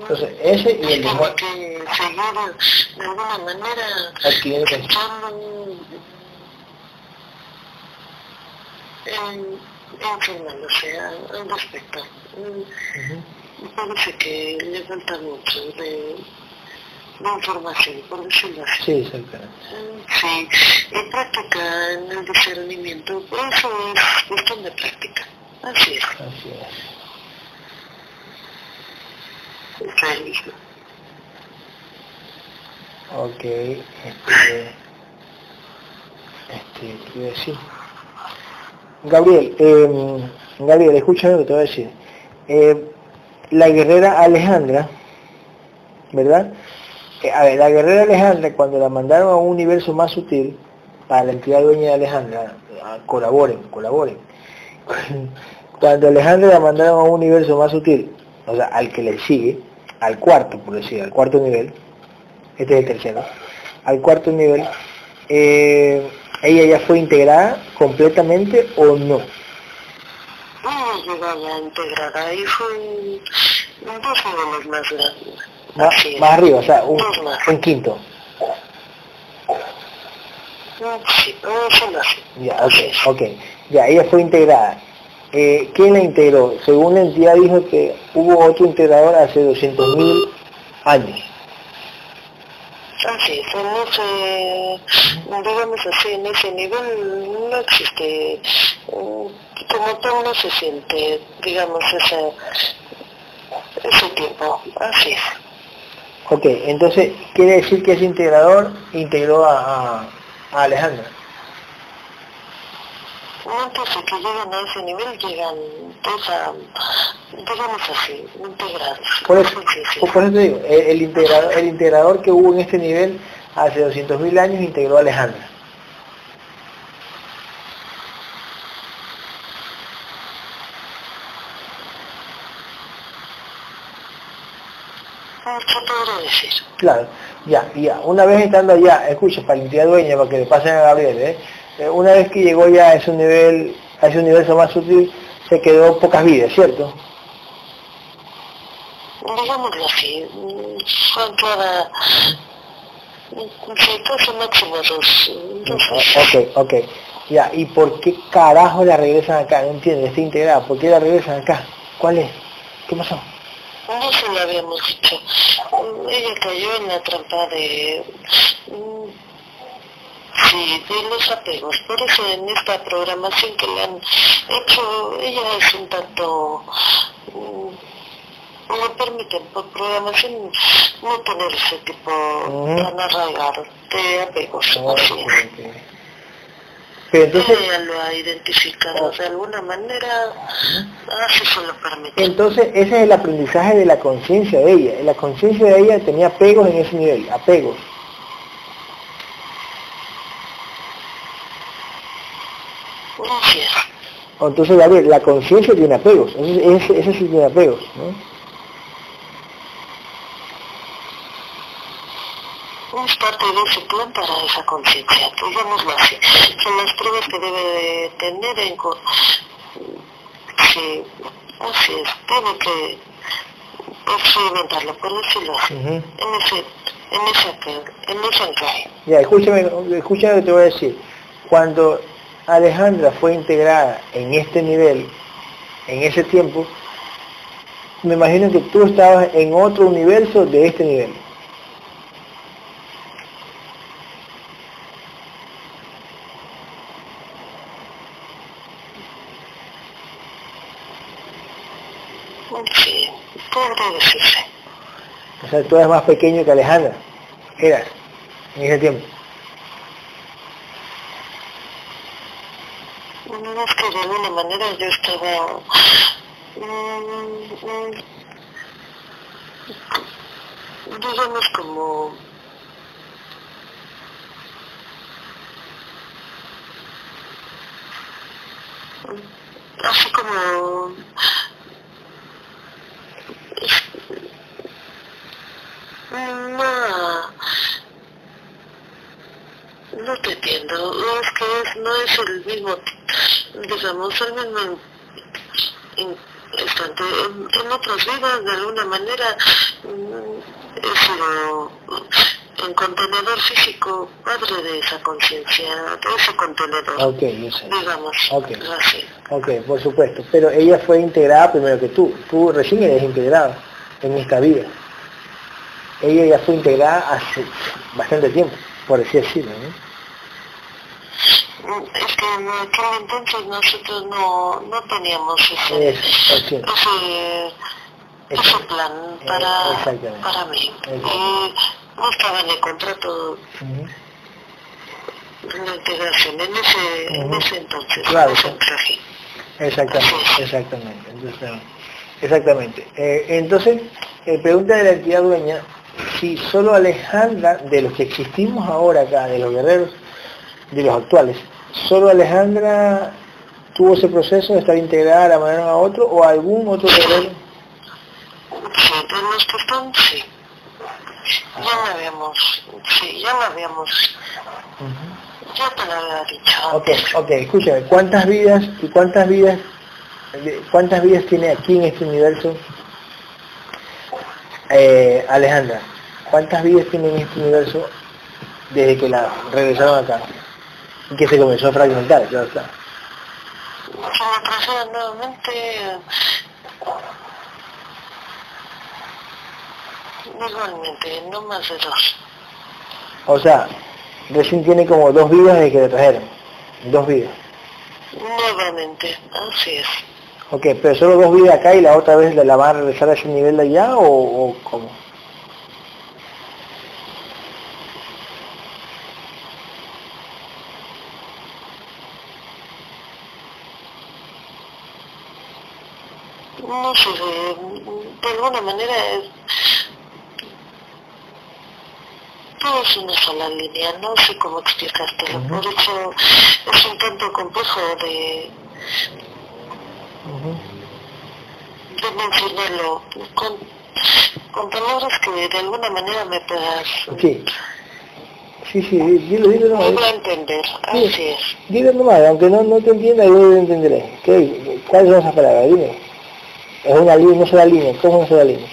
Entonces, 0.00 0.36
ese 0.42 0.80
y 0.80 0.92
el 0.92 1.02
de 1.02 1.08
Juan- 1.08 1.34
que 1.36 1.84
seguir 1.96 2.16
de 2.96 3.04
alguna 3.04 3.38
manera 3.38 3.86
adquiriendo 4.24 4.74
en, 9.06 9.58
informándose 10.16 10.98
al, 11.00 11.36
al 11.36 11.50
respecto. 11.50 12.00
Ujú. 12.36 12.66
Me 13.62 13.68
parece 13.70 14.16
que 14.18 14.58
le 14.62 14.82
falta 14.84 15.18
mucho 15.18 15.60
de, 15.76 16.16
de 17.22 17.28
información, 17.30 17.96
por 18.08 18.24
decirlo 18.24 18.64
así. 18.64 18.82
Sí, 18.84 18.92
exactamente. 18.92 19.54
Sí, 20.20 20.48
y 20.90 21.10
práctica 21.10 21.92
en 21.92 22.12
el 22.12 22.24
discernimiento, 22.26 23.22
por 23.30 23.38
eso 23.38 23.70
es 23.94 24.28
cuestión 24.28 24.62
de 24.62 24.70
práctica. 24.72 25.26
Así 25.62 25.94
es. 25.94 26.04
Así 26.04 26.50
es. 26.50 26.92
Sí. 29.78 30.52
Ok, 33.14 33.44
este, 33.44 34.72
este, 36.48 37.12
¿qué 37.12 37.18
a 37.18 37.22
decir? 37.30 37.54
Gabriel, 39.04 39.56
eh, 39.58 40.28
Gabriel, 40.60 40.96
escúchame 40.96 41.34
lo 41.34 41.38
que 41.40 41.44
te 41.44 41.52
voy 41.52 41.58
a 41.62 41.66
decir. 41.66 41.90
Eh, 42.48 42.92
la 43.50 43.68
guerrera 43.68 44.22
Alejandra, 44.22 44.88
¿verdad? 46.12 46.52
Eh, 47.22 47.30
a 47.30 47.44
ver, 47.44 47.58
la 47.58 47.70
guerrera 47.70 48.02
Alejandra, 48.02 48.52
cuando 48.52 48.78
la 48.78 48.88
mandaron 48.88 49.30
a 49.30 49.36
un 49.36 49.50
universo 49.50 49.92
más 49.92 50.10
sutil, 50.10 50.56
para 51.08 51.24
la 51.24 51.32
entidad 51.32 51.62
dueña 51.62 51.88
de 51.88 51.94
Alejandra, 51.94 52.56
ah, 52.82 52.98
colaboren, 53.06 53.58
colaboren. 53.70 54.16
Cuando 55.80 56.08
Alejandra 56.08 56.48
la 56.48 56.60
mandaron 56.60 57.00
a 57.00 57.02
un 57.02 57.10
universo 57.10 57.56
más 57.56 57.70
sutil, 57.70 58.10
o 58.46 58.56
sea, 58.56 58.66
al 58.66 58.92
que 58.92 59.02
le 59.02 59.18
sigue, 59.18 59.58
al 60.00 60.18
cuarto, 60.18 60.58
por 60.58 60.74
decir, 60.74 61.02
al 61.02 61.10
cuarto 61.10 61.38
nivel, 61.38 61.72
este 62.56 62.74
es 62.74 62.80
el 62.80 62.86
tercero, 62.86 63.24
al 63.84 64.00
cuarto 64.00 64.30
nivel, 64.30 64.64
eh, 65.28 66.08
¿ella 66.42 66.64
ya 66.64 66.86
fue 66.86 66.98
integrada 66.98 67.62
completamente 67.78 68.68
o 68.76 68.96
no? 68.96 69.20
Un, 70.64 71.20
más. 74.70 74.94
Más, 75.74 75.94
más 76.18 76.30
arriba, 76.32 76.58
o 76.58 76.62
sea, 76.62 76.84
un, 76.84 77.00
un 77.48 77.60
quinto. 77.60 77.98
Sí. 81.24 81.36
Ya, 82.40 82.54
ok, 82.56 82.72
Así 82.72 82.84
es. 82.86 83.06
ok. 83.06 83.22
Ya, 83.70 83.86
ella 83.86 84.04
fue 84.10 84.20
integrada. 84.22 84.80
Eh, 85.32 85.70
¿Quién 85.74 85.94
la 85.94 86.00
integró? 86.00 86.54
Según 86.64 86.94
la 86.94 87.02
entidad 87.02 87.34
dijo 87.34 87.64
que 87.68 87.96
hubo 88.14 88.44
otro 88.44 88.66
integrador 88.66 89.14
hace 89.14 89.40
200.000 89.40 90.30
años. 90.84 91.20
Así 93.08 93.40
es, 93.40 93.54
en 93.54 93.66
ese, 93.88 94.80
digamos 95.26 95.80
así, 95.86 96.12
en 96.12 96.26
ese 96.26 96.52
nivel 96.52 97.32
no 97.50 97.56
existe, 97.56 98.40
mm, 98.88 99.26
como 99.72 99.98
tal 100.00 100.22
no 100.24 100.34
se 100.34 100.50
siente, 100.50 101.20
digamos, 101.42 101.82
ese, 101.94 102.32
ese 103.82 104.08
tiempo. 104.10 104.60
Así 104.76 105.12
es. 105.12 105.20
Ok, 106.32 106.42
entonces 106.44 107.12
quiere 107.34 107.56
decir 107.56 107.82
que 107.82 107.92
ese 107.92 108.04
integrador 108.04 108.72
integró 108.92 109.44
a, 109.44 109.58
a- 110.00 110.08
a 110.52 110.62
Alejandra. 110.62 111.04
Que 114.06 114.16
lleguen 114.16 114.52
a 114.54 114.60
ese 114.70 114.82
nivel, 114.82 115.18
llegan 115.18 115.54
pues 116.02 116.28
a, 116.28 116.52
digamos 117.36 117.82
así, 117.90 118.24
integrados. 118.42 118.98
Por 119.26 119.38
eso, 119.38 119.50
por 120.12 120.22
eso 120.24 120.30
digo, 120.38 120.60
el, 120.66 120.80
el 120.80 121.02
integrador, 121.02 121.52
el 121.54 121.66
integrador 121.68 122.22
que 122.22 122.30
hubo 122.30 122.52
en 122.54 122.60
este 122.60 122.78
nivel 122.78 123.20
hace 123.56 123.84
200.000 123.86 124.38
años 124.38 124.60
integró 124.62 124.96
a 124.96 125.00
Alejandra. 125.00 125.48
¿Qué 135.66 135.74
podré 135.86 136.22
decir? 136.24 136.52
Claro, 136.76 137.06
ya, 137.46 137.70
ya. 137.74 138.00
Una 138.00 138.24
vez 138.24 138.44
estando 138.44 138.72
allá, 138.74 139.08
escucha, 139.08 139.42
para 139.42 139.56
la 139.56 139.64
entidad 139.64 139.86
dueña, 139.86 140.16
para 140.16 140.28
que 140.28 140.38
le 140.38 140.46
pasen 140.46 140.74
a 140.74 140.82
Gabriel, 140.82 141.18
¿eh? 141.18 141.38
eh, 141.78 141.88
una 141.88 142.12
vez 142.12 142.30
que 142.30 142.42
llegó 142.42 142.68
ya 142.68 142.88
a 142.88 142.94
ese 142.94 143.12
nivel, 143.12 143.76
a 144.00 144.08
ese 144.08 144.18
universo 144.18 144.56
más 144.56 144.70
sutil, 144.72 145.12
se 145.48 145.60
quedó 145.60 145.98
pocas 145.98 146.24
vidas, 146.24 146.52
¿cierto? 146.52 146.92
Digámoslo 149.42 149.86
así, 149.86 150.26
son 150.86 151.34
cada... 151.36 151.90
Se 153.32 154.32
máximo 154.34 154.76
dos. 154.76 155.30
Ok, 156.16 156.48
ok. 156.54 156.74
Ya, 157.30 157.50
¿y 157.54 157.64
por 157.66 158.00
qué 158.00 158.14
carajo 158.30 158.84
la 158.84 158.96
regresan 158.96 159.44
acá? 159.44 159.62
No 159.62 159.68
entiendo, 159.68 160.06
está 160.06 160.20
integrada. 160.20 160.66
¿Por 160.66 160.78
qué 160.78 160.90
la 160.90 160.98
regresan 160.98 161.40
acá? 161.40 161.64
¿Cuál 161.98 162.18
es? 162.18 162.30
¿Qué 162.88 162.96
pasó? 162.96 163.18
No 164.00 164.12
se 164.12 164.28
lo 164.28 164.40
habíamos 164.40 164.86
dicho. 164.86 165.20
Ella 166.08 166.34
cayó 166.40 166.76
en 166.76 166.88
la 166.88 167.02
trampa 167.02 167.46
de... 167.48 168.04
mm, 168.68 169.10
Sí, 170.48 170.82
de 170.88 171.02
los 171.10 171.30
apegos. 171.30 171.76
Por 171.86 172.00
eso 172.02 172.26
en 172.26 172.48
esta 172.48 172.82
programación 172.84 173.54
que 173.56 173.66
le 173.66 173.82
han 173.82 173.96
hecho, 174.48 175.18
ella 175.20 175.42
es 175.58 175.74
un 175.74 175.88
tanto... 175.88 176.64
mm, 177.34 177.70
No 178.68 178.92
permiten 178.96 179.42
por 179.52 179.66
programación 179.68 180.50
no 181.02 181.20
tener 181.20 181.54
ese 181.54 181.76
tipo 181.78 182.10
tan 182.76 182.98
arraigado 183.00 183.64
de 183.90 184.22
apegos. 184.22 184.76
Oh, 184.78 184.94
Así. 184.96 185.14
Pero 187.12 187.24
entonces, 187.24 187.58
ella 187.60 187.78
lo 187.80 188.00
ha 188.00 188.14
identificado 188.14 189.10
de 189.10 189.26
alguna 189.26 189.60
manera, 189.60 190.32
así 191.28 191.44
se 191.44 191.60
lo 191.60 191.74
permite. 191.74 192.24
entonces 192.24 192.68
ese 192.72 192.96
es 192.96 193.02
el 193.02 193.12
aprendizaje 193.12 193.76
de 193.76 193.84
la 193.84 193.98
conciencia 193.98 194.60
de 194.60 194.72
ella. 194.72 194.92
La 195.04 195.12
conciencia 195.12 195.66
de 195.66 195.78
ella 195.78 195.98
tenía 195.98 196.28
apegos 196.28 196.68
en 196.68 196.76
ese 196.78 196.96
nivel, 196.96 197.28
apegos. 197.30 197.76
Entonces, 204.40 204.76
Gabriel, 204.76 205.08
la 205.08 205.20
conciencia 205.20 205.74
tiene 205.74 205.94
apegos. 205.94 206.34
Ese, 206.34 206.74
ese, 206.74 206.98
ese 206.98 207.12
sí 207.12 207.24
tiene 207.26 207.44
apegos, 207.44 207.80
¿no? 207.94 208.31
Es 213.04 213.16
parte 213.16 213.44
de 213.44 213.62
ese 213.68 213.80
plan 213.82 214.12
para 214.12 214.44
esa 214.44 214.64
conciencia, 214.64 215.30
digámoslo 215.44 215.90
así. 215.98 216.16
Son 216.62 216.76
las 216.76 216.92
pruebas 216.94 217.26
que 217.26 217.38
debe 217.38 217.62
de 217.62 218.12
tener 218.18 218.58
en... 218.60 218.76
Sí, 220.72 221.02
así 221.60 221.92
es, 221.92 222.08
tiene 222.26 222.58
que 222.58 222.98
experimentarlo, 224.14 224.94
por 224.98 225.22
decirlo 225.22 225.58
así. 225.58 225.74
Ujú. 225.74 225.88
En 225.88 226.34
ese, 226.40 226.64
en 227.10 227.20
ese, 227.28 228.12
en 228.12 228.24
ese 228.24 228.42
anclaje. 228.44 228.90
Ya, 229.06 229.20
escúchame, 229.20 229.60
escúchame 229.96 230.34
lo 230.34 230.40
que 230.40 230.46
te 230.46 230.52
voy 230.52 230.62
a 230.62 230.64
decir. 230.66 230.98
Cuando 231.48 232.00
Alejandra 232.46 233.10
fue 233.20 233.34
integrada 233.34 234.00
en 234.12 234.34
este 234.34 234.62
nivel, 234.62 235.10
en 235.88 236.02
ese 236.04 236.22
tiempo, 236.24 236.66
me 238.04 238.14
imagino 238.14 238.50
que 238.50 238.60
tú 238.60 238.84
estabas 238.84 239.28
en 239.34 239.52
otro 239.54 239.86
universo 239.86 240.46
de 240.46 240.68
este 240.68 240.84
nivel. 240.84 241.14
Sí, 252.74 253.08
podría 253.52 253.90
decirse. 253.92 254.46
O 255.41 255.41
sea, 255.52 255.68
tú 255.68 255.76
eras 255.76 255.88
más 255.88 256.02
pequeño 256.02 256.44
que 256.44 256.50
Alejandra. 256.50 256.94
Eras, 257.58 257.84
en 258.56 258.62
ese 258.62 258.78
tiempo. 258.78 259.06
No 263.28 263.64
es 263.64 263.74
que 263.74 263.90
de 263.90 263.98
alguna 264.00 264.30
manera 264.30 264.66
yo 264.78 264.86
estaba... 264.86 265.60
mm, 266.56 267.52
mm, 267.66 267.92
digamos 271.00 271.48
como... 271.50 272.14
Así 279.84 280.12
como... 280.12 280.94
No, 286.12 287.30
no 290.04 290.16
te 290.22 290.32
entiendo. 290.32 290.92
Es 291.20 291.30
que 291.32 291.44
es- 291.44 291.76
no 291.76 291.96
es 291.96 292.18
el 292.18 292.44
mismo, 292.44 292.76
digamos, 293.68 294.20
el 294.20 294.32
mismo 294.34 294.78
in- 295.96 296.16
instante. 296.58 297.02
En, 297.02 297.60
en 297.66 297.72
otras 297.72 298.04
vidas, 298.04 298.44
de 298.44 298.50
alguna 298.52 298.84
manera, 298.84 299.36
he 300.76 300.98
sido 300.98 301.72
en 302.66 302.74
contenedor 302.74 303.40
físico 303.40 304.08
padre 304.24 304.62
de 304.62 304.78
esa 304.78 305.02
conciencia, 305.02 305.74
de 305.74 306.14
ese 306.16 306.36
contenedor, 306.36 306.94
Ok, 307.02 307.18
sé. 307.20 307.68
digamos, 307.80 308.16
Ok. 308.30 308.48
así. 308.78 309.04
Ok, 309.30 309.48
por 309.66 309.82
supuesto. 309.82 310.24
Pero 310.30 310.50
ella 310.50 310.78
fue 310.78 311.00
integrada 311.00 311.52
primero 311.52 311.80
que 311.80 311.88
tú. 311.88 312.14
Tú 312.30 312.52
recién 312.52 312.82
eres 312.82 313.02
integrado 313.02 313.56
en 314.02 314.18
esta 314.18 314.40
vida. 314.40 314.64
Ella 316.02 316.36
ya 316.36 316.38
fue 316.44 316.54
integrada 316.56 317.14
hace 317.14 317.44
bastante 317.94 318.28
tiempo, 318.30 318.54
por 318.88 319.00
así 319.00 319.18
decirlo, 319.18 319.52
¿no? 319.52 319.82
Mm, 321.68 321.84
Es 321.94 322.16
que 322.16 322.24
en 322.34 322.48
aquel 322.48 322.84
entonces 323.00 323.46
nosotros 323.46 324.04
no, 324.10 324.60
no 324.62 324.82
teníamos 324.82 325.40
ese, 325.40 325.88
Es, 325.90 325.98
es 326.30 326.48
cierto. 326.48 326.72
ese, 326.74 327.46
ese 328.30 328.48
Eso. 328.48 328.66
plan 328.66 328.92
Eh, 329.20 329.26
para, 329.26 329.84
para 330.22 330.44
mí. 330.46 330.72
Y 330.88 331.54
no 331.96 332.10
estaba 332.10 332.40
en 332.40 332.50
el 332.50 332.58
contrato 332.60 333.36
de 335.42 335.58
la 335.66 335.74
integración 335.76 336.40
en 336.40 336.56
ese, 336.56 337.14
en 337.14 337.24
Ujú. 337.26 337.38
ese 337.38 337.56
entonces, 337.58 338.08
Claro, 338.08 338.30
en 338.30 338.36
ese 338.36 338.48
sí. 338.48 338.54
traje. 338.58 338.98
Exactamente, 339.60 340.42
exactamente. 340.42 341.10
Entonces, 341.10 341.50
exactamente. 342.22 342.88
Eh, 342.96 343.26
entonces, 343.28 343.82
eh, 344.26 344.38
pregunta 344.38 344.74
de 344.76 344.84
la 344.84 344.90
entidad 344.90 345.22
dueña, 345.22 345.62
si 346.20 346.36
solo 346.36 346.74
Alejandra, 346.74 347.56
de 347.56 347.82
los 347.82 347.92
que 347.92 348.04
existimos 348.04 348.68
ahora 348.68 349.02
acá, 349.02 349.26
de 349.26 349.38
los 349.38 349.52
guerreros, 349.52 349.90
de 350.70 350.82
los 350.82 350.96
actuales, 350.96 351.36
solo 351.88 352.08
Alejandra 352.08 353.12
tuvo 353.74 353.94
ese 353.94 354.08
proceso 354.08 354.52
de 354.54 354.60
estar 354.60 354.76
integrada, 354.76 355.28
la 355.28 355.38
mandaron 355.38 355.68
a 355.68 355.76
otro, 355.76 356.06
o 356.06 356.24
algún 356.24 356.68
otro 356.68 356.88
guerrero. 356.88 357.30
Sí, 358.76 359.06
de. 359.08 360.24
Ya 361.56 361.76
lo 361.76 361.94
habíamos, 361.94 362.64
sí, 363.00 363.20
ya 363.22 363.32
lo 363.34 363.42
habíamos, 363.42 363.90
ya 365.54 365.70
te 365.70 365.86
lo 365.86 365.92
había 365.92 366.24
dicho. 366.24 366.58
Ok, 366.72 366.88
ok, 367.14 367.30
escúchame, 367.30 367.82
¿cuántas 367.82 368.26
vidas 368.26 368.64
y 368.82 368.88
cuántas 368.88 369.28
vidas, 369.28 369.58
de- 370.44 370.62
cuántas 370.70 371.02
vidas 371.02 371.24
tiene 371.26 371.50
aquí 371.50 371.76
en 371.76 371.84
este 371.84 372.04
universo 372.04 372.56
eh, 374.72 375.26
Alejandra? 375.28 375.80
¿Cuántas 376.30 376.62
vidas 376.62 376.86
tiene 376.90 377.08
en 377.08 377.18
este 377.18 377.40
universo 377.40 377.88
desde 378.70 378.96
que 378.96 379.08
la 379.08 379.30
regresaron 379.52 380.04
acá? 380.04 380.20
Y 381.10 381.16
que 381.16 381.28
se 381.28 381.38
comenzó 381.38 381.68
a 381.68 381.72
fragmentar, 381.72 382.26
claro 382.28 382.46
está. 382.46 382.64
Nuevamente, 384.92 386.00
igualmente, 390.48 391.22
no 391.30 391.42
más 391.42 391.68
de 391.68 391.78
dos. 391.78 392.16
O 393.26 393.38
sea, 393.38 393.68
recién 394.30 394.64
tiene 394.64 394.86
como 394.86 395.12
dos 395.12 395.30
vidas 395.30 395.56
desde 395.56 395.72
que 395.72 395.80
la 395.80 395.88
trajeron. 395.88 396.22
Dos 396.84 397.06
vidas. 397.06 397.30
Nuevamente, 398.18 399.18
así 399.50 399.76
es. 399.76 399.86
Ok, 400.52 400.66
pero 400.82 400.94
solo 400.94 401.16
dos 401.16 401.34
vidas 401.34 401.54
acá 401.54 401.74
y 401.74 401.80
la 401.80 401.96
otra 401.96 402.14
vez 402.14 402.34
la, 402.34 402.56
van 402.56 402.76
a 402.76 402.80
regresar 402.80 403.08
a 403.08 403.14
ese 403.14 403.26
nivel 403.26 403.56
de 403.56 403.62
allá 403.62 403.96
o, 403.96 404.50
o 404.50 404.56
cómo? 404.62 404.90
No 416.68 416.94
sé, 416.96 417.08
de, 417.12 418.28
alguna 418.28 418.60
manera 418.60 418.92
es, 419.14 419.30
todo 422.60 422.82
es 422.82 422.96
una 422.98 423.14
sola 423.14 423.48
línea, 423.48 423.94
no 424.02 424.14
sé 424.18 424.36
cómo 424.36 424.60
explicártelo, 424.60 425.38
Ujú. 425.38 425.48
por 425.48 425.66
eso 425.66 426.10
es 426.74 426.84
un 426.84 426.98
tanto 426.98 427.32
complejo 427.32 427.80
de, 428.02 428.50
de 430.50 432.10
mencionarlo 432.16 433.02
con, 433.34 433.56
con 434.50 434.70
palabras 434.70 435.18
que 435.20 435.48
de 435.48 435.58
alguna 435.58 435.90
manera 435.90 436.24
me 436.24 436.40
puedas 436.40 436.86
Sí. 437.20 437.44
Sí, 438.72 438.80
sí, 438.82 438.96
dilo, 438.96 439.48
dilo 439.48 439.68
nomás. 439.68 439.94
va 439.94 440.06
a 440.06 440.10
entender, 440.10 440.64
así 440.84 441.22
es. 441.24 441.56
Dilo 441.68 441.92
nomás, 441.92 442.20
aunque 442.26 442.48
no, 442.48 442.62
no 442.62 442.80
te 442.80 442.90
entienda, 442.90 443.24
yo 443.24 443.32
lo 443.34 443.56
entenderé. 443.56 444.18
¿Qué? 444.24 444.80
¿Cuáles 444.88 445.10
son 445.10 445.20
esas 445.20 445.34
palabras? 445.34 445.68
Dime. 445.68 445.98
Es 446.84 446.94
una 446.94 447.16
línea, 447.16 447.34
una 447.34 447.46
sola 447.46 447.66
línea. 447.66 447.94
¿Cómo 448.00 448.18
una 448.20 448.28
sola 448.28 448.44
línea? 448.44 448.66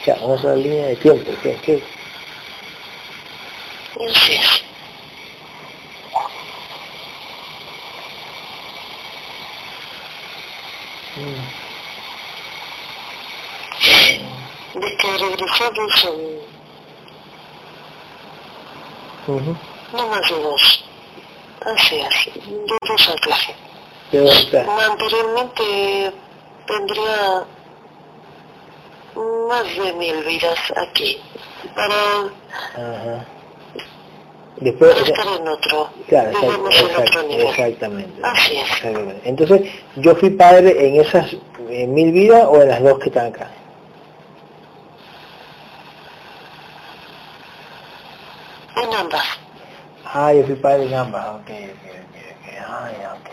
O 0.00 0.04
sea, 0.04 0.16
una 0.22 0.42
sola 0.42 0.56
línea 0.56 0.86
de 0.86 0.96
tiempo. 0.96 1.30
¿Qué? 1.42 1.56
¿Qué? 1.62 1.82
Así 4.10 4.32
es. 4.32 4.64
De 14.74 14.96
que 14.96 15.18
regresamos 15.18 16.04
en 16.04 16.54
Ujú. 19.26 19.56
no 19.92 20.08
más 20.08 20.28
de 20.28 20.38
dos. 20.42 20.84
Así 21.64 21.96
es, 21.96 22.34
de 22.34 22.76
dos 22.86 23.08
a 23.08 23.14
clase. 23.14 23.54
¿Qué 24.10 24.20
va 24.20 24.30
a 24.30 24.34
estar? 24.34 24.68
Anteriormente 24.68 26.12
tendría 26.66 27.44
más 29.48 29.64
de 29.64 29.92
mil 29.94 30.24
vidas 30.24 30.58
aquí 30.76 31.20
para 31.74 31.94
Ajá. 32.74 33.26
Después, 34.56 34.96
estar 34.96 35.26
en 35.26 35.48
otro, 35.48 35.90
claro, 36.08 36.30
digamos 36.30 36.74
exact- 36.74 36.84
en 36.84 36.96
otro 36.96 37.04
exact- 37.04 37.28
nivel. 37.28 37.46
exactamente. 37.48 38.20
Así 38.22 38.56
es. 38.56 38.70
Exactamente. 38.70 39.28
Entonces, 39.28 39.60
yo 39.96 40.14
fui 40.14 40.30
padre 40.30 40.86
en 40.88 41.00
esas 41.00 41.32
eh, 41.68 41.86
mil 41.88 42.12
vidas 42.12 42.44
o 42.46 42.62
en 42.62 42.68
las 42.68 42.82
dos 42.82 42.98
que 43.00 43.08
están 43.08 43.26
acá. 43.26 43.50
En 48.76 48.94
ambas. 48.94 49.24
Ah, 50.04 50.32
yo 50.32 50.44
fui 50.44 50.54
padre 50.56 50.84
en 50.86 50.94
ambas. 50.94 51.26
Ok, 51.40 51.50
ok, 51.50 51.84
ok, 52.36 52.94
ok, 53.16 53.30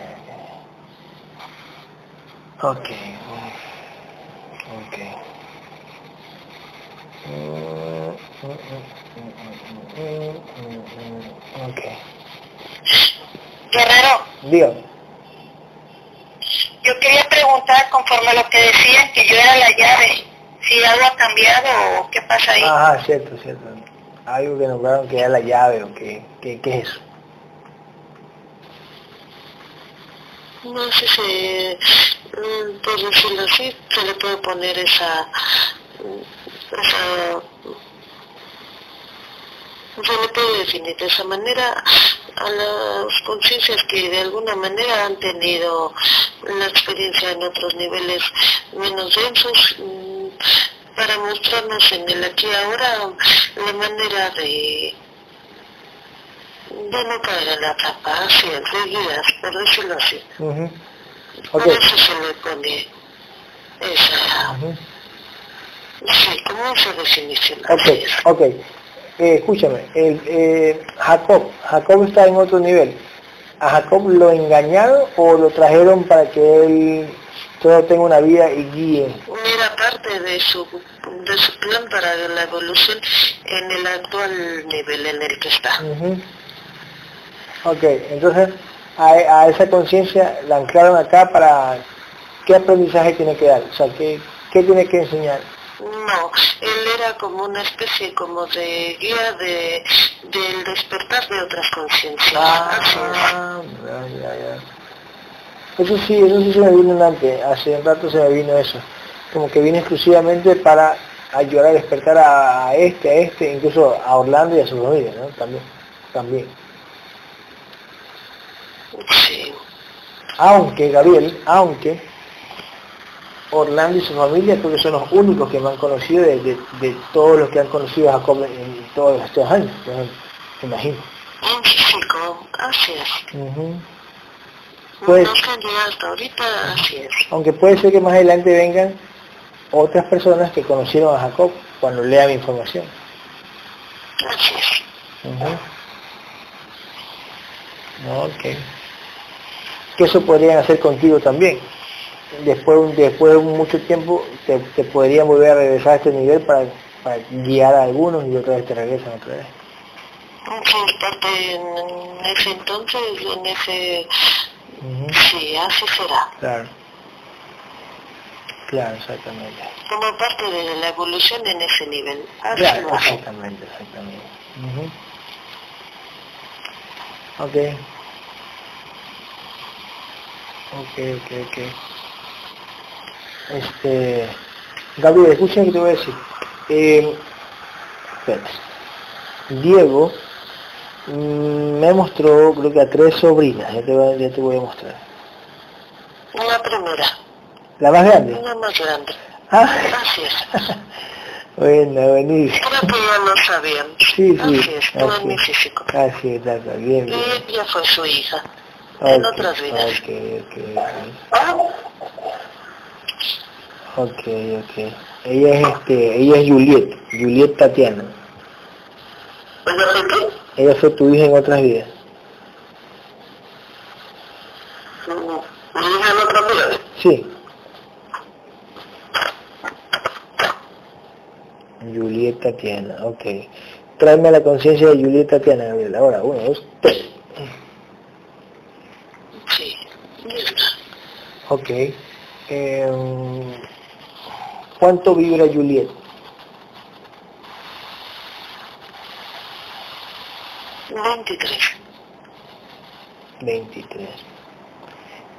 ok. 2.63 2.71
Ok. 2.77 2.89
Ok. 4.69 4.97
Mm, 7.25 7.31
mm, 7.31 8.47
mm, 8.47 8.81
mm, 9.15 9.31
mm, 9.97 10.35
mm, 10.57 10.81
mm, 10.87 11.69
Ok. 11.69 11.81
Guerrero, 13.71 14.25
Dígame. 14.43 14.83
yo 16.83 16.99
quería 16.99 17.23
preguntar 17.29 17.89
conforme 17.89 18.29
a 18.29 18.33
lo 18.33 18.49
que 18.49 18.57
decían 18.57 19.11
que 19.13 19.25
yo 19.27 19.35
era 19.35 19.55
la 19.57 19.69
llave, 19.77 20.23
si 20.61 20.83
algo 20.83 21.05
ha 21.05 21.15
cambiado 21.15 22.01
o 22.01 22.09
qué 22.11 22.21
pasa 22.23 22.51
ahí. 22.53 22.63
Ajá, 22.63 23.03
cierto, 23.05 23.37
cierto. 23.37 23.63
Algo 24.25 24.57
que 24.59 24.67
nombraron 24.67 25.07
que 25.07 25.19
era 25.19 25.29
la 25.29 25.39
llave 25.39 25.83
o 25.83 25.93
que, 25.93 26.23
que, 26.41 26.59
¿qué 26.61 26.79
es 26.79 26.87
eso? 26.89 26.99
No 30.63 30.91
sé 30.91 31.07
si, 31.07 31.77
mm, 32.37 32.81
por 32.83 33.01
decirlo 33.11 33.41
así, 33.43 33.75
se 33.89 34.05
le 34.05 34.13
puede 34.15 34.37
poner 34.37 34.77
esa, 34.77 35.27
mm, 36.71 36.79
esa, 36.79 37.41
se 40.03 40.21
le 40.21 40.27
puede 40.29 40.57
definir 40.59 40.95
de 40.97 41.05
esa 41.05 41.23
manera 41.23 41.83
a 42.35 42.49
las 42.49 43.21
conciencias 43.25 43.83
que 43.83 44.09
de 44.09 44.21
alguna 44.21 44.55
manera 44.55 45.05
han 45.05 45.19
tenido 45.19 45.93
la 46.43 46.65
experiencia 46.65 47.31
en 47.31 47.43
otros 47.43 47.75
niveles 47.75 48.23
menos 48.73 49.13
densos, 49.15 49.75
mm, 49.79 50.27
para 50.95 51.17
mostrarnos 51.19 51.91
en 51.91 52.09
el 52.09 52.23
aquí 52.23 52.47
y 52.47 52.55
ahora 52.55 53.13
la 53.55 53.73
manera 53.73 54.29
de 54.31 54.95
de 56.69 57.03
no 57.03 57.21
caer 57.21 57.47
en 57.47 57.61
la 57.61 57.71
es, 57.71 58.43
de 58.43 58.89
guías, 58.89 59.27
por 59.41 59.65
decirlo 59.65 59.95
así. 59.97 60.21
Ujú. 60.39 60.71
Por 61.51 61.67
eso 61.67 61.97
se 61.97 62.13
le 62.21 62.33
pone 62.35 62.87
esa. 63.79 64.57
Sí, 66.07 66.43
como 66.43 66.73
esa 66.73 66.93
definición. 66.93 67.59
Ok, 67.69 67.89
ok. 68.25 68.41
Eh, 69.19 69.35
escúchame, 69.35 69.85
el, 69.93 70.21
eh, 70.25 70.81
Jacob, 70.97 71.43
Jacob 71.65 72.03
está 72.07 72.25
en 72.27 72.35
otro 72.35 72.59
nivel. 72.59 72.97
¿A 73.59 73.69
Jacob 73.69 74.09
lo 74.09 74.31
engañaron 74.31 75.03
o 75.17 75.33
lo 75.33 75.49
trajeron 75.51 76.03
para 76.05 76.29
que 76.31 76.65
él 76.65 77.13
solo 77.61 77.83
tenga 77.83 78.01
una 78.01 78.19
vida 78.19 78.51
y 78.51 78.63
guíe? 78.71 79.15
Era 79.53 79.75
parte 79.75 80.19
de 80.19 80.39
su, 80.39 80.65
de 80.65 81.37
su 81.37 81.59
plan 81.59 81.85
para 81.91 82.15
la 82.15 82.43
evolución 82.43 82.97
en 83.45 83.71
el 83.71 83.85
actual 83.85 84.67
nivel 84.67 85.05
en 85.05 85.21
el 85.21 85.39
que 85.39 85.49
está. 85.49 85.79
Ujú. 85.83 86.19
Ok, 87.65 87.83
entonces 87.83 88.49
a, 88.97 89.09
a 89.11 89.49
esa 89.49 89.69
conciencia 89.69 90.39
la 90.47 90.57
anclaron 90.57 90.97
acá 90.97 91.29
para 91.31 91.77
qué 92.47 92.55
aprendizaje 92.55 93.13
tiene 93.13 93.35
que 93.35 93.45
dar, 93.45 93.61
o 93.61 93.73
sea, 93.75 93.87
qué, 93.95 94.19
qué 94.51 94.63
tiene 94.63 94.87
que 94.87 95.01
enseñar. 95.01 95.39
No, 95.81 96.31
él 96.61 96.87
era 96.95 97.17
como 97.17 97.45
una 97.45 97.63
especie 97.63 98.13
como 98.13 98.45
de 98.45 98.95
guía 98.99 99.31
de, 99.33 99.83
del 100.25 100.63
despertar 100.63 101.27
de 101.27 101.41
otras 101.41 101.71
conciencias. 101.71 102.33
Ah, 102.35 103.61
ya, 103.83 104.07
ya, 104.21 104.35
ya. 104.35 105.83
Eso 105.83 105.97
sí, 106.05 106.17
eso 106.17 106.39
sí 106.41 106.53
se 106.53 106.59
me 106.59 106.69
vino 106.69 107.03
antes, 107.03 107.43
hace 107.43 107.77
un 107.77 107.83
rato 107.83 108.11
se 108.11 108.17
me 108.17 108.29
vino 108.29 108.55
eso. 108.57 108.79
Como 109.33 109.49
que 109.49 109.59
viene 109.59 109.79
exclusivamente 109.79 110.55
para 110.57 110.95
ayudar 111.33 111.67
a 111.67 111.73
despertar 111.73 112.17
a, 112.17 112.67
a 112.67 112.75
este, 112.75 113.09
a 113.09 113.13
este, 113.13 113.53
incluso 113.53 113.99
a 114.05 114.17
Orlando 114.17 114.57
y 114.57 114.59
a 114.59 114.67
su 114.67 114.79
familia, 114.83 115.13
¿no? 115.17 115.27
También, 115.29 115.63
también. 116.13 116.47
Sí. 119.27 119.51
Aunque, 120.37 120.89
Gabriel, 120.89 121.41
aunque 121.45 122.10
Orlando 123.51 123.97
y 123.97 124.01
su 124.01 124.13
familia 124.15 124.55
creo 124.57 124.71
que 124.71 124.77
son 124.81 124.93
los 124.93 125.11
únicos 125.11 125.49
que 125.51 125.59
me 125.59 125.69
han 125.69 125.77
conocido 125.77 126.23
de, 126.23 126.39
de, 126.39 126.57
de 126.79 126.95
todos 127.13 127.37
los 127.39 127.49
que 127.49 127.59
han 127.59 127.67
conocido 127.67 128.09
a 128.09 128.13
Jacob 128.19 128.43
en, 128.43 128.51
en 128.53 128.87
todos 128.95 129.21
estos 129.23 129.51
años, 129.51 129.71
me 130.61 130.67
imagino. 130.67 130.97
Un 131.57 131.63
físico, 131.63 132.47
así 132.59 132.93
es. 132.93 133.33
Ujú. 133.35 133.75
Pues- 135.05 135.27
no 135.27 135.35
se 135.35 135.49
han 135.49 135.59
llegado 135.59 135.89
hasta 135.89 136.07
ahorita, 136.07 136.73
así 136.73 136.95
es. 136.97 137.09
Aunque 137.31 137.51
puede 137.53 137.77
ser 137.79 137.91
que 137.91 137.99
más 137.99 138.13
adelante 138.13 138.51
vengan 138.53 138.95
otras 139.71 140.05
personas 140.05 140.51
que 140.51 140.61
conocieron 140.63 141.15
a 141.15 141.19
Jacob 141.19 141.51
cuando 141.79 142.03
lean 142.03 142.27
mi 142.27 142.33
información. 142.33 142.85
Así 144.29 144.53
es. 144.57 144.83
Ujú. 145.25 145.45
Ok. 148.25 148.55
Que 149.97 150.03
eso 150.05 150.21
podrían 150.21 150.57
hacer 150.59 150.79
contigo 150.79 151.19
también. 151.19 151.59
Después, 152.39 152.95
después 152.95 153.33
de 153.33 153.39
mucho 153.39 153.79
tiempo 153.81 154.25
te, 154.45 154.57
te 154.59 154.83
podrían 154.85 155.27
volver 155.27 155.51
a 155.51 155.55
regresar 155.55 155.93
a 155.93 155.95
este 155.97 156.11
nivel 156.11 156.41
para, 156.41 156.65
para 157.03 157.17
guiar 157.29 157.75
a 157.75 157.83
algunos 157.83 158.25
y 158.25 158.35
otra 158.37 158.55
vez 158.55 158.65
te 158.65 158.73
regresan 158.73 159.13
otra 159.13 159.35
vez. 159.35 159.45
Sí, 160.65 160.97
parte 160.99 161.55
en 161.55 162.25
ese 162.25 162.51
entonces, 162.51 163.01
en 163.19 163.45
ese... 163.45 164.07
Ujú. 164.81 165.07
Sí, 165.13 165.55
así 165.57 165.85
será. 165.95 166.29
Claro. 166.39 166.69
Claro, 168.67 168.95
exactamente. 168.95 169.61
Como 169.89 170.17
parte 170.17 170.49
de 170.49 170.75
la 170.77 170.87
evolución 170.89 171.45
en 171.45 171.61
ese 171.61 171.87
nivel. 171.87 172.25
Así 172.41 172.63
Claro, 172.63 172.95
exactamente, 172.95 173.65
exactamente. 173.65 174.25
Ujú. 174.57 174.89
Ok. 177.43 177.77
Ok, 180.73 180.99
ok, 181.17 181.31
ok. 181.47 182.00
Este... 183.53 184.29
Gabriel, 184.97 185.31
escucha 185.31 185.61
lo 185.61 185.65
que 185.65 185.71
te 185.71 185.79
voy 185.79 185.89
a 185.89 185.93
decir. 185.93 186.13
Eh. 186.69 187.15
Diego 189.49 190.11
mm, 191.07 191.79
me 191.79 191.93
mostró, 191.93 192.53
creo 192.53 192.71
que 192.71 192.81
a 192.81 192.89
tres 192.89 193.15
sobrinas, 193.15 193.73
ya 193.73 193.81
te, 193.83 193.91
voy, 193.91 194.17
ya 194.17 194.29
te 194.29 194.41
voy 194.41 194.57
a 194.57 194.61
mostrar. 194.61 194.95
La 196.33 196.61
primera, 196.61 197.05
¿La 197.79 197.91
más 197.91 198.05
grande? 198.05 198.33
una 198.33 198.55
más 198.55 198.79
grande. 198.79 199.13
Ah, 199.49 199.63
Así 200.01 200.21
es. 200.21 200.33
bueno, 201.57 202.07
buenísimo. 202.09 202.69
Creo 202.69 202.81
que 202.81 203.05
ya 203.05 203.17
lo 203.17 203.37
sabían. 203.43 203.87
Sí, 203.97 204.37
sí. 204.37 204.39
Así 204.39 204.73
es, 204.75 204.91
todo 204.93 205.11
así 205.11 205.21
en 205.21 205.27
mi 205.27 205.37
físico. 205.37 205.85
Así 205.89 206.35
es, 206.35 206.43
bien, 206.43 207.05
bien. 207.05 207.09
Y 207.09 207.51
ella 207.53 207.65
fue 207.65 207.83
su 207.85 208.05
hija. 208.05 208.41
En 209.01 209.25
otras 209.25 209.59
vidas. 209.61 209.99
Ok. 209.99 210.07
Ok, 213.97 214.19
ok. 214.19 214.93
Ella 215.25 215.53
es 215.59 215.67
este, 215.67 216.15
ella 216.17 216.37
es 216.37 216.49
Juliet, 216.49 216.97
Juliet 217.11 217.57
Tatiana. 217.57 218.03
¿Ella 219.65 219.85
fue 219.91 220.07
qué? 220.07 220.61
Ella 220.63 220.75
fue 220.75 220.89
tu 220.91 221.13
hija 221.13 221.25
en 221.25 221.37
otras 221.37 221.61
vidas. 221.61 221.87
¿Mi 225.07 225.81
hija 225.81 226.11
en 226.11 226.17
otra 226.17 226.41
vida? 226.41 226.79
Sí. 227.01 227.25
Juliet 231.93 232.39
Tatiana, 232.39 232.95
ok. 233.05 233.23
tráeme 233.97 234.29
a 234.29 234.31
la 234.31 234.43
conciencia 234.43 234.89
de 234.89 235.03
Julieta 235.03 235.37
Tatiana, 235.37 235.65
Gabriel. 235.65 235.95
Ahora, 235.95 236.23
uno, 236.23 236.39
dos, 236.39 236.63
tres. 236.81 237.05
Sí. 239.57 239.75
Ok. 241.49 241.69
Em, 242.49 243.41
¿Cuánto 244.81 245.13
vibra 245.13 245.45
Juliet? 245.45 245.87
Veintitrés. 250.89 251.59
23. 253.41 254.09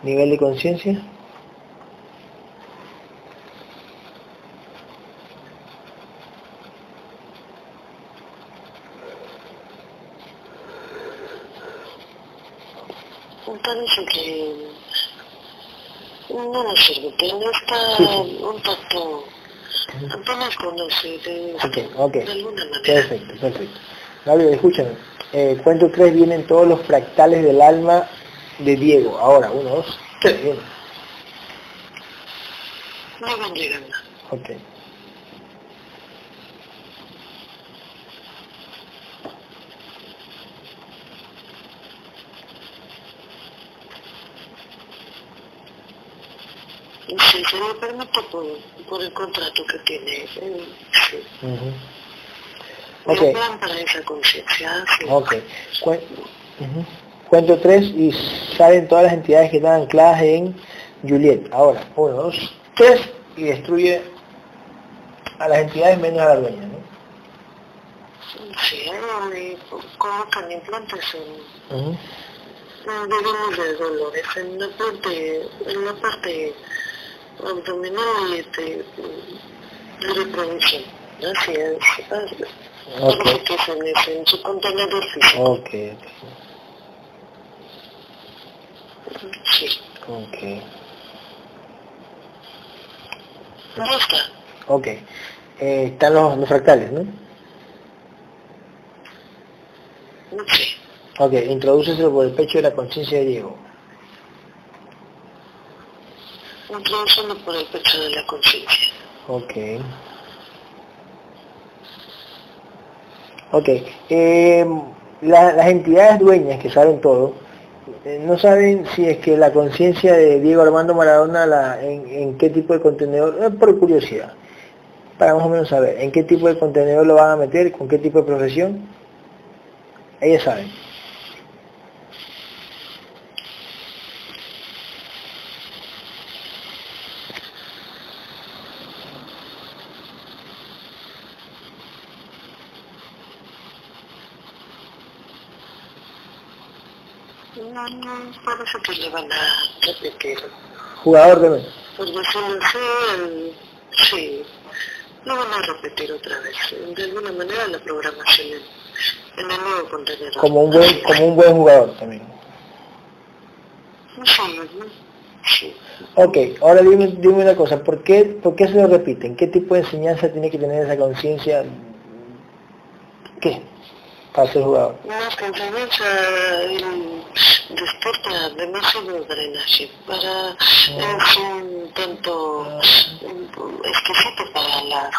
¿Nivel 0.04 0.30
de 0.30 0.38
conciencia? 0.38 1.02
Que 14.12 14.81
no 16.34 16.64
me 16.64 16.76
sirve, 16.76 17.14
no 17.32 17.50
está 17.50 17.96
Sí, 17.96 18.06
sí. 18.06 18.38
un 18.42 18.62
tanto, 18.62 19.24
apenas 20.10 20.56
conoce 20.56 21.18
de, 21.18 21.54
Ok, 21.56 21.78
ok. 21.96 22.12
de 22.12 22.32
alguna 22.32 22.64
manera. 22.64 22.82
Perfecto, 22.84 23.34
perfecto. 23.40 23.80
Gabriel, 24.24 24.54
escúchame. 24.54 24.90
Eh, 25.32 25.58
cuento 25.64 25.90
tres 25.90 26.14
vienen 26.14 26.46
todos 26.46 26.66
los 26.68 26.80
fractales 26.82 27.42
del 27.42 27.60
alma 27.60 28.08
de 28.58 28.76
Diego. 28.76 29.18
Ahora, 29.18 29.50
uno, 29.50 29.70
dos, 29.76 29.98
tres. 30.20 30.42
Bien. 30.42 30.58
No 33.20 33.38
van 33.38 33.54
llegando. 33.54 33.88
Ok. 34.30 34.50
Si 47.18 47.44
se 47.44 47.56
lo 47.58 47.78
permite 47.78 48.22
por, 48.30 48.44
por 48.88 49.02
el 49.02 49.12
contrato 49.12 49.64
que 49.66 49.78
tiene, 49.80 50.24
eh, 50.24 50.28
sí. 51.10 51.16
Ujú. 51.42 51.72
Un 53.04 53.18
Ok, 53.18 53.32
plan 53.32 53.58
para 53.60 53.78
esa 53.80 54.02
conciencia, 54.04 54.84
sí. 54.98 55.06
ok. 55.08 55.34
Cuento 57.28 57.58
tres 57.60 57.82
y 57.84 58.12
salen 58.56 58.86
todas 58.88 59.04
las 59.04 59.14
entidades 59.14 59.50
que 59.50 59.56
están 59.56 59.82
ancladas 59.82 60.22
en 60.22 60.54
Juliet. 61.02 61.48
Ahora, 61.52 61.82
uno, 61.96 62.12
dos, 62.14 62.54
tres 62.76 63.00
y 63.36 63.44
destruye 63.44 64.02
a 65.38 65.48
las 65.48 65.58
entidades 65.58 65.98
menos 65.98 66.20
a 66.20 66.26
la 66.26 66.36
dueña, 66.36 66.66
¿no? 66.66 66.82
Sí, 68.68 68.82
eh, 69.34 69.56
colocan 69.98 70.52
implantes 70.52 71.04
en, 71.14 71.76
Ujú. 71.76 71.98
No, 72.86 73.06
digamos 73.06 73.56
de 73.56 73.74
dolores 73.74 74.24
en 74.36 74.58
la 74.58 74.68
parte, 74.76 75.42
en 75.66 75.84
la 75.84 75.92
parte 75.94 76.54
abdominal 77.40 78.28
y 78.30 78.38
este, 78.40 78.84
de 80.00 80.14
reproducción. 80.14 80.82
Así 81.18 81.52
es. 81.52 81.78
así. 82.10 82.36
Ok. 83.00 83.16
Parece 83.24 83.44
que 83.44 83.58
son 83.64 83.78
ese, 83.86 84.18
en 84.18 84.26
su 84.26 84.42
contenedor 84.42 85.04
físico. 85.10 85.42
Ok, 85.44 85.70
Sí. 89.52 89.68
ok, 90.08 90.42
está. 93.98 94.16
Ok. 94.66 94.86
Eh, 94.86 95.84
están 95.92 96.14
los, 96.14 96.36
los 96.38 96.48
fractales, 96.48 96.90
¿no? 96.92 97.02
No 100.32 100.44
sé. 100.48 100.64
Ok, 101.18 101.32
introdúceselo 101.48 102.10
por 102.12 102.26
el 102.26 102.32
pecho 102.32 102.58
de 102.58 102.62
la 102.62 102.72
conciencia 102.72 103.18
de 103.18 103.24
Diego. 103.26 103.56
Introduciendo 106.76 107.36
por 107.44 107.54
el 107.54 107.66
pecho 107.66 108.00
de 108.00 108.10
la 108.10 108.26
conciencia. 108.26 108.88
Ok. 109.28 109.52
Ok. 113.52 113.68
La- 115.22 115.52
las 115.52 115.66
entidades 115.68 116.18
dueñas 116.18 116.58
que 116.60 116.68
saben 116.70 117.00
todo, 117.00 117.34
eh, 118.04 118.20
no 118.26 118.36
saben 118.38 118.86
si 118.96 119.06
es 119.06 119.18
que 119.18 119.36
la 119.36 119.52
conciencia 119.52 120.14
de 120.14 120.40
Diego 120.40 120.62
Armando 120.62 120.94
Maradona, 120.94 121.46
la, 121.46 121.80
en, 121.80 122.08
en 122.08 122.38
qué 122.38 122.50
tipo 122.50 122.72
de 122.72 122.80
contenedor, 122.80 123.38
eh, 123.40 123.50
por 123.50 123.78
curiosidad, 123.78 124.32
para 125.18 125.34
más 125.34 125.44
o 125.44 125.48
menos 125.48 125.68
saber, 125.68 126.00
en 126.00 126.10
qué 126.10 126.24
tipo 126.24 126.48
de 126.48 126.58
contenedor 126.58 127.06
lo 127.06 127.14
van 127.14 127.30
a 127.30 127.36
meter, 127.36 127.70
con 127.70 127.86
qué 127.86 127.98
tipo 127.98 128.18
de 128.18 128.24
profesión, 128.24 128.80
ellas 130.20 130.42
saben. 130.42 130.68
No, 148.32 148.40
no, 148.40 148.44
parece 148.44 148.78
que 148.82 148.92
le 148.94 149.08
van 149.10 149.30
a 149.32 149.86
repetir. 149.86 150.38
Jugador 151.02 151.40
de 151.40 151.66
Por 151.96 152.06
decirlo 152.06 152.58
así, 152.60 152.78
el- 153.14 153.52
sí, 153.90 154.42
lo 155.24 155.36
van 155.36 155.52
a 155.52 155.62
repetir 155.62 156.12
otra 156.12 156.38
vez. 156.40 156.56
De 156.96 157.04
alguna 157.04 157.32
manera 157.32 157.68
la 157.68 157.78
programación 157.78 158.48
en, 159.36 159.50
el 159.50 159.60
nuevo 159.60 159.88
contenedor. 159.90 160.36
como 160.36 160.62
un 160.62 160.70
buen, 160.70 161.00
como 161.02 161.26
un 161.26 161.36
buen 161.36 161.52
jugador 161.54 161.96
también. 161.98 162.22
Sí, 164.24 164.42
¿no? 164.78 164.84
sí. 165.44 165.76
Ok, 166.14 166.36
ahora 166.60 166.82
dime, 166.82 167.06
dime 167.18 167.42
una 167.42 167.56
cosa, 167.56 167.82
¿por 167.82 168.02
qué, 168.02 168.24
¿por 168.24 168.54
qué 168.54 168.68
se 168.68 168.74
lo 168.74 168.86
repiten? 168.86 169.36
¿Qué 169.36 169.46
tipo 169.46 169.74
de 169.74 169.80
enseñanza 169.80 170.30
tiene 170.30 170.50
que 170.50 170.58
tener 170.58 170.84
esa 170.84 170.96
conciencia? 170.96 171.64
¿Qué? 173.40 173.62
Para 174.34 174.50
ser 174.52 174.62
jugador. 174.62 174.94
Que 175.38 175.44
enseñanza, 175.46 176.04
él 176.64 177.22
despierta 177.70 178.48
demasiado 178.56 179.24
drenaje 179.24 179.90
para 180.06 180.50
es 180.50 181.36
un 181.36 181.90
tanto 181.94 182.66
exquisito 183.84 184.44
para 184.54 184.84
las 184.84 185.10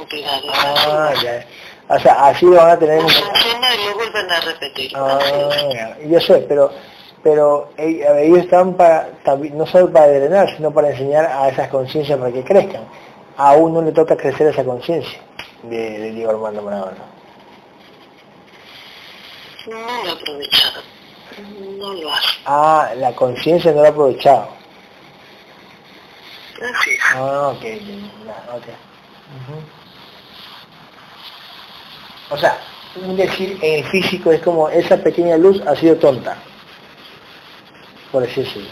entidades. 0.00 0.50
Ah, 0.54 1.12
ya. 1.22 1.46
O 1.88 1.98
sea, 1.98 2.26
así 2.28 2.46
lo 2.46 2.56
van 2.56 2.70
a 2.70 2.78
tener. 2.78 2.98
en- 3.00 3.08
Funciona 3.08 3.74
y 3.74 3.88
lo 3.88 3.94
vuelven 3.94 4.30
a 4.30 4.40
repetir. 4.40 4.92
Ah, 4.94 5.18
ya. 5.72 5.98
yo 6.06 6.20
sé, 6.20 6.44
pero 6.48 6.70
pero 7.22 7.68
ellos 7.76 8.38
están 8.38 8.74
para, 8.74 9.08
no 9.52 9.66
solo 9.66 9.92
para 9.92 10.06
drenar, 10.08 10.56
sino 10.56 10.70
para 10.70 10.90
enseñar 10.90 11.26
a 11.26 11.48
esas 11.50 11.68
conciencias 11.68 12.18
para 12.18 12.32
que 12.32 12.42
crezcan. 12.44 12.82
A 13.36 13.52
uno 13.52 13.82
le 13.82 13.92
toca 13.92 14.16
crecer 14.16 14.46
esa 14.46 14.64
conciencia 14.64 15.18
de, 15.64 15.98
de 15.98 16.10
Diego 16.12 16.30
Armando 16.30 16.62
Maradona. 16.62 17.09
No 19.66 19.78
lo 19.78 20.04
he 20.06 20.10
aprovechado. 20.10 20.82
No 21.78 21.94
lo 21.94 22.12
hace. 22.12 22.38
Ah, 22.44 22.92
la 22.96 23.14
conciencia 23.14 23.72
no 23.72 23.82
la 23.82 23.88
ha 23.88 23.90
aprovechado. 23.90 24.48
Así 26.56 26.90
es. 26.90 27.00
Ah, 27.14 27.48
ok, 27.48 27.64
ok. 28.54 28.66
Ujú. 29.36 29.62
O 32.30 32.36
sea, 32.36 32.60
decir 33.16 33.58
en 33.62 33.84
el 33.84 33.90
físico 33.90 34.32
es 34.32 34.40
como 34.42 34.68
esa 34.68 34.96
pequeña 34.96 35.36
luz 35.36 35.60
ha 35.66 35.74
sido 35.76 35.96
tonta, 35.96 36.36
por 38.12 38.22
así 38.24 38.42
decirlo. 38.42 38.70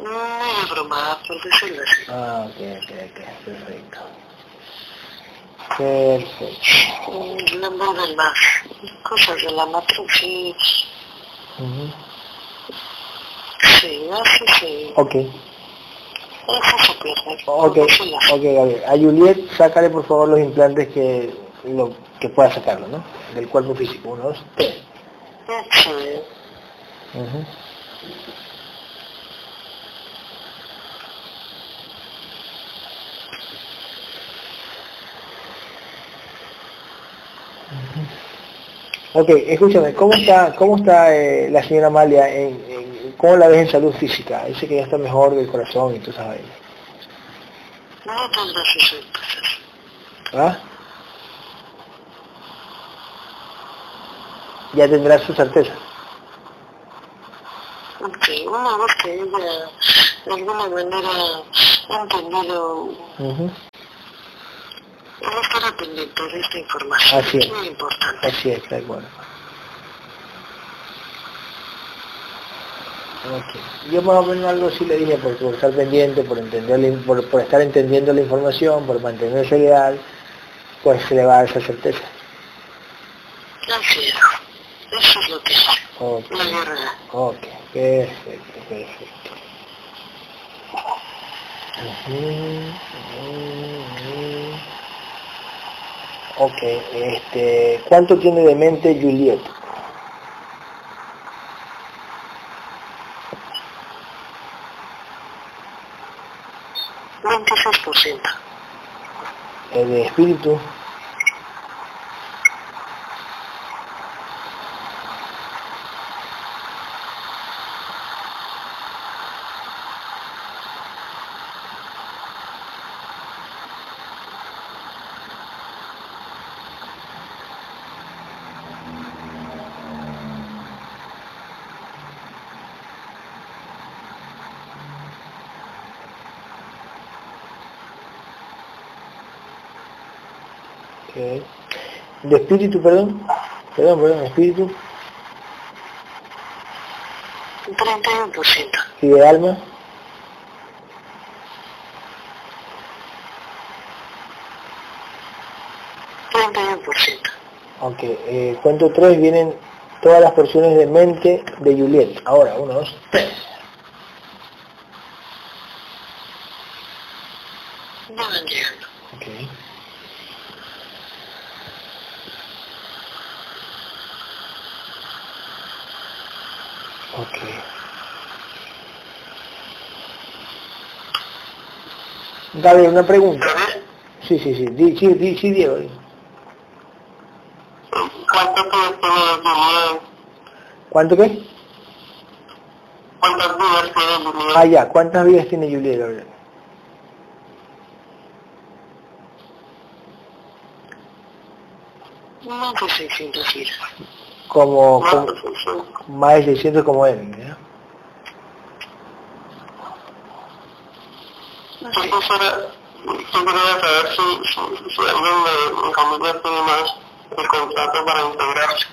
No 0.00 0.62
es 0.62 0.70
broma, 0.70 1.18
por 1.26 1.42
decirlo 1.42 1.82
así. 1.82 2.02
Ah, 2.08 2.46
ok, 2.46 2.56
ok, 2.56 2.90
ok, 3.10 3.44
perfecto. 3.44 3.98
Perfecto. 5.78 7.10
Mm, 7.12 7.60
No 7.60 7.70
mueven 7.72 8.16
más 8.16 8.32
cosas 9.02 9.36
de 9.42 9.50
la 9.52 9.66
matriz, 9.66 10.06
sí, 10.18 10.54
Ujú. 11.58 11.92
sí, 13.80 14.08
así 14.12 14.44
sí. 14.60 14.92
Ok, 14.96 15.14
Eso 15.14 16.78
se 16.86 16.92
pierde. 16.94 17.42
ok, 17.46 17.76
ok, 18.32 18.42
Gabriel. 18.42 18.82
A 18.86 18.90
Juliet, 18.92 19.38
sácale 19.56 19.90
por 19.90 20.04
favor 20.06 20.28
los 20.28 20.40
implantes 20.40 20.88
que, 20.88 21.32
lo, 21.64 21.92
que 22.20 22.28
pueda 22.28 22.50
sacarlo, 22.52 22.88
¿no? 22.88 23.04
Del 23.34 23.48
cuerpo 23.48 23.74
físico. 23.74 24.10
Uno, 24.10 24.24
dos, 24.24 24.42
tres. 24.56 24.76
Sí. 25.72 25.90
Ujú. 27.14 27.44
Ok, 39.14 39.28
escúchame, 39.46 39.92
¿cómo 39.94 40.14
está, 40.14 40.54
cómo 40.56 40.76
está 40.78 41.14
eh, 41.14 41.50
la 41.50 41.62
señora 41.62 41.88
Amalia? 41.88 42.28
En, 42.28 42.64
en- 42.68 42.92
¿Cómo 43.18 43.36
la 43.36 43.46
ves 43.48 43.58
en 43.66 43.70
salud 43.70 43.92
física? 43.94 44.44
Dice 44.46 44.66
que 44.66 44.76
ya 44.76 44.82
está 44.84 44.96
mejor 44.98 45.34
del 45.34 45.46
corazón 45.48 45.94
y 45.94 45.98
tú 46.00 46.12
sabes. 46.12 46.40
Muchas 48.04 48.52
gracias. 48.52 49.04
¿Ah? 50.34 50.58
ya 54.74 54.88
tendrá 54.88 55.18
su 55.18 55.34
certeza. 55.34 55.72
Sí, 58.22 58.46
una 58.46 58.76
vez 58.78 58.94
que 59.02 59.14
ella 59.14 59.68
de 60.26 60.32
alguna 60.32 60.68
manera 60.68 61.08
ha 61.90 62.02
entendido. 62.02 62.88
Él 65.22 65.38
estará 65.42 65.76
pendiente 65.76 66.22
de 66.22 66.40
esta 66.40 66.58
información. 66.58 67.20
Así 67.24 67.38
es. 67.38 67.48
muy 67.50 67.66
importante. 67.68 68.26
Así 68.26 68.50
es, 68.50 68.62
tal 68.68 68.82
cual. 68.84 69.04
Ok. 73.24 73.90
Yo 73.92 74.02
más 74.02 74.16
o 74.16 74.22
menos 74.24 74.44
algo 74.46 74.70
sí 74.70 74.84
le 74.84 74.96
dije 74.96 75.16
por, 75.18 75.36
por 75.36 75.54
estar 75.54 75.70
pendiente, 75.72 76.22
por 76.24 76.38
entender, 76.38 76.98
por, 77.04 77.24
por 77.28 77.40
estar 77.40 77.60
entendiendo 77.60 78.12
la 78.12 78.20
información, 78.20 78.84
por 78.86 79.00
mantenerse 79.00 79.58
leal, 79.58 80.00
pues 80.82 81.02
se 81.04 81.14
le 81.14 81.24
va 81.24 81.34
a 81.34 81.36
dar 81.38 81.50
esa 81.50 81.60
certeza. 81.60 82.02
Así 83.78 84.00
es. 84.00 84.14
Eso 84.98 85.20
es 85.20 85.28
lo 85.30 85.40
que 85.42 85.52
es. 85.52 85.66
Ok, 86.00 86.30
La 86.32 86.44
guerra. 86.44 86.74
ok, 87.12 87.46
perfecto, 87.72 88.60
perfecto. 88.68 89.30
Ujú. 92.08 92.72
Ok, 96.38 96.62
este, 96.62 97.80
¿cuánto 97.88 98.18
tiene 98.18 98.40
de 98.42 98.54
mente 98.56 98.98
Juliet? 99.00 99.40
Veintiséis 107.22 107.78
por 107.84 107.96
ciento. 107.96 108.30
El 109.74 109.94
espíritu, 109.94 110.58
ok. 141.14 141.42
De 142.32 142.38
espíritu, 142.42 142.80
perdón, 142.82 143.26
perdón, 143.76 144.00
perdón, 144.00 144.24
espíritu, 144.24 144.70
Treinta 147.76 148.10
y 148.10 148.18
un 148.24 148.30
por 148.32 148.46
ciento. 148.46 148.78
y 149.00 149.08
de 149.08 149.26
alma, 149.28 149.56
Treinta 156.32 156.60
y 156.62 156.74
un 156.74 156.80
por 156.82 156.96
ciento. 156.98 157.30
ok, 157.80 157.98
eh, 158.02 158.58
cuento 158.62 158.90
tres, 158.92 159.20
vienen 159.20 159.54
todas 160.00 160.20
las 160.20 160.32
porciones 160.32 160.76
de 160.76 160.86
mente 160.86 161.44
de 161.58 161.74
Juliet. 161.74 162.20
Ahora, 162.24 162.54
uno, 162.56 162.74
dos, 162.74 162.96
tres. 163.10 163.32
Ya 168.08 168.14
van 168.28 168.44
llegando. 168.46 168.86
Ok. 169.14 169.26
Ok. 177.18 177.38
Gabriel, 182.54 182.81
una 182.92 183.06
pregunta. 183.06 183.46
Sí, 184.26 184.38
sí, 184.38 184.54
sí. 184.54 184.66
Di, 184.66 184.96
sí, 184.96 185.06
di, 185.14 185.36
sí, 185.38 185.50
Diego. 185.50 185.76
di. 185.76 185.90
¿Cuánto 188.32 188.62
puede 188.70 188.88
tener 189.00 189.42
Julián? 189.42 189.98
¿Cuánto 190.90 191.16
qué? 191.16 191.46
¿Cuántas 193.20 193.56
vidas 193.56 193.92
tiene 193.94 194.30
Julián? 194.32 194.52
Ah, 194.56 194.64
ya. 194.66 194.88
¿Cuántas 194.88 195.26
vidas 195.26 195.48
tiene 195.48 195.66
Juliet, 195.74 195.98
Gabriel? 195.98 196.26
Más 202.46 202.74
de 202.74 202.88
seiscientos 202.90 203.54
vidas. 203.54 203.72
Como, 204.48 205.00
Más 205.00 205.10
como- 205.14 205.26
de 205.32 205.40
600. 205.40 206.08
más 206.08 206.34
de 206.34 206.44
600 206.44 206.84
como 206.84 207.06
él, 207.06 207.30
¿no? 207.30 207.56
Yo 211.80 211.90
quisiera, 211.90 212.68
yo 213.04 213.44
quería 213.44 213.80
saber 213.80 214.08
si, 214.14 214.22
si, 214.48 214.60
si 214.94 215.00
alguien 215.00 215.44
de 215.44 215.82
mi 215.82 215.94
familia 215.94 216.42
tiene 216.42 216.62
más 216.62 216.94
el 217.36 217.48
contrato 217.48 218.04
para 218.04 218.20
integrarse. 218.22 218.86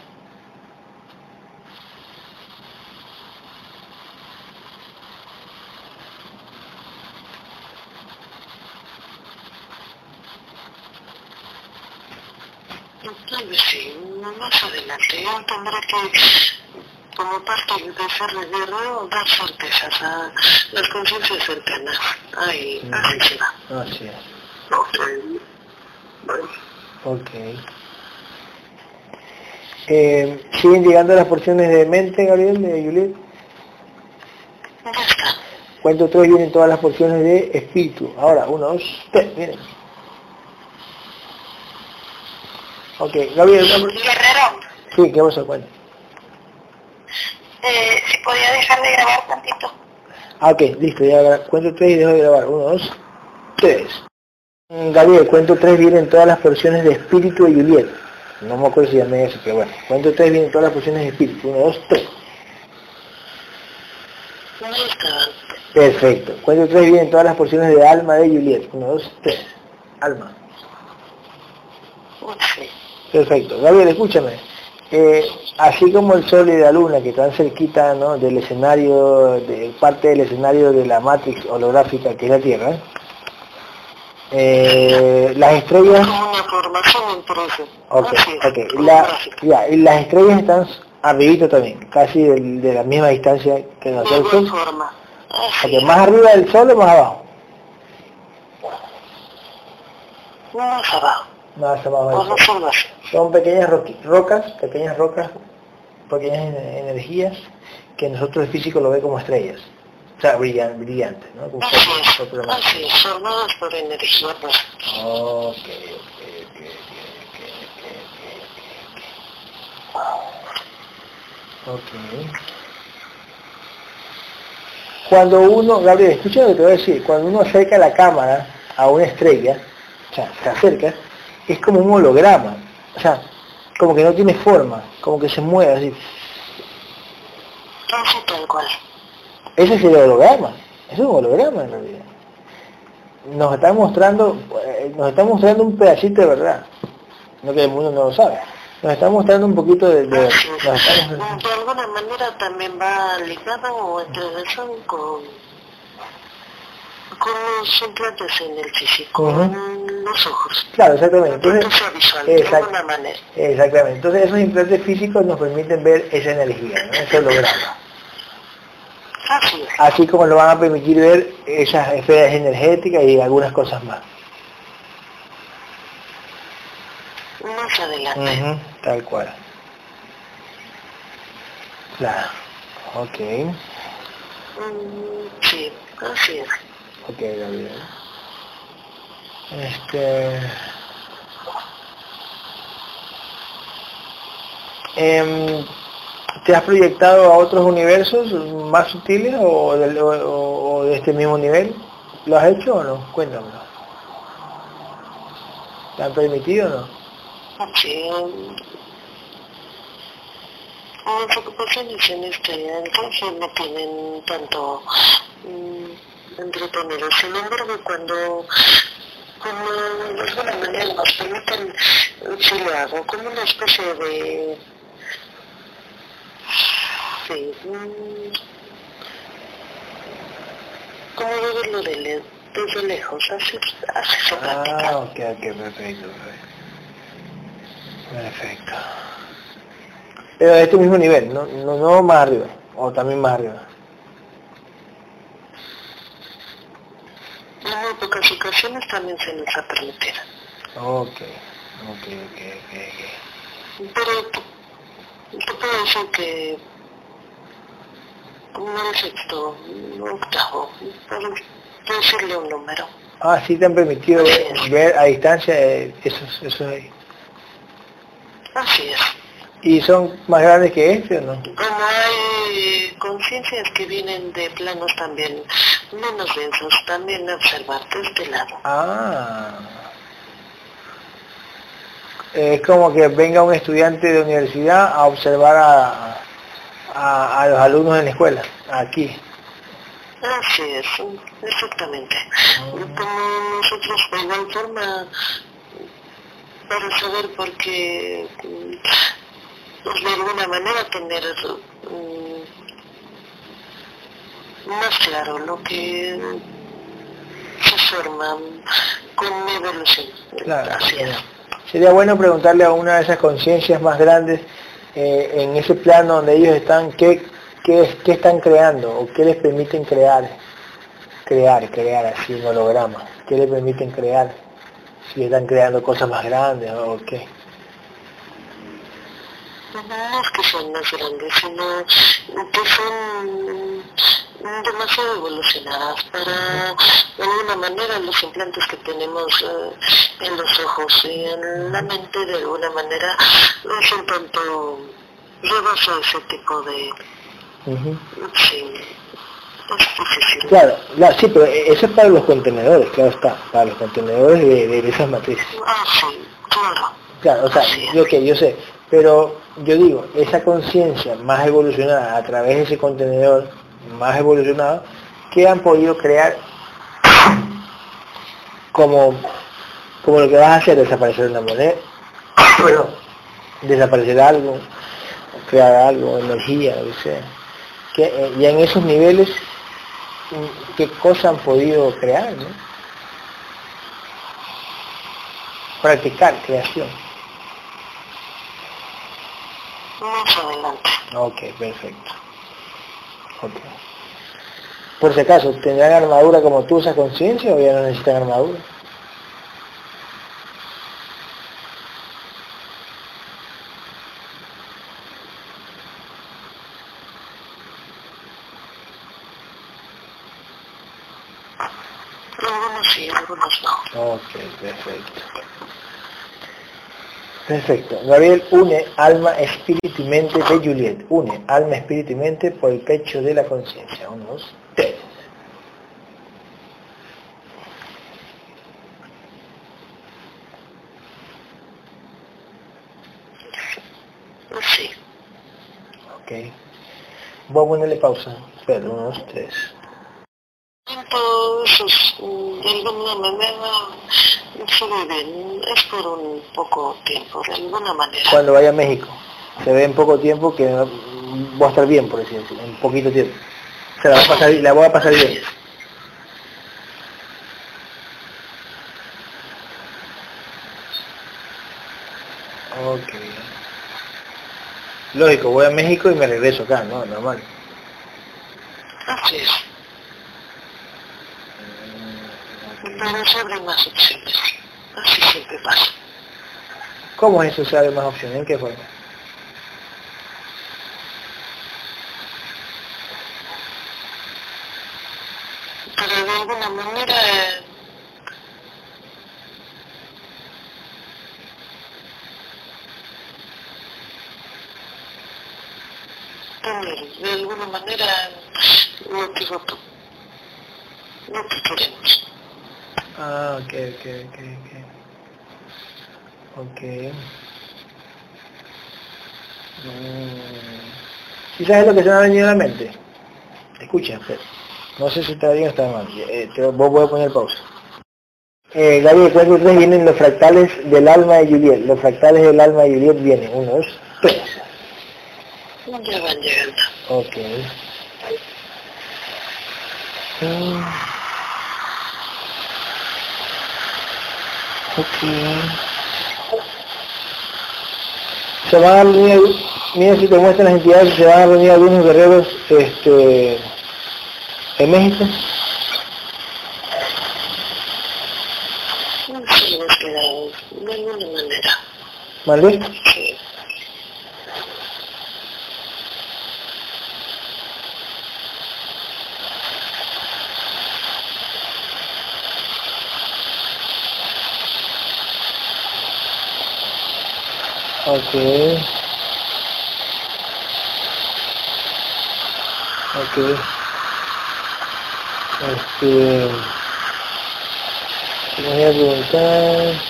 Tal 13.30 13.48
vez 13.48 13.61
sí, 13.61 13.95
no 14.19 14.31
más 14.34 14.64
adelante. 14.64 15.23
Yo 15.23 15.45
tendré 15.45 15.80
que, 15.81 16.68
como 17.19 17.43
parte 17.43 17.73
de 17.83 18.05
hacer 18.05 18.31
la 18.31 18.45
guerra, 18.45 18.77
dar 19.11 19.27
certezas 19.27 20.01
a 20.01 20.31
las 20.71 20.87
conciencias 20.87 21.43
cercanas. 21.43 21.99
Ahí, 22.37 22.89
así 22.93 23.19
se 23.19 23.37
va. 23.37 23.81
Así 23.81 24.05
es. 24.05 24.15
Ok. 24.71 24.99
Bueno. 26.25 26.49
Eh, 29.87 30.49
¿Siguen 30.61 30.83
llegando 30.85 31.13
las 31.13 31.25
porciones 31.25 31.67
de 31.67 31.85
mente, 31.85 32.25
Gabriel, 32.25 32.61
de 32.61 32.83
Juliet? 32.85 33.15
Ya 34.85 34.91
está. 34.91 35.35
Cuento 35.81 36.07
tres, 36.07 36.27
vienen 36.27 36.53
todas 36.53 36.69
las 36.69 36.79
porciones 36.79 37.21
de 37.21 37.51
espíritu. 37.53 38.13
Ahora, 38.17 38.45
uno, 38.47 38.73
dos, 38.73 38.83
tres, 39.11 39.35
miren. 39.35 39.59
Ok, 42.99 43.15
Gabriel, 43.35 43.65
Guerrero, 43.65 44.59
sí, 44.95 45.11
¿qué 45.11 45.21
pasó? 45.21 45.45
Cuenta. 45.45 45.78
Eh, 47.64 48.02
si 48.07 48.18
podía 48.23 48.52
dejar 48.52 48.81
de 48.81 48.91
grabar 48.91 49.27
tantito. 49.27 49.72
Ah, 50.40 50.52
ok, 50.52 50.61
listo, 50.80 51.03
ya 51.03 51.44
cuento 51.45 51.76
tres 51.76 51.91
y 51.91 51.95
dejo 51.95 52.11
de 52.11 52.19
grabar. 52.19 52.45
Uno, 52.48 52.64
dos, 52.69 52.91
tres. 53.57 53.88
Mm, 54.69 54.91
Gabriel, 54.91 55.27
cuento 55.27 55.56
tres, 55.57 55.77
vienen 55.77 56.10
todas 56.10 56.27
las 56.27 56.40
porciones 56.40 56.84
de 56.84 56.94
espíritu 56.94 57.45
de 57.45 57.53
Juliet. 57.53 57.88
No 58.41 58.56
me 58.56 58.68
acuerdo 58.68 58.91
si 58.91 58.98
llamé 58.98 59.26
eso, 59.26 59.40
pero 59.44 59.57
bueno. 59.57 59.72
Cuento 59.88 60.14
tres, 60.14 60.31
vienen 60.31 60.52
todas 60.52 60.65
las 60.65 60.73
porciones 60.73 61.02
de 61.02 61.10
espíritu. 61.10 61.49
Uno, 61.49 61.60
dos, 61.60 61.81
tres. 61.90 62.07
Perfecto. 65.73 66.34
Cuento 66.44 66.68
tres, 66.68 66.86
vienen 66.86 67.10
todas 67.10 67.26
las 67.26 67.36
porciones 67.36 67.76
de 67.76 67.88
alma 67.88 68.15
de 68.15 68.27
Juliet. 68.30 68.69
Uno, 68.72 68.88
dos, 68.88 69.11
tres. 69.22 69.45
Alma. 69.99 70.34
Perfecto. 73.11 73.60
Gabriel, 73.61 73.90
escúchame. 73.90 74.40
Eh, 74.91 75.23
así 75.59 75.91
como 75.91 76.15
el 76.15 76.27
Sol 76.27 76.49
y 76.49 76.57
la 76.57 76.71
Luna, 76.71 76.99
que 77.01 77.09
están 77.09 77.31
cerquita 77.33 77.93
¿no? 77.93 78.17
del 78.17 78.37
escenario, 78.39 79.33
de 79.41 79.71
parte 79.79 80.07
del 80.09 80.21
escenario 80.21 80.71
de 80.71 80.85
la 80.85 80.99
Matrix 80.99 81.45
holográfica 81.47 82.15
que 82.17 82.25
es 82.25 82.31
la 82.31 82.39
Tierra, 82.39 82.77
eh, 84.31 85.33
las 85.37 85.53
estrellas, 85.53 86.07
una 86.07 86.43
formación 86.43 87.03
entre 87.17 87.35
eso. 87.45 87.63
ok, 87.89 88.07
Así 88.17 88.31
es, 88.31 88.45
ok, 88.45 88.71
como 88.71 88.83
la- 88.85 89.01
gráfico. 89.03 89.37
ya, 89.43 89.67
y 89.69 89.77
las 89.77 90.01
estrellas 90.01 90.39
están 90.39 90.67
arribita 91.03 91.47
también, 91.49 91.79
casi 91.91 92.23
del- 92.23 92.61
de, 92.61 92.73
la 92.73 92.83
misma 92.83 93.07
distancia 93.09 93.63
que 93.79 93.89
De 93.89 93.95
nosotros. 93.95 94.43
igual 94.43 94.65
forma. 94.65 94.93
Así 95.61 95.77
Ok, 95.77 95.83
más 95.83 95.97
arriba 95.99 96.31
del 96.31 96.51
Sol 96.51 96.71
o 96.71 96.75
más 96.75 96.89
abajo, 96.89 97.21
Más 100.53 100.93
abajo. 100.93 101.25
Así. 101.60 102.88
Son 103.11 103.31
pequeñas 103.31 103.69
rocas, 104.03 104.52
pequeñas 104.61 104.98
rocas, 104.98 105.30
pequeñas 106.10 106.40
en- 106.56 106.77
energías 106.88 107.38
que 107.98 108.10
nosotros 108.10 108.45
el 108.45 108.52
físico 108.52 108.80
lo 108.80 108.90
ve 108.91 109.02
como 109.02 109.19
estrellas. 109.19 109.60
O 110.18 110.22
sea, 110.22 110.36
brillan, 110.36 110.80
brillantes, 110.80 111.34
¿no? 111.36 111.49
Como 111.49 111.64
Así 111.65 111.76
es. 112.02 112.15
Así 112.57 112.84
es. 112.84 113.03
Formadas 113.03 113.53
por 113.60 113.73
energía. 113.73 114.27
Ok. 115.03 115.56
Ok. 121.68 121.81
Cuando 125.10 125.40
uno, 125.41 125.80
Gabriel, 125.81 126.11
escucha 126.14 126.41
lo 126.41 126.48
que 126.49 126.56
te 126.56 126.61
voy 126.61 126.72
a 126.72 126.77
decir, 126.77 127.03
cuando 127.03 127.27
uno 127.27 127.41
acerca 127.41 127.77
la 127.77 127.94
cámara 127.94 128.48
a 128.77 128.88
una 128.88 129.06
estrella, 129.06 129.60
o 130.11 130.15
sea, 130.15 130.31
se 130.44 130.49
acerca, 130.49 130.94
es 131.53 131.59
como 131.59 131.80
un 131.80 131.91
holograma. 131.91 132.55
O 132.95 132.99
sea, 132.99 133.21
como 133.77 133.95
que 133.95 134.03
no 134.03 134.13
tiene 134.13 134.34
forma, 134.35 134.84
como 135.01 135.19
que 135.19 135.30
se 135.30 135.41
mueve 135.41 135.73
así. 135.73 135.93
Tal 138.27 138.47
cual. 138.47 138.65
Ese 139.55 139.76
es 139.76 139.84
el 139.84 139.95
holograma, 139.95 140.53
es 140.91 140.99
un 140.99 141.07
holograma 141.15 141.63
en 141.63 141.71
realidad. 141.71 141.99
Nos 143.31 143.53
está 143.53 143.73
mostrando, 143.73 144.38
eh, 144.65 144.93
nos 144.95 145.09
está 145.09 145.23
mostrando 145.23 145.63
un 145.63 145.77
pedacito 145.77 146.21
de 146.21 146.27
verdad, 146.27 146.65
no 147.43 147.53
que 147.53 147.63
el 147.63 147.69
mundo 147.69 147.91
no 147.91 148.03
lo 148.05 148.13
sabe. 148.13 148.39
Nos 148.81 148.93
está 148.93 149.09
mostrando 149.09 149.45
un 149.47 149.55
poquito 149.55 149.89
de, 149.89 150.07
de, 150.07 150.27
estamos- 150.27 151.09
De 151.43 151.53
alguna 151.53 151.88
manera 151.88 152.38
también 152.38 152.80
va 152.80 153.17
ligado 153.26 153.76
o 153.76 153.99
entre 154.01 154.23
razón 154.43 154.69
con, 154.85 155.21
con 157.17 157.31
los 157.59 157.81
implantes 157.81 158.41
en 158.41 158.57
el 158.57 158.69
físico, 158.76 159.34
los 160.10 160.27
ojos. 160.27 160.68
Claro, 160.73 160.94
exactamente. 160.95 161.36
Entonces, 161.36 161.94
visual, 161.94 162.26
exact- 162.27 162.86
manera. 162.86 163.18
exactamente. 163.36 163.95
Entonces 163.98 164.23
esos 164.26 164.40
implantes 164.40 164.84
físicos 164.84 165.26
nos 165.26 165.40
permiten 165.40 165.84
ver 165.84 166.07
esa 166.11 166.31
energía, 166.31 166.77
¿no? 166.86 166.94
ese 166.94 167.18
holograma. 167.18 167.77
Así 169.30 169.61
es. 169.61 169.69
Así 169.77 170.07
como 170.07 170.26
nos 170.26 170.38
van 170.38 170.49
a 170.57 170.60
permitir 170.60 170.98
ver 170.99 171.34
esas 171.45 171.94
esferas 171.94 172.34
energéticas 172.34 173.03
y 173.03 173.19
algunas 173.22 173.52
cosas 173.52 173.84
más. 173.84 173.99
Más 177.44 177.80
adelante. 177.80 178.57
Tal 178.84 179.03
cual. 179.03 179.34
Claro. 181.98 182.27
Ok. 182.95 183.19
Mm, 184.60 185.41
sí, 185.41 185.72
así 186.14 186.40
es. 186.40 186.49
Ok, 187.07 187.19
Gabriel. 187.19 187.81
Este... 189.51 190.39
Em, 194.95 195.65
¿Te 196.45 196.55
has 196.55 196.63
proyectado 196.63 197.31
a 197.31 197.38
otros 197.38 197.65
universos 197.65 198.31
más 198.71 198.89
sutiles 198.89 199.35
o, 199.39 199.76
del- 199.76 199.97
o- 199.99 200.84
de 200.85 200.95
este 200.95 201.13
mismo 201.13 201.38
nivel? 201.38 201.76
¿Lo 202.26 202.38
has 202.38 202.45
hecho 202.47 202.76
o 202.76 202.84
no? 202.84 203.11
Cuéntamelo. 203.13 203.59
¿Te 205.97 206.03
han 206.03 206.13
permitido 206.13 206.67
o 206.67 206.69
no? 206.69 206.88
Sí. 207.76 208.09
mm, 208.09 208.55
Las 211.27 211.38
ocupaciones 211.38 212.09
en 212.09 212.23
este 212.26 212.77
entonces 212.77 213.34
no 213.39 213.47
tienen 213.49 214.23
tanto 214.26 214.81
mm, 215.43 216.39
entretenido. 216.41 217.07
Sin 217.19 217.35
embargo, 217.35 217.73
cuando, 217.84 218.45
cuando 219.39 219.71
de 220.13 220.21
alguna 220.29 220.55
manera 220.57 220.93
nos 220.93 221.11
permiten, 221.13 221.73
sí 222.39 222.59
lo 222.63 222.77
hago, 222.77 223.05
como 223.07 223.29
una 223.29 223.43
especie 223.43 223.93
de... 223.95 224.57
Sí, 227.27 227.51
como 231.15 231.29
de 231.33 231.53
verlo 231.61 231.81
de 231.83 231.95
le- 231.97 232.23
desde 232.53 232.83
lejos, 232.87 233.23
se 233.27 233.59
practica. 233.59 234.03
Ah, 234.41 234.97
ok, 234.97 235.19
ok, 235.37 235.57
perfecto. 235.57 236.07
Perfecto. 238.11 238.73
Pero 240.39 240.53
de 240.53 240.63
este 240.63 240.77
mismo 240.77 240.97
nivel, 240.97 241.33
no, 241.33 241.45
no, 241.45 241.77
no 241.77 242.01
más 242.01 242.17
arriba, 242.21 242.47
o 242.75 242.91
también 242.91 243.19
más 243.21 243.33
arriba. 243.33 243.61
En 247.65 247.81
muy 247.81 247.94
pocas 247.99 248.31
ocasiones 248.31 248.88
también 248.88 249.18
se 249.19 249.34
nos 249.34 249.57
ha 249.57 249.68
permitido. 249.68 250.22
Ok, 250.76 251.22
ok, 251.90 252.07
ok, 252.07 252.41
ok. 252.56 253.91
Pero 253.94 254.26
te, 254.27 255.53
puedo 255.53 255.84
decir 255.84 256.11
que 256.11 256.57
como 258.53 258.90
el 258.90 258.95
sexto, 258.95 259.57
octavo, 260.02 260.72
por 261.07 261.95
decirle 261.95 262.38
un 262.38 262.49
número. 262.49 262.88
Ah, 263.22 263.41
sí 263.45 263.57
te 263.57 263.65
han 263.65 263.76
permitido 263.76 264.23
ver, 264.23 264.69
ver 264.69 264.98
a 264.98 265.03
distancia 265.03 265.53
eh, 265.60 265.94
esos, 266.03 266.41
esos 266.41 266.61
ahí. 266.61 266.90
Así 268.56 268.90
es. 268.90 268.99
¿Y 269.61 269.81
son 269.81 270.18
más 270.27 270.41
grandes 270.41 270.72
que 270.72 270.94
este 270.94 271.18
o 271.18 271.22
no? 271.22 271.44
Como 271.44 271.86
hay 271.86 272.95
conciencias 272.98 273.69
que 273.72 273.86
vienen 273.86 274.31
de 274.31 274.49
planos 274.52 274.95
también 274.95 275.44
menos 275.91 276.35
densos, 276.35 276.73
también 276.85 277.29
observar 277.29 277.81
de 277.89 278.01
este 278.01 278.25
lado. 278.27 278.57
Ah. 278.63 279.59
Es 282.33 282.61
como 282.61 282.93
que 282.93 283.07
venga 283.07 283.41
un 283.41 283.53
estudiante 283.53 284.07
de 284.07 284.21
universidad 284.21 284.93
a 284.93 285.05
observar 285.05 285.55
a, 285.57 286.21
a, 286.93 287.41
a 287.41 287.47
los 287.47 287.59
alumnos 287.59 287.97
en 287.97 288.05
la 288.05 288.11
escuela, 288.11 288.43
aquí. 288.69 289.15
Así 290.21 290.63
es, 290.63 290.85
exactamente. 291.41 292.15
Como 292.71 293.55
nosotros 293.55 294.01
de 294.11 294.19
igual 294.19 294.51
forma, 294.51 295.07
para 296.67 296.99
saber 296.99 297.33
por 297.35 297.49
qué, 297.57 298.27
mm, 298.43 298.73
pues 299.83 300.03
de 300.03 300.09
alguna 300.13 300.47
manera 300.47 300.83
tener 300.91 301.23
mm, 301.23 302.18
más 304.69 304.97
claro 304.99 305.39
lo 305.39 305.61
que 305.63 306.19
se 307.61 307.77
forma 307.95 308.37
con 309.15 309.45
mi 309.45 309.51
evolución. 309.53 310.07
Claro. 310.43 310.71
Así 310.75 310.95
es. 310.99 311.15
Sería 311.71 311.91
bueno 311.91 312.17
preguntarle 312.17 312.63
a 312.63 312.71
una 312.71 312.97
de 312.97 313.03
esas 313.03 313.17
conciencias 313.17 313.81
más 313.81 313.99
grandes 313.99 314.41
eh, 314.95 315.31
en 315.35 315.55
ese 315.55 315.75
plano 315.75 316.15
donde 316.15 316.35
ellos 316.35 316.55
están, 316.55 316.91
¿qué, 316.93 317.23
qué, 317.63 317.97
qué 318.03 318.13
están 318.13 318.39
creando 318.39 318.89
o 318.91 319.07
qué 319.13 319.25
les 319.25 319.35
permiten 319.35 319.83
crear? 319.83 320.29
Crear, 321.25 321.69
crear 321.69 322.07
así 322.07 322.33
un 322.33 322.45
holograma. 322.45 323.05
¿Qué 323.27 323.35
les 323.35 323.47
permiten 323.49 323.91
crear? 323.91 324.33
Si 325.13 325.23
están 325.23 325.45
creando 325.45 325.83
cosas 325.83 326.09
más 326.09 326.23
grandes 326.25 326.71
o 326.71 326.97
qué. 327.05 327.27
No 329.73 330.21
es 330.21 330.31
que 330.31 330.43
sean 330.43 330.71
más 330.71 330.91
grandes, 330.91 331.33
sino 331.39 331.85
que 332.51 332.69
son 332.69 333.83
demasiado 334.63 335.15
evolucionadas 335.15 336.03
para, 336.05 336.75
de 337.17 337.23
alguna 337.23 337.55
manera, 337.55 337.99
los 337.99 338.23
implantes 338.23 338.65
que 338.67 338.77
tenemos 338.77 339.41
eh, 339.41 340.25
en 340.25 340.37
los 340.37 340.59
ojos 340.59 341.05
y 341.05 341.25
en 341.25 341.71
la 341.71 341.81
mente, 341.81 342.25
de 342.25 342.35
alguna 342.35 342.69
manera, 342.71 343.17
es 343.81 343.91
un 343.91 344.05
tanto 344.05 344.79
rebasa 345.41 345.91
ese 346.01 346.19
tipo 346.21 346.61
de... 346.61 346.89
Ujú. 347.65 347.97
Sí, 348.35 348.73
es 349.69 349.97
difícil. 349.97 350.49
Claro, 350.49 350.75
claro, 350.95 351.15
sí, 351.19 351.27
pero 351.27 351.45
eso 351.45 351.85
es 351.85 351.91
para 351.91 352.09
los 352.09 352.23
contenedores, 352.23 352.89
claro 352.91 353.09
está, 353.11 353.35
para 353.51 353.65
los 353.65 353.75
contenedores 353.75 354.39
de, 354.39 354.67
de 354.67 354.89
esas 354.89 355.09
matrices. 355.09 355.45
Ah, 355.65 355.83
sí, 355.99 356.21
claro. 356.49 356.91
Claro, 357.21 357.45
o 357.45 357.51
sea, 357.51 357.63
yo 357.93 358.05
que 358.05 358.25
yo 358.25 358.33
sé, 358.33 358.55
pero 358.89 359.35
yo 359.57 359.75
digo, 359.75 360.05
esa 360.15 360.41
conciencia 360.43 361.15
más 361.15 361.45
evolucionada 361.45 362.15
a 362.15 362.23
través 362.23 362.55
de 362.55 362.63
ese 362.63 362.77
contenedor 362.77 363.49
más 363.97 364.18
evolucionado, 364.18 364.84
que 365.31 365.47
han 365.47 365.60
podido 365.60 365.97
crear 365.97 366.38
como, 368.72 369.14
como 370.03 370.19
lo 370.22 370.30
que 370.30 370.38
vas 370.38 370.47
a 370.49 370.56
hacer, 370.56 370.77
desaparecer 370.77 371.30
una 371.30 371.41
moneda, 371.41 371.73
bueno, 372.61 372.88
desaparecer 373.61 374.19
algo, 374.19 374.60
crear 375.49 375.76
algo, 375.76 376.18
energía, 376.19 376.76
lo 376.77 376.85
que 376.85 377.01
sea. 377.01 377.22
Que, 377.95 378.03
eh, 378.06 378.34
y 378.38 378.45
en 378.45 378.60
esos 378.60 378.84
niveles, 378.84 379.30
¿qué 380.77 380.89
cosas 380.89 381.26
han 381.26 381.38
podido 381.38 381.93
crear? 381.99 382.34
¿no? 382.34 382.45
Practicar 385.81 386.35
creación. 386.45 386.88
Más 390.01 390.38
adelante. 390.38 390.89
Ok, 391.15 391.41
perfecto. 391.57 392.28
Por 394.99 395.13
si 395.13 395.19
acaso, 395.21 395.51
¿tendrán 395.63 395.93
armadura 395.93 396.41
como 396.41 396.63
tú 396.65 396.79
esa 396.79 396.93
conciencia 396.93 397.53
o 397.53 397.59
ya 397.59 397.73
no 397.73 397.83
necesitan 397.83 398.17
armadura? 398.17 398.59
Algunos 412.37 412.87
sí, 412.93 413.09
algunos 413.09 413.61
no. 413.93 414.13
Ok, 414.13 414.29
perfecto. 414.61 415.38
Perfecto. 417.49 417.99
Gabriel 418.05 418.43
une 418.51 418.85
alma, 418.95 419.31
espíritu 419.39 420.03
y 420.03 420.05
mente 420.05 420.38
de 420.38 420.59
Juliet. 420.59 421.03
Une 421.09 421.43
alma, 421.47 421.77
espíritu 421.77 422.11
y 422.11 422.15
mente 422.15 422.51
por 422.51 422.69
el 422.69 422.81
pecho 422.81 423.23
de 423.23 423.34
la 423.34 423.43
conciencia. 423.43 424.07
Uno, 424.07 424.23
dos, 424.26 424.53
tres. 424.76 424.93
Sí. 434.76 434.91
Ok. 436.21 436.53
Voy 437.47 437.65
a 437.65 437.67
ponerle 437.67 437.95
pausa. 437.95 438.38
Espera, 438.59 438.88
uno, 438.88 439.05
dos, 439.05 439.26
tres. 439.26 439.55
Entonces, 440.85 442.15
de 442.19 442.69
alguna 442.69 443.15
manera, 443.15 443.71
se 444.68 444.86
deben, 444.86 445.61
es 445.76 445.84
por 445.84 446.06
un 446.07 446.41
poco 446.53 446.98
tiempo, 447.06 447.41
de 447.48 447.53
alguna 447.53 447.94
manera. 447.94 448.30
Cuando 448.30 448.53
vaya 448.53 448.69
a 448.69 448.73
México. 448.73 449.07
Se 449.64 449.72
ve 449.72 449.84
en 449.84 449.94
poco 449.94 450.19
tiempo 450.19 450.56
que 450.56 450.65
voy 450.68 451.65
a 451.65 451.69
estar 451.69 451.86
bien, 451.86 452.07
por 452.07 452.19
decir 452.19 452.41
así, 452.44 452.57
en 452.60 452.76
poquito 452.77 453.11
tiempo. 453.11 453.36
Se 454.02 454.10
la 454.10 454.15
voy 454.15 454.23
a 454.23 454.27
pasar, 454.27 454.52
la 454.52 454.73
voy 454.73 454.86
a 454.86 454.91
pasar 454.91 455.14
bien. 455.14 455.41
Ok. 462.86 463.14
Lógico, 465.15 465.49
voy 465.49 465.65
a 465.65 465.69
México 465.72 466.10
y 466.10 466.15
me 466.15 466.27
regreso 466.27 466.64
acá, 466.64 466.84
¿no? 466.84 467.06
Normal. 467.06 467.41
Así 469.07 469.38
es. 469.38 469.68
Pero 472.99 473.26
se 473.26 473.39
abren 473.39 473.65
más 473.65 473.88
opciones. 473.88 474.35
Así 474.95 475.21
siempre 475.21 475.57
pasa. 475.63 475.91
¿Cómo 477.15 477.41
es 477.43 477.53
eso 477.53 477.63
se 477.63 477.77
abre 477.77 477.91
más 477.91 478.05
opciones? 478.05 478.39
¿En 478.39 478.45
qué 478.45 478.57
forma? 478.57 478.76
Pero 485.95 486.26
de 486.26 486.31
alguna 486.31 486.69
manera, 486.69 487.15
eh, 496.63 497.13
de 497.21 497.31
alguna 497.31 497.65
manera 497.65 498.30
lo 499.09 499.34
que 499.34 499.45
lo 499.45 499.65
que 501.47 501.61
queremos. 501.63 502.30
Ah, 503.21 503.59
ok, 503.61 503.73
ok, 503.73 504.05
ok, 504.27 504.37
ok. 504.55 504.99
Ok. 506.55 506.81
Mm. 509.83 510.39
¿Sí 511.57 511.65
sabes 511.65 511.87
lo 511.87 511.95
que 511.95 512.03
se 512.03 512.09
me 512.09 512.15
ha 512.15 512.19
venido 512.21 512.47
a 512.47 512.51
la 512.51 512.55
mente? 512.55 512.91
Escucha, 513.81 514.19
Fer. 514.21 514.39
no 514.99 515.09
sé 515.09 515.21
si 515.23 515.33
está 515.33 515.51
bien 515.51 515.67
o 515.67 515.69
está 515.71 515.89
mal. 515.89 516.07
Eh, 516.29 516.49
te, 516.55 516.61
vos 516.65 516.89
voy 516.89 517.05
a 517.05 517.09
poner 517.09 517.31
pausa. 517.33 517.57
Eh, 518.73 519.01
Gabriel, 519.01 519.33
¿cuántos 519.33 519.59
tres 519.59 519.77
vienen 519.77 520.05
los 520.05 520.15
fractales 520.15 520.89
del 520.89 521.07
alma 521.09 521.37
de 521.39 521.47
Juliet? 521.47 521.85
Los 521.85 521.99
fractales 521.99 522.43
del 522.43 522.59
alma 522.61 522.83
de 522.83 522.93
Juliet 522.93 523.21
vienen. 523.21 523.51
Uno, 523.53 523.71
dos, 523.71 523.99
tres. 524.21 524.41
Ya 525.87 526.21
van 526.21 526.37
llegando. 526.37 526.81
Ok. 527.09 527.37
Mm. 530.41 531.18
Se 538.69 538.77
van 538.77 538.97
a 538.97 539.03
reunir, 539.03 539.39
mira 539.95 540.15
si 540.15 540.27
te 540.27 540.38
muestran 540.38 540.65
las 540.65 540.76
entidades, 540.76 541.13
se 541.15 541.26
van 541.26 541.39
a 541.39 541.45
reunir 541.47 541.71
algunos 541.71 542.05
guerreros 542.05 542.47
este, 542.69 543.59
en 544.77 544.91
México. 544.91 545.26
No 549.27 549.39
de 550.85 550.93
alguna 550.93 551.26
manera. 551.27 551.80
¿Vale? 552.45 552.80
Sí. 553.13 553.35
Ok. 568.10 568.34
Ok. 573.15 573.38
Este... 575.61 576.49
te 578.56 578.61
voy 578.64 578.84
a 578.84 578.90
preguntar... 578.90 580.02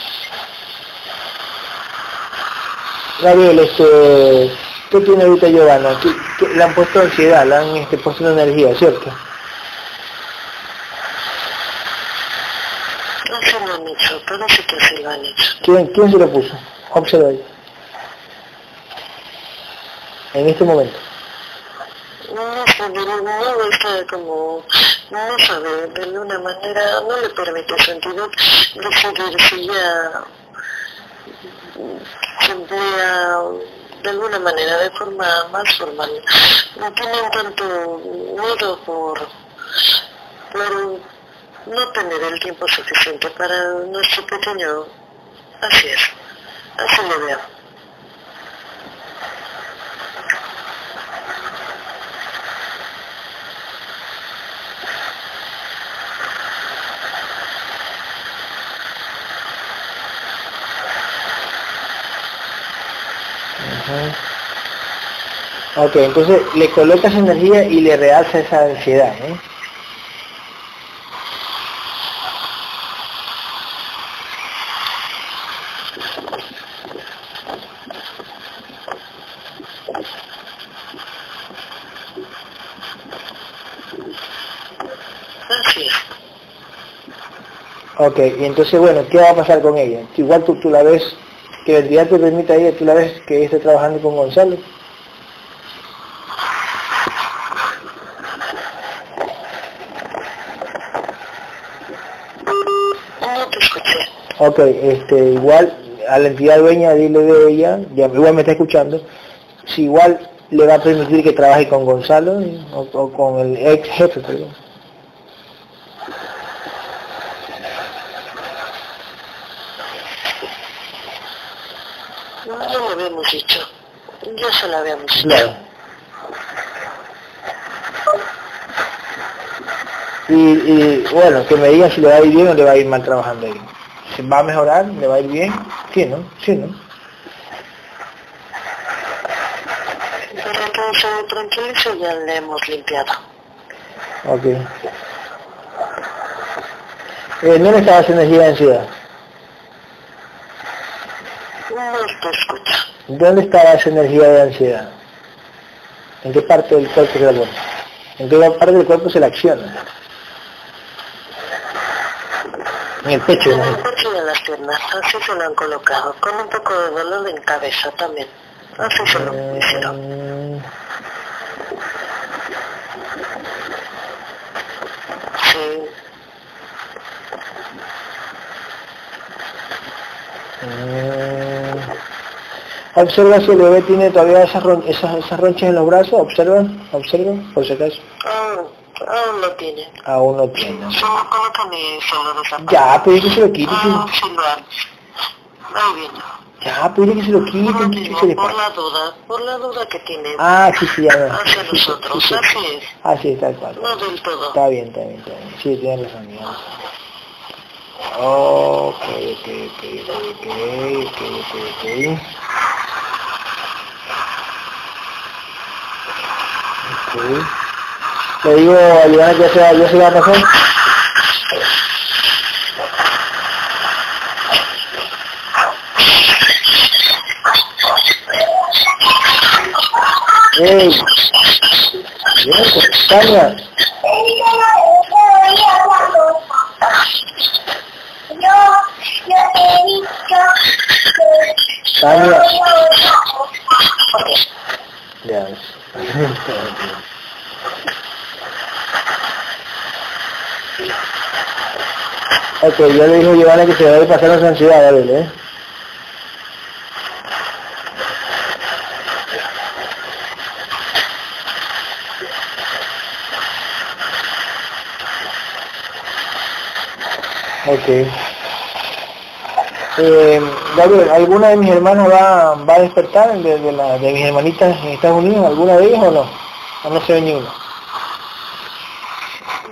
Gabriel, 3.21 3.59
este... 3.59 4.57
¿Qué 4.91 4.99
tiene 5.01 5.23
ahorita 5.23 5.47
Giovanna? 5.49 5.99
¿Qué- 6.01 6.15
qué- 6.39 6.47
Le 6.55 6.63
han 6.63 6.73
puesto 6.73 7.01
ansiedad, 7.01 7.45
le 7.45 7.55
han 7.55 7.75
este, 7.77 7.97
puesto 7.97 8.23
una 8.23 8.41
energía, 8.41 8.73
¿cierto? 8.75 9.11
No 13.29 13.67
lo 13.67 13.73
han 13.75 13.87
hecho, 13.87 14.21
pero 14.27 14.45
sí 14.49 14.63
que 14.63 14.79
se 14.79 14.97
lo 15.03 15.09
han 15.09 15.25
hecho. 15.25 15.51
¿Quién, 15.63 15.87
quién 15.87 16.11
se 16.11 16.17
lo 16.17 16.31
puso? 16.31 16.57
Observa 16.91 17.29
ahí. 17.29 17.43
En 20.33 20.47
este 20.47 20.63
momento. 20.63 20.97
No 22.33 22.65
sé, 22.67 22.83
pero 22.93 23.21
no 23.21 23.69
está 23.71 24.05
como, 24.07 24.63
no 25.09 25.39
sabe, 25.47 25.87
de 25.87 26.03
alguna 26.03 26.37
manera 26.37 27.01
no 27.01 27.17
le 27.17 27.29
permite 27.29 27.83
sentido 27.83 28.27
de 28.27 28.95
seguir 29.01 29.41
si 29.49 29.65
ya 29.65 30.23
se 32.41 32.51
emplea 32.51 33.39
de 34.03 34.09
alguna 34.11 34.39
manera, 34.39 34.77
de 34.77 34.91
forma 34.91 35.47
más 35.51 35.75
formal. 35.75 36.11
No 36.79 36.93
tienen 36.93 37.31
tanto 37.31 37.97
miedo 38.37 38.79
por, 38.85 39.19
por 40.53 40.99
no 41.65 41.91
tener 41.93 42.23
el 42.23 42.39
tiempo 42.39 42.67
suficiente 42.67 43.29
para 43.31 43.73
nuestro 43.87 44.25
pequeño. 44.27 44.85
Así 45.61 45.87
es, 45.87 46.01
así 46.77 47.01
lo 47.09 47.25
veo. 47.25 47.58
Ajá. 63.89 64.15
Ok, 65.77 65.95
entonces 65.95 66.41
le 66.55 66.69
colocas 66.71 67.13
energía 67.13 67.63
y 67.63 67.81
le 67.81 67.97
realza 67.97 68.39
esa 68.39 68.65
ansiedad, 68.65 69.13
es. 69.23 69.39
Ok, 87.97 88.17
y 88.17 88.45
entonces, 88.45 88.79
bueno, 88.79 89.05
¿qué 89.09 89.17
va 89.17 89.31
a 89.31 89.35
pasar 89.35 89.61
con 89.61 89.77
ella? 89.77 90.01
Igual 90.15 90.43
tú 90.45 90.69
la 90.69 90.83
ves, 90.83 91.15
que 91.69 91.77
el 91.77 91.87
día 91.87 92.09
te 92.09 92.17
permita 92.17 92.53
a 92.53 92.55
ella, 92.55 92.75
tú 92.75 92.83
la 92.83 92.95
ves 92.95 93.21
que 93.27 93.43
esté 93.43 93.59
trabajando 93.59 94.01
con 94.01 94.15
Gonzalo. 94.15 94.57
No 103.21 103.49
te 103.51 103.59
escuché. 103.59 103.99
Ok, 104.39 104.59
este, 104.59 105.33
igual 105.33 105.77
a 106.09 106.17
la 106.17 106.29
entidad 106.29 106.57
dueña, 106.57 106.95
dile 106.95 107.19
de 107.19 107.51
ella, 107.51 107.79
ya, 107.93 108.05
igual 108.07 108.33
me 108.33 108.41
está 108.41 108.53
escuchando, 108.53 109.03
si 109.65 109.83
igual 109.83 110.27
le 110.49 110.65
va 110.65 110.73
a 110.73 110.81
permitir 110.81 111.23
que 111.23 111.33
trabaje 111.33 111.69
con 111.69 111.85
Gonzalo 111.85 112.41
o, 112.73 112.79
o 112.93 113.11
con 113.11 113.37
el 113.41 113.57
ex 113.57 113.87
jefe, 113.89 114.21
perdón. 114.21 114.55
No, 122.49 122.57
no 122.57 122.79
lo 122.79 122.88
habíamos 122.99 123.31
dicho. 123.31 123.59
Ya 124.23 124.51
se 124.51 124.67
lo 124.67 124.77
habíamos 124.77 125.05
dicho. 125.07 125.27
Claro. 125.27 125.55
Y, 130.27 130.33
y, 130.33 131.07
bueno, 131.11 131.45
que 131.47 131.55
me 131.55 131.69
diga 131.69 131.89
si 131.89 132.01
le 132.01 132.09
va 132.09 132.15
a 132.15 132.21
ir 132.21 132.35
bien 132.35 132.47
o 132.47 132.53
le 132.53 132.63
va 132.63 132.71
a 132.71 132.77
ir 132.77 132.85
mal 132.85 133.03
trabajando 133.03 133.47
ahí. 133.47 133.61
Si 134.15 134.21
va 134.21 134.39
a 134.39 134.43
mejorar, 134.43 134.85
le 134.85 135.07
va 135.07 135.15
a 135.15 135.19
ir 135.21 135.27
bien, 135.27 135.53
sí, 135.93 136.05
¿no? 136.05 136.23
Sí, 136.43 136.55
¿no? 136.55 136.67
Para 140.43 140.69
que 140.71 140.99
se 140.99 141.07
tranquilice 141.29 141.97
ya 141.97 142.13
le 142.13 142.35
hemos 142.35 142.67
limpiado. 142.67 143.11
Ok. 144.25 144.45
Eh, 147.41 147.57
¿Dónde 147.57 147.79
estaba 147.79 148.01
esa 148.01 148.11
energía 148.11 148.49
ansiedad? 148.49 148.98
Te 152.21 152.29
escucha. 152.29 152.85
¿Dónde 153.07 153.41
está 153.41 153.73
esa 153.73 153.89
energía 153.89 154.27
de 154.27 154.41
ansiedad? 154.43 154.89
¿En 156.23 156.33
qué 156.33 156.41
parte 156.41 156.75
del 156.75 156.89
cuerpo 156.89 157.13
se 157.13 157.19
la 157.19 157.31
pone? 157.31 157.51
¿En 158.19 158.29
qué 158.29 158.37
parte 158.37 158.71
del 158.73 158.85
cuerpo 158.85 159.09
se 159.09 159.19
la 159.19 159.27
acciona? 159.27 159.83
En 163.05 163.11
el 163.11 163.21
pecho, 163.21 163.51
En 163.51 163.61
el 163.61 163.75
pecho 163.77 164.11
de 164.11 164.21
las 164.21 164.39
piernas, 164.41 164.79
así 165.01 165.17
se 165.25 165.33
lo 165.33 165.43
han 165.43 165.55
colocado, 165.55 166.15
con 166.19 166.35
un 166.35 166.49
poco 166.49 166.73
de 166.79 166.89
dolor 166.91 167.29
en 167.29 167.41
cabeza 167.41 167.89
también. 167.91 168.27
Así 168.77 169.07
se 169.07 169.19
lo 169.19 169.57
hicieron. 169.57 170.55
Mm, 170.57 170.61
Sí, 175.51 175.89
mm. 180.61 181.79
Observa 182.95 183.39
si 183.39 183.51
el 183.51 183.57
bebé 183.57 183.81
tiene 183.83 184.09
todavía 184.09 184.43
esas, 184.43 184.63
ron- 184.63 184.83
esas, 184.87 185.15
esas 185.17 185.39
ronchas 185.39 185.69
en 185.69 185.75
los 185.75 185.85
brazos, 185.85 186.13
observa, 186.13 186.63
observa, 186.91 187.33
por 187.53 187.65
si 187.65 187.73
acaso. 187.73 187.99
aún, 188.25 188.67
aún 189.07 189.41
lo 189.41 189.51
tiene. 189.51 189.87
Aún 190.05 190.37
no 190.37 190.49
tiene. 190.49 190.79
Ya, 192.71 193.01
pero 193.05 193.21
que 193.21 193.29
se 193.29 193.39
lo 193.41 193.51
quite, 193.53 193.71
Ah, 193.71 194.05
ya, 196.65 196.91
pero 196.95 197.13
que 197.13 197.23
se 197.23 197.29
lo 197.31 197.45
quite, 197.45 197.71
Por, 197.71 197.91
¿qué 197.91 198.15
se 198.19 198.25
le 198.25 198.35
por 198.35 198.47
pasa? 198.51 198.57
la 198.57 198.69
duda, 198.71 199.13
por 199.27 199.41
la 199.41 199.57
duda 199.57 199.85
que 199.85 199.99
tiene 199.99 200.29
Ah, 200.39 200.71
sí, 200.77 200.87
sí, 200.87 201.03
ya 201.03 201.15
no. 201.15 201.33
hacia 201.35 201.63
nosotros, 201.63 202.23
sí, 202.23 202.29
sí. 202.29 202.35
así 202.35 202.65
es, 202.75 202.83
Así 203.03 203.29
está, 203.29 203.47
tal 203.51 203.55
cual. 203.57 203.79
no 203.81 203.95
del 203.95 204.21
todo. 204.21 204.47
Está 204.49 204.67
bien, 204.67 204.87
está 204.87 204.99
bien, 205.01 205.19
está 205.19 205.29
bien. 205.31 205.55
Sí, 205.61 205.77
tienes 205.79 206.11
razón, 206.11 206.27
ya. 206.29 206.45
Ok, 207.99 209.03
ok, 209.03 209.47
ok, 209.67 209.83
ok, 210.07 210.45
ok, 211.03 211.19
ok, 211.35 211.53
ok. 211.69 212.19
Ok. 216.91 217.45
Le 218.45 218.55
digo 218.55 218.73
a 218.73 219.07
Ivana 219.07 219.33
que 219.33 219.39
ya 219.41 219.49
se 219.49 219.59
va, 219.59 219.73
ya 219.73 219.89
se 219.89 219.97
va 219.97 220.11
mejor. 220.11 220.37
¡Ey! 230.61 230.89
Bien, 232.45 232.63
Tania. 233.09 233.68
Tania. 241.99 242.41
Ya 245.25 245.47
ok, 252.61 252.77
yo 252.77 253.07
le 253.07 253.17
digo 253.19 253.51
a 253.51 253.65
que 253.65 253.73
se 253.73 253.83
debe 253.83 254.05
pasar 254.05 254.29
la 254.41 254.47
ansiedad, 254.49 254.81
dale, 254.81 255.19
¿eh? 255.19 255.31
Ok. 267.67 267.87
Eh, 269.97 270.41
Gabriel, 270.75 271.09
¿alguna 271.09 271.49
de 271.49 271.57
mis 271.57 271.69
hermanas 271.69 272.09
va, 272.09 272.55
va 272.55 272.75
a 272.75 272.79
despertar 272.79 273.37
de, 273.37 273.59
de, 273.59 273.71
la, 273.71 273.97
de 273.97 274.13
mis 274.13 274.23
hermanitas 274.23 274.77
en 274.83 274.89
Estados 274.89 275.17
Unidos? 275.17 275.45
¿Alguna 275.45 275.77
de 275.77 275.87
ellas 275.87 276.03
o 276.03 276.11
no? 276.11 276.25
¿O 276.83 276.89
no 276.89 277.01
se 277.01 277.13
ve 277.13 277.21
ni 277.21 277.31
una? 277.33 277.53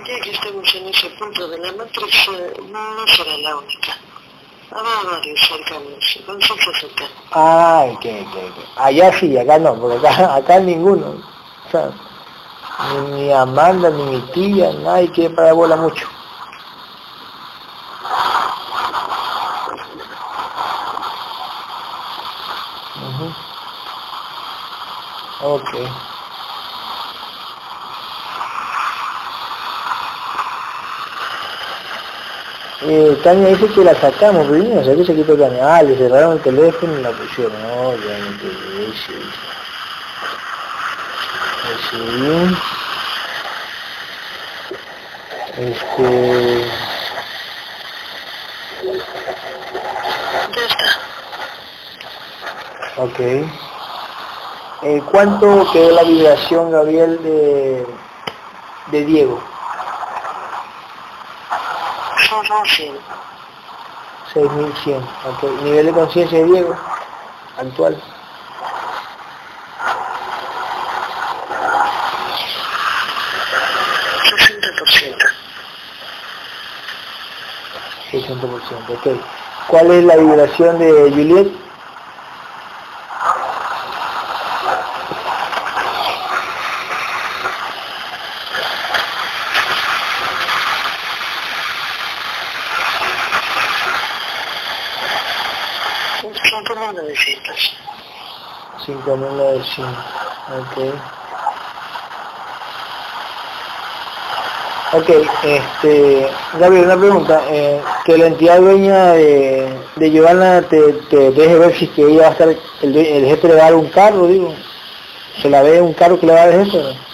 Ya 0.06 0.20
que 0.22 0.30
estamos 0.30 0.74
en 0.74 0.88
ese 0.88 1.10
punto 1.10 1.48
de 1.48 1.58
la 1.58 1.72
Matrix, 1.72 2.28
eh, 2.28 2.54
no 2.70 3.06
será 3.06 3.36
la 3.38 3.56
única. 3.56 3.96
Habrá 4.70 5.12
varios 5.12 5.40
cercanos, 5.40 6.18
conceptos 6.26 6.78
cercanos. 6.80 7.12
Ah, 7.32 7.86
ok, 7.90 8.04
ok, 8.04 8.34
ok. 8.34 8.64
Allá 8.76 9.12
sí, 9.18 9.38
acá 9.38 9.58
no, 9.58 9.74
porque 9.80 10.06
acá, 10.06 10.34
acá 10.36 10.58
ninguno. 10.58 11.22
O 11.66 11.70
sea, 11.70 11.90
ni, 12.92 13.22
ni 13.22 13.32
Amanda, 13.32 13.88
ni 13.90 14.02
mi 14.02 14.20
tía, 14.32 14.72
nadie 14.72 15.10
quiere 15.12 15.34
parar 15.34 15.54
bola 15.54 15.76
mucho. 15.76 16.06
Ok. 25.40 25.74
Eh, 32.80 33.18
Tania 33.22 33.48
dice 33.48 33.66
que 33.74 33.84
la 33.84 33.94
sacamos, 33.94 34.46
pero 34.46 34.62
yo 34.62 34.74
no 34.74 34.84
sé 34.84 34.96
qué 34.96 35.04
se 35.04 35.14
quitó 35.14 35.36
Tania. 35.36 35.76
Ah, 35.76 35.82
le 35.82 35.96
cerraron 35.96 36.34
el 36.34 36.42
teléfono 36.42 36.98
y 36.98 37.02
la 37.02 37.10
pusieron. 37.10 37.52
No, 37.62 37.94
ya 37.96 38.18
no 38.18 38.38
te. 38.38 38.48
Este... 45.58 46.64
Ya 50.54 50.64
está. 50.66 50.88
Ok. 53.02 53.18
Eh, 54.82 55.02
¿Cuánto 55.10 55.66
quedó 55.72 55.90
la 55.90 56.04
vibración, 56.04 56.70
Gabriel, 56.70 57.20
de, 57.22 57.86
de 58.92 59.04
Diego? 59.04 59.40
Son 62.28 62.46
son 62.46 62.64
100. 62.64 62.98
6100. 64.32 64.96
Ok. 64.98 65.62
¿Nivel 65.64 65.86
de 65.86 65.92
conciencia 65.92 66.38
de 66.38 66.44
Diego? 66.44 66.76
Actual. 67.58 68.00
ciento 78.12 78.46
60%. 78.48 78.90
Ok. 78.90 79.20
¿Cuál 79.66 79.90
es 79.90 80.04
la 80.04 80.16
vibración 80.16 80.78
de 80.78 81.10
Juliet? 81.10 81.67
Cinco 98.84 99.16
mil 99.16 99.36
novecientos. 99.36 99.86
5900. 100.56 100.94
Ok. 104.94 105.08
Este, 105.44 106.28
Gabriel, 106.58 106.86
una 106.86 106.96
pregunta, 106.96 107.42
eh, 107.50 107.80
que 108.04 108.18
la 108.18 108.26
entidad 108.26 108.58
dueña 108.58 109.12
de, 109.12 109.68
de 109.96 110.10
Giovanna 110.10 110.62
te, 110.62 110.92
deje 111.30 111.58
ver 111.58 111.76
si 111.76 111.86
que 111.88 112.02
ella 112.02 112.22
va 112.22 112.28
a 112.28 112.32
estar, 112.32 112.48
el, 112.48 112.96
el 112.96 113.26
jefe 113.26 113.48
le 113.48 113.54
va 113.54 113.60
a 113.60 113.64
dar 113.64 113.74
un 113.74 113.88
carro, 113.90 114.26
digo, 114.26 114.54
¿se 115.42 115.50
la 115.50 115.62
ve 115.62 115.80
un 115.80 115.92
carro 115.92 116.18
que 116.18 116.26
le 116.26 116.32
va 116.32 116.42
a 116.42 116.46
dar 116.46 116.54
el 116.54 116.64
jefe? 116.64 116.78
no? 116.78 117.08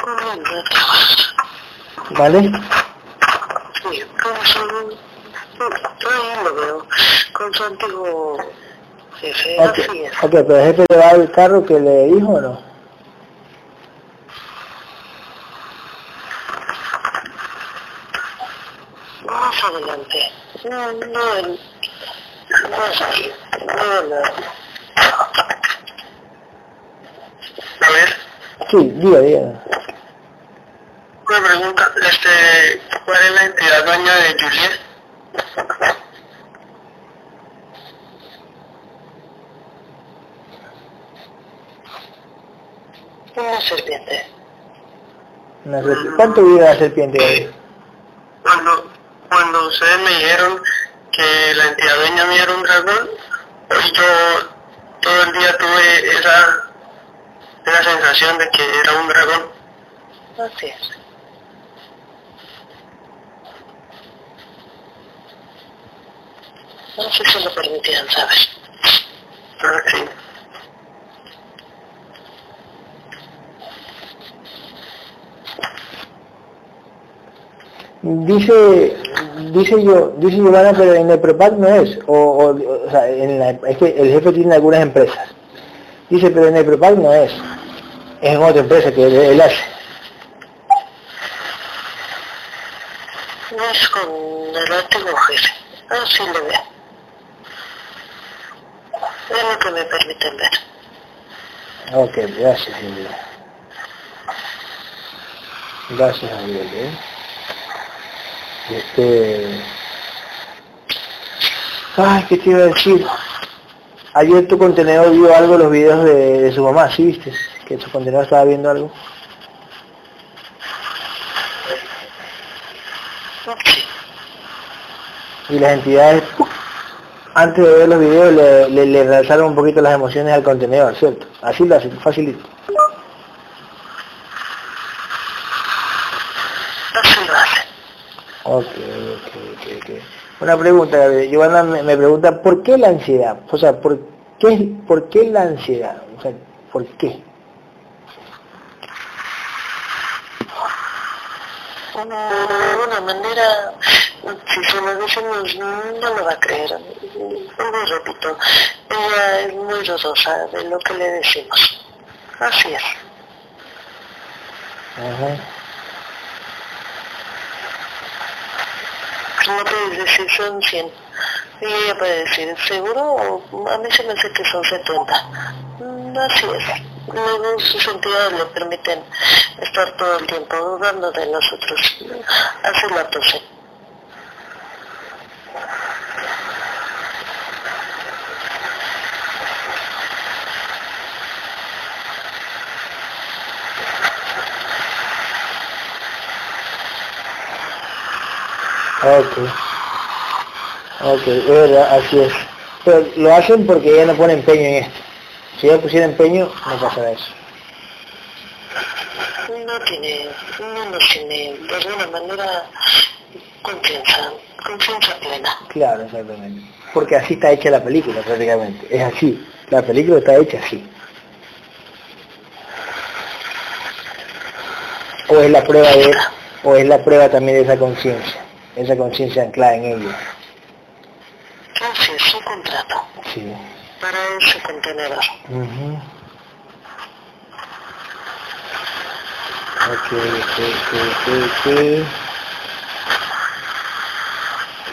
Con 0.00 0.18
el 0.18 0.44
rato. 0.44 0.82
¿Vale? 2.18 2.40
Sí, 3.82 4.02
con 4.22 4.46
su... 4.46 4.98
Todavía 6.00 6.42
lo 6.44 6.54
veo. 6.54 6.86
Con 7.32 7.54
su 7.54 7.64
antiguo 7.64 8.36
jefe. 9.20 9.56
Ok, 9.58 9.78
Así 9.78 10.02
es. 10.04 10.12
ok, 10.24 10.30
pero 10.30 10.56
el 10.56 10.66
jefe 10.66 10.84
le 10.90 10.96
va 10.96 11.10
el 11.10 11.30
carro 11.30 11.64
que 11.64 11.78
le 11.78 12.06
dijo 12.06 12.28
o 12.32 12.40
no? 12.40 12.72
Más 19.24 19.64
adelante. 19.64 20.18
No, 20.64 20.92
no, 20.92 20.98
no. 20.98 21.58
No, 23.76 24.02
no. 24.02 24.16
A 27.80 27.90
ver, 27.90 28.16
Sí, 28.70 28.90
diga, 28.96 29.20
diga. 29.20 29.64
Una 31.38 31.48
pregunta, 31.48 31.90
este, 32.10 32.82
¿cuál 33.04 33.22
es 33.24 33.30
la 33.32 33.42
entidad 33.44 33.84
dueña 33.86 34.14
de 34.16 34.32
Juliet? 34.34 34.80
Una 43.36 43.60
serpiente. 43.60 44.26
Una 45.64 45.80
serp- 45.80 46.16
¿Cuánto 46.16 46.42
vive 46.44 46.60
la 46.60 46.76
serpiente? 46.76 47.18
Gabriel? 47.18 47.54
Bueno, 48.44 48.82
me 50.04 50.10
dijeron 50.10 50.62
que 51.12 51.54
la 51.54 51.64
entidad 51.68 51.96
dueña 51.96 52.24
mía 52.26 52.42
era 52.42 52.54
un 52.54 52.62
dragón, 52.62 53.10
hoy 53.70 53.92
yo 53.94 54.48
todo 55.00 55.22
el 55.22 55.32
día 55.32 55.56
tuve 55.58 56.10
esa, 56.10 56.64
esa 57.64 57.82
sensación 57.84 58.38
de 58.38 58.50
que 58.50 58.62
era 58.80 58.92
un 59.00 59.08
dragón. 59.08 59.42
Así 60.38 60.66
es. 60.66 61.01
No 66.96 67.10
sé 67.10 67.24
si 67.24 67.42
lo 67.42 67.54
permitían, 67.54 68.06
¿sabes? 68.10 68.48
Ah, 69.60 69.80
sí. 69.90 70.04
Dice, 78.02 78.96
dice 79.52 79.84
yo, 79.84 80.12
dice 80.16 80.36
Giovanna, 80.36 80.72
pero 80.76 80.94
en 80.94 81.08
el 81.08 81.20
Prepac 81.20 81.52
no 81.52 81.68
es, 81.68 81.98
o, 82.06 82.14
o, 82.14 82.86
o 82.86 82.90
sea, 82.90 83.08
en 83.08 83.38
la, 83.38 83.50
es 83.50 83.78
que 83.78 83.94
el 83.96 84.10
jefe 84.12 84.32
tiene 84.32 84.56
algunas 84.56 84.82
empresas. 84.82 85.28
Dice, 86.10 86.30
pero 86.30 86.48
en 86.48 86.56
el 86.56 86.66
Prepac 86.66 86.96
no 86.96 87.12
es, 87.12 87.32
es 88.20 88.30
en 88.32 88.42
otra 88.42 88.60
empresa 88.60 88.92
que 88.92 89.06
él, 89.06 89.14
él 89.14 89.40
hace. 89.40 89.64
No 93.56 93.64
es 93.70 93.88
con 93.88 94.02
el 94.56 94.72
antiguo 94.72 95.16
jefe. 95.16 95.52
Así 95.90 96.26
lo 96.26 96.44
veo. 96.44 96.71
Es 99.32 99.44
lo 99.44 99.58
que 99.58 99.70
me 99.70 99.84
permiten 99.84 100.36
ver. 100.36 100.50
Ok, 101.94 102.16
gracias, 102.38 102.76
Julia. 102.80 103.18
Gracias, 105.90 106.30
Julia. 106.40 106.62
¿eh? 106.62 106.98
Este... 108.70 109.64
Ay, 111.96 112.24
¿qué 112.28 112.36
te 112.38 112.50
iba 112.50 112.58
a 112.58 112.66
decir? 112.66 113.06
Ayer 114.14 114.46
tu 114.48 114.58
contenedor 114.58 115.10
vio 115.10 115.34
algo 115.34 115.56
los 115.56 115.70
videos 115.70 116.04
de, 116.04 116.42
de 116.42 116.52
su 116.52 116.62
mamá, 116.62 116.90
¿sí 116.90 117.04
viste? 117.06 117.32
Que 117.66 117.76
tu 117.76 117.90
contenedor 117.90 118.24
estaba 118.24 118.44
viendo 118.44 118.70
algo. 118.70 118.92
Y 125.48 125.58
las 125.58 125.72
entidades, 125.72 126.22
¡puf! 126.36 126.61
Antes 127.34 127.64
de 127.64 127.72
ver 127.78 127.88
los 127.88 128.00
videos, 128.00 128.32
le, 128.32 128.68
le, 128.68 128.86
le 128.86 129.04
realzaron 129.04 129.46
un 129.46 129.54
poquito 129.54 129.80
las 129.80 129.94
emociones 129.94 130.32
al 130.34 130.42
contenedor, 130.42 130.94
¿cierto? 130.96 131.26
Así 131.42 131.64
lo 131.64 131.76
hacen, 131.76 131.92
facilito. 132.00 132.44
Así 137.02 137.26
lo 137.26 137.34
hacen. 137.34 137.64
Ok, 138.44 138.66
ok, 138.66 139.30
ok, 139.52 139.82
ok. 139.82 139.90
Una 140.40 140.56
pregunta, 140.58 141.08
Giovanna 141.30 141.62
me, 141.62 141.82
me 141.82 141.96
pregunta, 141.96 142.42
¿por 142.42 142.62
qué 142.62 142.76
la 142.76 142.88
ansiedad? 142.88 143.38
O 143.50 143.56
sea, 143.56 143.80
¿por 143.80 143.98
qué, 144.38 144.72
¿por 144.86 145.08
qué 145.08 145.24
la 145.30 145.42
ansiedad? 145.42 146.02
O 146.18 146.20
sea, 146.20 146.32
¿por 146.72 146.84
qué? 146.96 147.22
De 151.94 152.00
alguna 152.00 153.00
manera, 153.02 153.74
si 154.46 154.64
se 154.64 154.80
lo 154.80 154.94
decimos, 154.96 155.54
no 155.56 156.14
lo 156.14 156.24
va 156.24 156.32
a 156.32 156.40
creer. 156.40 156.70
Como 157.56 157.84
repito, 157.84 158.38
ella 158.88 159.40
es 159.40 159.52
muy 159.52 159.84
dudosa 159.84 160.46
de 160.46 160.64
lo 160.64 160.78
que 160.78 160.94
le 160.94 161.10
decimos. 161.10 161.86
Así 162.40 162.72
es. 162.72 162.82
Ajá. 164.96 165.36
No 169.46 169.64
puedes 169.64 169.98
decir 169.98 170.30
son 170.30 170.62
100. 170.62 170.90
Y 171.62 171.64
ella 171.64 171.96
puede 171.96 172.24
decir, 172.24 172.56
¿seguro? 172.66 173.40
A 173.72 173.78
mí 173.78 173.88
se 173.92 174.02
me 174.02 174.14
hace 174.14 174.32
que 174.32 174.44
son 174.44 174.64
70. 174.64 175.22
Mm, 175.78 176.18
Así 176.18 176.46
es. 176.56 176.82
Luego 177.06 177.58
sus 177.60 177.86
entidades 177.86 178.32
le 178.32 178.46
permiten 178.46 179.04
estar 179.60 179.96
todo 179.96 180.18
el 180.18 180.26
tiempo 180.26 180.56
dudando 180.56 181.12
de 181.12 181.26
nosotros. 181.26 181.80
Así 182.64 182.94
la 182.94 183.08
tosen. 183.10 183.42
Ok. 199.04 199.71
Ok, 201.04 201.26
es 201.26 201.48
verdad, 201.48 201.98
así 201.98 202.20
es. 202.20 202.32
Pero 202.84 203.04
lo 203.16 203.34
hacen 203.34 203.66
porque 203.66 203.92
ella 203.92 204.06
no 204.06 204.14
pone 204.14 204.34
empeño 204.34 204.60
en 204.60 204.74
esto. 204.84 205.00
Si 205.60 205.66
ella 205.66 205.80
pusiera 205.80 206.06
empeño, 206.06 206.48
no 206.66 206.80
pasará 206.80 207.10
eso. 207.10 207.32
No 209.48 209.78
tiene, 209.84 210.28
no 210.60 210.84
nos 210.90 211.08
tiene 211.08 211.56
de 211.58 211.74
alguna 211.74 212.06
manera 212.06 212.64
confianza, 213.62 214.32
confianza 214.64 215.18
plena. 215.18 215.58
Claro, 215.68 216.02
exactamente. 216.02 216.62
Porque 216.94 217.16
así 217.16 217.34
está 217.34 217.50
hecha 217.50 217.70
la 217.70 217.82
película 217.82 218.20
prácticamente. 218.22 218.86
Es 218.88 219.02
así. 219.02 219.44
La 219.70 219.82
película 219.82 220.18
está 220.18 220.36
hecha 220.36 220.58
así. 220.58 220.88
O 225.28 225.40
es 225.40 225.50
la 225.50 225.64
prueba 225.64 225.90
de, 225.90 226.14
o 226.62 226.76
es 226.76 226.86
la 226.86 227.02
prueba 227.02 227.28
también 227.28 227.56
de 227.56 227.62
esa 227.64 227.78
conciencia, 227.78 228.40
esa 228.76 228.96
conciencia 228.96 229.42
anclada 229.42 229.76
en 229.76 229.84
ella. 229.84 230.18
Su 232.32 232.40
contrato 232.44 233.04
Sí. 233.34 233.52
para 234.00 234.16
ese 234.40 234.58
contenedor. 234.62 235.20
Ujú. 235.50 236.00
Ok, 239.92 240.12
ok, 240.12 240.56
ok, 240.72 240.92
ok, 241.10 241.26
ok. 241.44 242.06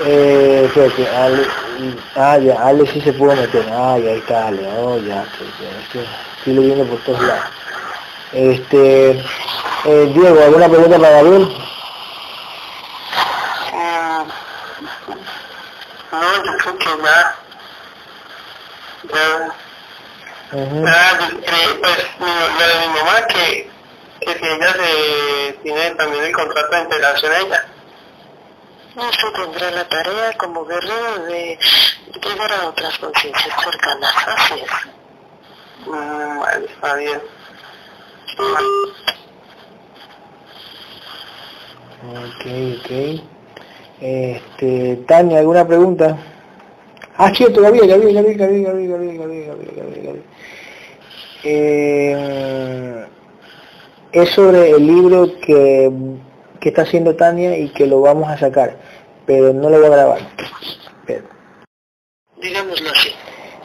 Eh, 0.05 0.63
espérate, 0.65 1.09
Ale, 1.15 1.47
ah, 2.17 2.37
ya, 2.39 2.55
Ale 2.61 2.85
sí 2.91 2.99
se 2.99 3.13
pudo 3.13 3.33
meter. 3.35 3.65
Ah, 3.71 3.97
ya 3.97 4.11
ahí 4.11 4.17
está 4.19 4.47
Ale, 4.47 4.67
oh, 4.77 4.97
ya, 4.99 5.23
es 5.23 5.89
que 5.93 6.05
estoy 6.39 6.53
leyendo 6.55 6.85
por 6.87 6.99
todos 7.05 7.21
lados. 7.21 7.45
Este, 8.33 9.11
eh, 9.85 10.11
Diego, 10.13 10.41
¿alguna 10.43 10.67
pregunta 10.67 10.97
para 10.99 11.09
Gabriel? 11.21 11.43
Mm, 13.73 14.27
No, 16.11 16.43
yo 16.43 16.57
creo 16.57 16.77
que 16.77 16.85
ya. 17.03 17.35
Ujú. 20.51 20.85
Ah, 20.87 21.29
eh, 21.43 21.79
pues 21.79 21.97
mi- 22.19 22.59
la 22.59 22.67
de 22.67 22.87
mi 22.87 22.93
mamá 22.93 23.27
que, 23.27 23.69
que 24.21 24.33
si 24.33 24.45
ella 24.45 24.73
se 24.73 25.53
tiene 25.63 25.91
también 25.91 26.23
el 26.25 26.31
contrato 26.31 26.75
de 26.75 26.81
integración 26.81 27.31
a 27.31 27.37
ella. 27.39 27.65
Usted 28.95 29.27
tendrá 29.35 29.71
la 29.71 29.87
tarea 29.87 30.33
como 30.37 30.65
guerrero 30.65 31.19
de 31.25 31.57
llegar 32.23 32.51
a 32.51 32.67
otras 32.69 32.97
conciencias 32.97 33.63
cercanas. 33.63 34.13
Así 34.27 34.55
es. 34.55 35.87
Mm, 35.87 36.39
vale, 36.39 36.65
está 36.65 36.95
bien. 36.95 37.21
Ok, 42.01 42.45
ok. 42.79 43.21
Este, 44.01 44.95
Tania, 45.07 45.39
¿alguna 45.39 45.67
pregunta? 45.67 46.17
Ah, 47.21 47.31
cierto, 47.35 47.61
Gabriel, 47.61 47.85
Gabriel, 47.89 48.13
Gabriel, 48.13 48.37
Gabriel, 48.37 48.63
Gabriel, 48.63 48.87
Gabriel, 48.89 49.17
Gabriel, 49.17 49.45
Gabriel, 49.47 49.73
Gabriel, 49.75 50.03
Gabriel. 50.05 50.23
Eh, 51.43 53.05
es 54.13 54.29
sobre 54.29 54.69
el 54.71 54.87
libro 54.87 55.27
que, 55.41 55.91
que 56.61 56.69
está 56.69 56.83
haciendo 56.83 57.15
Tania 57.17 57.57
y 57.57 57.69
que 57.69 57.85
lo 57.87 57.99
vamos 58.01 58.29
a 58.29 58.37
sacar, 58.37 58.77
pero 59.25 59.51
no 59.53 59.69
lo 59.69 59.77
voy 59.79 59.87
a 59.87 59.89
grabar. 59.89 60.19
Pero 61.05 61.25
Digámoslo 62.41 62.89
así. 62.89 63.09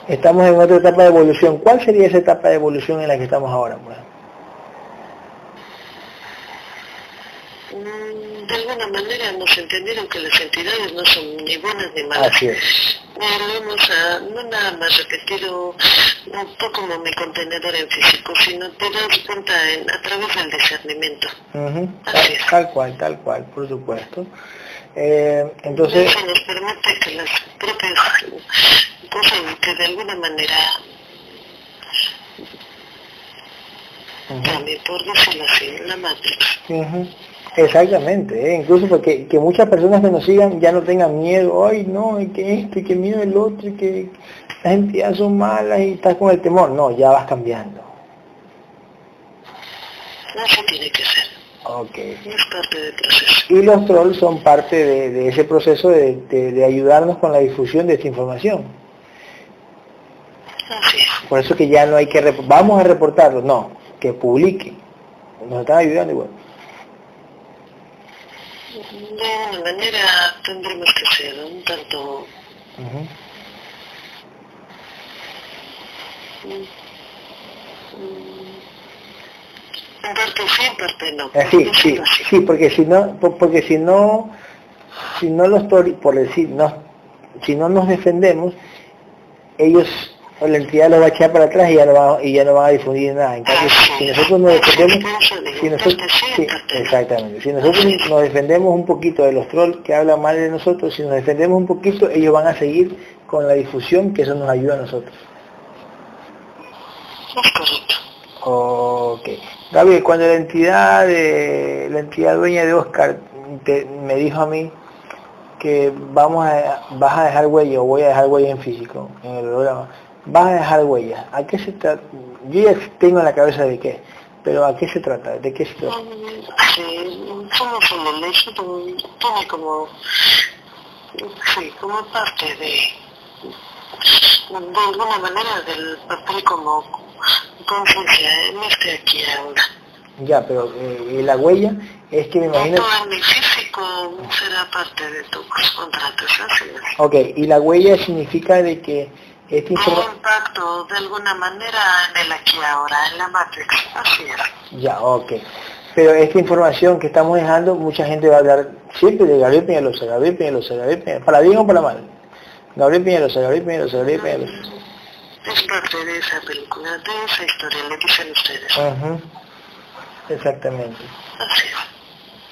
estamos 0.09 0.45
en 0.47 0.57
otra 0.61 0.77
etapa 0.77 1.03
de 1.03 1.09
evolución. 1.11 1.59
¿Cuál 1.59 1.81
sería 1.85 2.09
esa 2.09 2.19
etapa 2.19 2.49
de 2.49 2.57
evolución 2.57 3.01
en 3.03 3.09
la 3.09 3.17
que 3.17 3.25
estamos 3.25 3.51
ahora? 3.53 3.79
pues? 3.85 3.97
Mm, 7.73 8.47
De 8.47 8.64
alguna 8.75 9.01
manera 9.01 9.29
hemos 9.31 9.59
entendido 9.59 10.09
que 10.09 10.19
las 10.21 10.41
entidades 10.41 10.93
no 10.93 11.05
son 11.07 11.37
ni 11.45 11.57
buenas 11.59 11.87
ni 11.95 12.03
malas. 12.05 12.33
Así 12.35 12.49
es. 12.49 12.59
Eh, 13.21 13.39
lo 13.47 13.55
hemos 13.55 13.91
ah, 13.91 14.21
no 14.35 14.43
nada 14.45 14.73
más 14.73 14.97
repetido 14.99 15.69
un 16.27 16.57
poco 16.57 16.73
como 16.73 16.99
mi 16.99 17.13
contenedor 17.15 17.75
en 17.77 17.89
físico, 17.89 18.33
sino 18.45 18.69
te 18.73 18.91
das 18.91 19.19
cuenta 19.27 19.73
en- 19.73 19.89
a 19.91 20.03
través 20.03 20.35
del 20.35 20.51
discernimiento. 20.51 21.29
Ujú, 21.55 21.89
Así 22.07 22.13
Tal, 22.17 22.33
es. 22.33 22.47
tal 22.47 22.71
cual, 22.73 22.99
tal 22.99 23.19
cual, 23.21 23.45
por 23.55 23.69
supuesto. 23.69 24.27
Eh, 24.97 25.45
entonces, 25.63 26.11
Eso 26.11 26.27
nos 26.27 26.41
permite 26.41 26.99
que 27.01 27.11
las 27.15 27.31
propias 27.59 27.93
cosas 29.11 29.41
que 29.61 29.75
de 29.75 29.85
alguna 29.87 30.15
manera 30.17 30.57
ujú, 34.31 34.43
cambien, 34.43 34.83
por 34.85 35.05
decirlo 35.05 35.45
así, 35.49 35.77
la 35.87 35.97
matrix. 35.97 36.59
ujú. 36.69 37.09
Exactamente, 37.57 38.53
¿eh? 38.53 38.57
incluso 38.63 38.89
porque 38.89 39.27
que 39.27 39.39
muchas 39.39 39.69
personas 39.69 40.01
que 40.01 40.11
nos 40.11 40.25
sigan 40.25 40.61
ya 40.61 40.73
no 40.73 40.83
tengan 40.83 41.19
miedo, 41.21 41.65
ay 41.67 41.85
no, 41.87 42.21
y 42.21 42.27
que 42.29 42.55
esto, 42.61 42.81
y 42.81 42.85
que 42.85 42.97
miedo 42.97 43.23
el 43.23 43.37
otro, 43.37 43.69
y 43.69 43.73
que 43.75 44.11
las 44.65 44.73
entidades 44.75 45.19
son 45.19 45.39
malas 45.39 45.79
y 45.81 45.93
estás 45.93 46.17
con 46.17 46.31
el 46.33 46.41
temor, 46.41 46.71
no, 46.71 46.91
ya 46.97 47.11
vas 47.11 47.27
cambiando. 47.27 47.81
Eso 50.47 50.63
tiene 50.67 50.91
que 50.91 51.05
ser. 51.05 51.25
Ok. 51.67 51.97
Es 51.97 52.45
parte 52.51 52.81
del 52.81 52.95
proceso. 52.95 53.55
Y 53.55 53.63
los 53.63 53.87
trolls 53.87 54.17
son 54.19 54.43
parte 54.43 54.77
de, 54.77 55.11
de 55.11 55.29
ese 55.29 55.45
proceso 55.45 55.91
de, 55.91 56.17
de- 56.29 56.53
de 56.53 56.65
ayudarnos 56.65 57.19
con 57.19 57.31
la 57.33 57.39
difusión 57.39 57.87
de 57.87 57.95
esta 57.95 58.09
información. 58.09 58.65
Así 60.69 60.99
es. 60.99 61.07
Por 61.29 61.39
eso 61.39 61.55
que 61.55 61.69
ya 61.69 61.87
no 61.87 61.95
hay 61.97 62.07
que, 62.07 62.21
vamos 62.47 62.81
a 62.81 62.85
reportarlo, 62.85 63.43
no, 63.43 63.71
que 64.01 64.13
publiquen. 64.13 64.77
Nos 65.49 65.61
están 65.61 65.79
ayudando 65.79 66.13
igual. 66.13 66.29
De 69.17 69.33
alguna 69.33 69.61
manera 69.73 70.35
tendremos 70.45 70.89
que 70.95 71.07
ser 71.17 71.45
un 71.45 71.63
tanto... 71.65 72.27
Mm, 72.79 73.05
En 80.07 80.15
parte 80.15 80.43
sí, 80.49 80.63
en 80.67 80.77
parte 80.77 81.13
no. 81.13 81.31
Eh, 81.35 81.47
Sí, 81.51 81.71
sí, 81.81 81.99
así. 82.03 82.25
sí, 82.25 82.41
porque 82.41 82.71
si 82.71 82.83
no, 82.85 83.17
po- 83.21 83.37
porque 83.39 83.63
si 83.63 83.79
no, 83.79 84.31
si 85.19 85.31
no 85.31 85.47
los 85.47 85.65
por 85.65 86.15
decir, 86.15 86.49
no, 86.51 86.83
si 87.45 87.55
no 87.55 87.69
nos 87.69 87.89
defendemos, 87.89 88.55
ellos 89.59 90.14
o 90.41 90.47
la 90.49 90.57
entidad 90.57 90.91
lo 90.91 90.99
va 91.01 91.07
a 91.07 91.09
echar 91.09 91.33
para 91.33 91.45
atrás 91.47 91.71
y 91.71 91.75
ya 91.75 91.87
no 91.87 91.93
va, 91.95 92.23
y 92.23 92.33
ya 92.33 92.45
no 92.45 92.55
van 92.55 92.67
a 92.67 92.69
difundir 92.71 93.15
nada. 93.15 93.37
En 93.37 93.45
cambio, 93.45 93.69
si 93.99 94.07
nosotros 94.07 94.41
nos 94.41 94.53
defendemos, 94.53 95.05
si 95.61 95.69
nosotros, 95.71 96.13
sí, 96.37 96.47
exactamente, 96.75 97.41
si 97.41 97.53
nosotros 97.53 97.87
nos 98.11 98.23
defendemos 98.23 98.75
un 98.75 98.85
poquito 98.85 99.25
de 99.25 99.33
los 99.33 99.49
trolls 99.49 99.77
que 99.85 99.95
hablan 99.95 100.21
mal 100.21 100.37
de 100.37 100.51
nosotros, 100.51 100.95
si 100.95 101.03
nos 101.03 101.13
defendemos 101.13 101.57
un 101.57 101.67
poquito, 101.67 102.11
ellos 102.11 102.33
van 102.33 102.49
a 102.49 102.55
seguir 102.59 102.97
con 103.27 103.47
la 103.47 103.55
difusión 103.55 104.13
que 104.13 104.23
eso 104.23 104.35
nos 104.35 104.49
ayuda 104.49 104.75
a 104.75 104.79
nosotros. 104.79 105.15
Es 107.45 107.53
correcto. 107.53 107.95
Ok. 108.45 110.03
Cuando 110.03 110.27
la 110.27 110.35
entidad 110.35 111.07
de 111.07 111.89
la 111.91 111.99
entidad 112.01 112.37
dueña 112.37 112.65
de 112.65 112.75
Oscar 112.75 113.19
te- 113.65 113.85
me 113.87 114.15
dijo 114.17 114.41
a 114.41 114.47
mí 114.47 114.71
que 115.59 115.93
vamos 116.13 116.47
a 116.47 116.83
vas 116.91 117.19
a 117.19 117.25
dejar 117.25 117.47
huella 117.47 117.81
o 117.81 117.85
voy 117.85 118.03
a 118.03 118.09
dejar 118.09 118.27
huella 118.29 118.51
en 118.51 118.59
físico 118.59 119.09
en 119.25 119.37
el 119.37 119.45
programa, 119.47 119.89
vas 120.27 120.47
a 120.47 120.55
dejar 120.55 120.85
huella. 120.85 121.29
¿A 121.33 121.47
qué 121.47 121.59
se 121.59 121.73
trata? 121.73 122.03
Yo 122.51 122.71
ya 122.71 122.75
tengo 122.99 123.19
en 123.19 123.25
la 123.25 123.35
cabeza 123.35 123.65
de 123.65 123.79
qué, 123.79 124.03
pero 124.43 124.65
¿a 124.65 124.77
qué 124.77 124.89
se 124.89 125.01
trata? 125.01 125.39
¿De 125.39 125.53
qué 125.53 125.65
se 125.65 125.75
trata? 125.75 125.97
Sí, 126.75 127.15
hecho 128.25 128.53
tiene 128.53 129.47
como, 129.49 129.89
sí, 131.55 131.73
como 131.81 132.05
parte 132.07 132.47
de, 132.57 132.73
de 134.51 134.79
alguna 134.89 135.19
manera 135.19 135.61
del 135.67 135.99
papel 136.09 136.45
como 136.45 136.85
conciencia 137.67 138.49
en 138.49 138.63
este 138.65 138.93
aquí 138.93 139.23
ahora. 139.39 139.63
Ya, 140.21 140.47
pero 140.47 140.73
eh, 140.77 141.23
la 141.25 141.37
huella 141.37 141.75
es 142.11 142.29
que 142.29 142.41
me 142.41 142.47
imagino. 142.47 142.77
Todo 142.77 143.03
en 143.03 143.09
mi 143.09 143.21
físico 143.21 143.83
será 144.31 144.71
parte 144.71 145.11
de 145.11 145.25
tus 145.25 145.45
contratos, 145.77 146.31
así 146.49 146.65
es. 146.65 146.99
Ok, 146.99 147.15
y 147.37 147.47
la 147.47 147.61
huella 147.61 147.97
significa 147.99 148.63
de 148.63 148.81
que 148.81 149.11
información. 149.51 150.15
impacto 150.17 150.85
de 150.85 150.97
alguna 150.97 151.35
manera 151.35 151.81
en 152.15 152.27
el 152.27 152.33
aquí 152.33 152.57
ahora, 152.67 152.97
en 153.13 153.19
la 153.19 153.29
Matrix, 153.29 153.69
así 153.95 154.23
es. 154.25 154.81
Ya, 154.81 155.01
ok. 155.01 155.33
Pero 155.95 156.11
esta 156.13 156.39
información 156.39 156.99
que 156.99 157.07
estamos 157.07 157.37
dejando, 157.37 157.75
mucha 157.77 158.05
gente 158.05 158.29
va 158.29 158.37
a 158.37 158.39
hablar 158.41 158.69
siempre 158.99 159.27
de 159.27 159.39
Gabriel 159.39 159.65
Peñalosa, 159.65 160.05
Gabriel 160.07 160.37
Peñalosa, 160.37 160.75
Gabriel 160.75 161.03
Peñalosa, 161.03 161.25
para 161.25 161.41
bien 161.41 161.57
o 161.59 161.67
para 161.67 161.81
mal. 161.81 162.09
Gabriel 162.75 163.05
Peñalosa, 163.05 163.41
Gabriel 163.41 163.65
Peñalosa, 163.65 163.97
Gabriel 163.99 164.21
Peñalosa. 164.21 164.53
Es 165.47 165.63
parte 165.63 166.05
de 166.05 166.19
esa 166.19 166.41
película, 166.41 166.91
de 166.99 167.25
esa 167.27 167.45
historia, 167.45 167.79
le 167.91 167.97
dicen 167.99 168.33
ustedes. 168.33 168.77
Ujú. 168.77 169.21
Exactamente. 170.31 171.05
Así 171.39 171.67
es. 171.69 171.75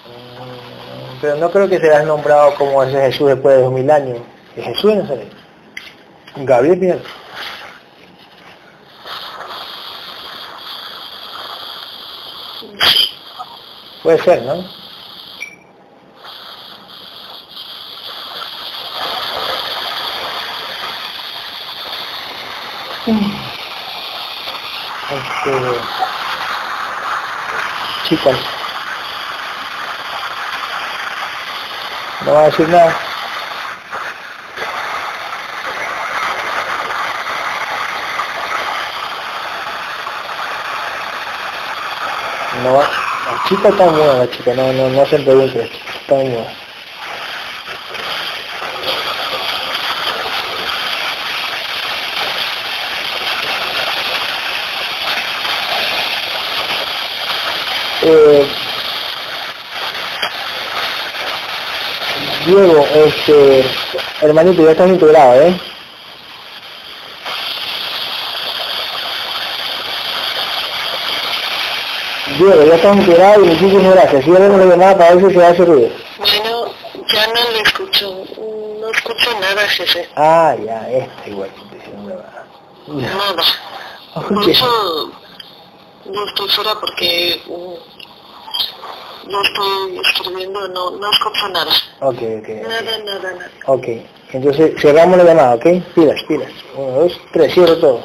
Mm, 0.06 1.20
Pero 1.20 1.36
no 1.36 1.50
creo 1.50 1.68
que 1.68 1.80
serás 1.80 2.04
nombrado 2.04 2.54
como 2.56 2.82
ese 2.84 3.00
Jesús 3.00 3.28
después 3.28 3.56
de 3.56 3.62
dos 3.62 3.72
mil 3.72 3.90
años. 3.90 4.18
Es 4.56 4.64
Jesús 4.66 4.90
de 4.90 4.96
Nazaret. 5.02 5.32
Gabriel 6.36 6.78
Peñalosa. 6.78 7.22
Puede 14.02 14.18
ser, 14.18 14.42
¿no? 14.42 14.64
Este, 25.10 25.50
no 32.24 32.32
va 32.32 32.40
a 32.40 32.44
decir 32.44 32.68
nada. 32.68 33.11
No 42.62 42.74
la 42.78 43.42
chica 43.48 43.68
está 43.70 43.86
muda, 43.86 44.18
la 44.18 44.30
chica, 44.30 44.54
no, 44.54 44.72
no, 44.72 44.88
no 44.88 45.02
hacen 45.02 45.24
preguntas, 45.24 45.68
está 46.00 46.14
muda. 46.14 46.46
Eh, 58.02 58.46
Diego, 62.46 62.86
este, 62.94 63.64
hermanito, 64.20 64.64
ya 64.64 64.72
estás 64.72 64.88
integrado, 64.88 65.42
¿eh? 65.42 65.71
Diego, 72.44 72.64
ya 72.64 72.74
estás 72.74 72.96
integrado 72.96 73.44
y 73.44 73.48
muchísimas 73.48 73.94
gracias. 73.94 74.24
Sígueme 74.24 74.56
la 74.58 74.64
llamada 74.64 74.98
para 74.98 75.14
ver 75.14 75.28
si 75.28 75.34
se 75.38 75.44
hace 75.46 75.64
ruido. 75.64 75.88
Bueno, 76.18 76.66
ya 77.12 77.26
no 77.28 77.50
le 77.52 77.60
escucho, 77.60 78.24
no 78.80 78.90
escucho 78.90 79.30
nada, 79.40 79.62
jefe. 79.68 80.08
Ah, 80.16 80.56
ya, 80.64 80.90
esta 80.90 81.28
igual. 81.28 81.50
diciendo 81.72 82.02
huevada. 82.08 82.46
Ya. 82.88 83.14
Nada. 83.14 83.42
Por 84.28 84.38
Ok. 84.42 84.48
eso 84.48 85.10
no 86.06 86.26
estoy 86.26 86.48
fuera 86.50 86.74
porque 86.80 87.40
mm, 87.46 89.30
no 89.30 89.42
estoy 89.42 90.00
escribiendo, 90.04 90.68
no, 90.68 90.90
no 90.90 91.10
escucho 91.10 91.48
nada. 91.48 91.72
Ok, 92.00 92.18
ok. 92.40 92.48
Nada, 92.66 92.98
nada, 93.04 93.32
nada. 93.32 93.50
Ok, 93.66 93.86
entonces 94.32 94.72
cerramos 94.80 95.16
la 95.18 95.24
llamada, 95.24 95.54
¿ok? 95.54 95.66
Pilas, 95.94 96.20
pilas. 96.26 96.50
Uno, 96.76 96.90
dos, 97.02 97.20
tres, 97.32 97.54
cierro 97.54 97.78
todo. 97.78 98.00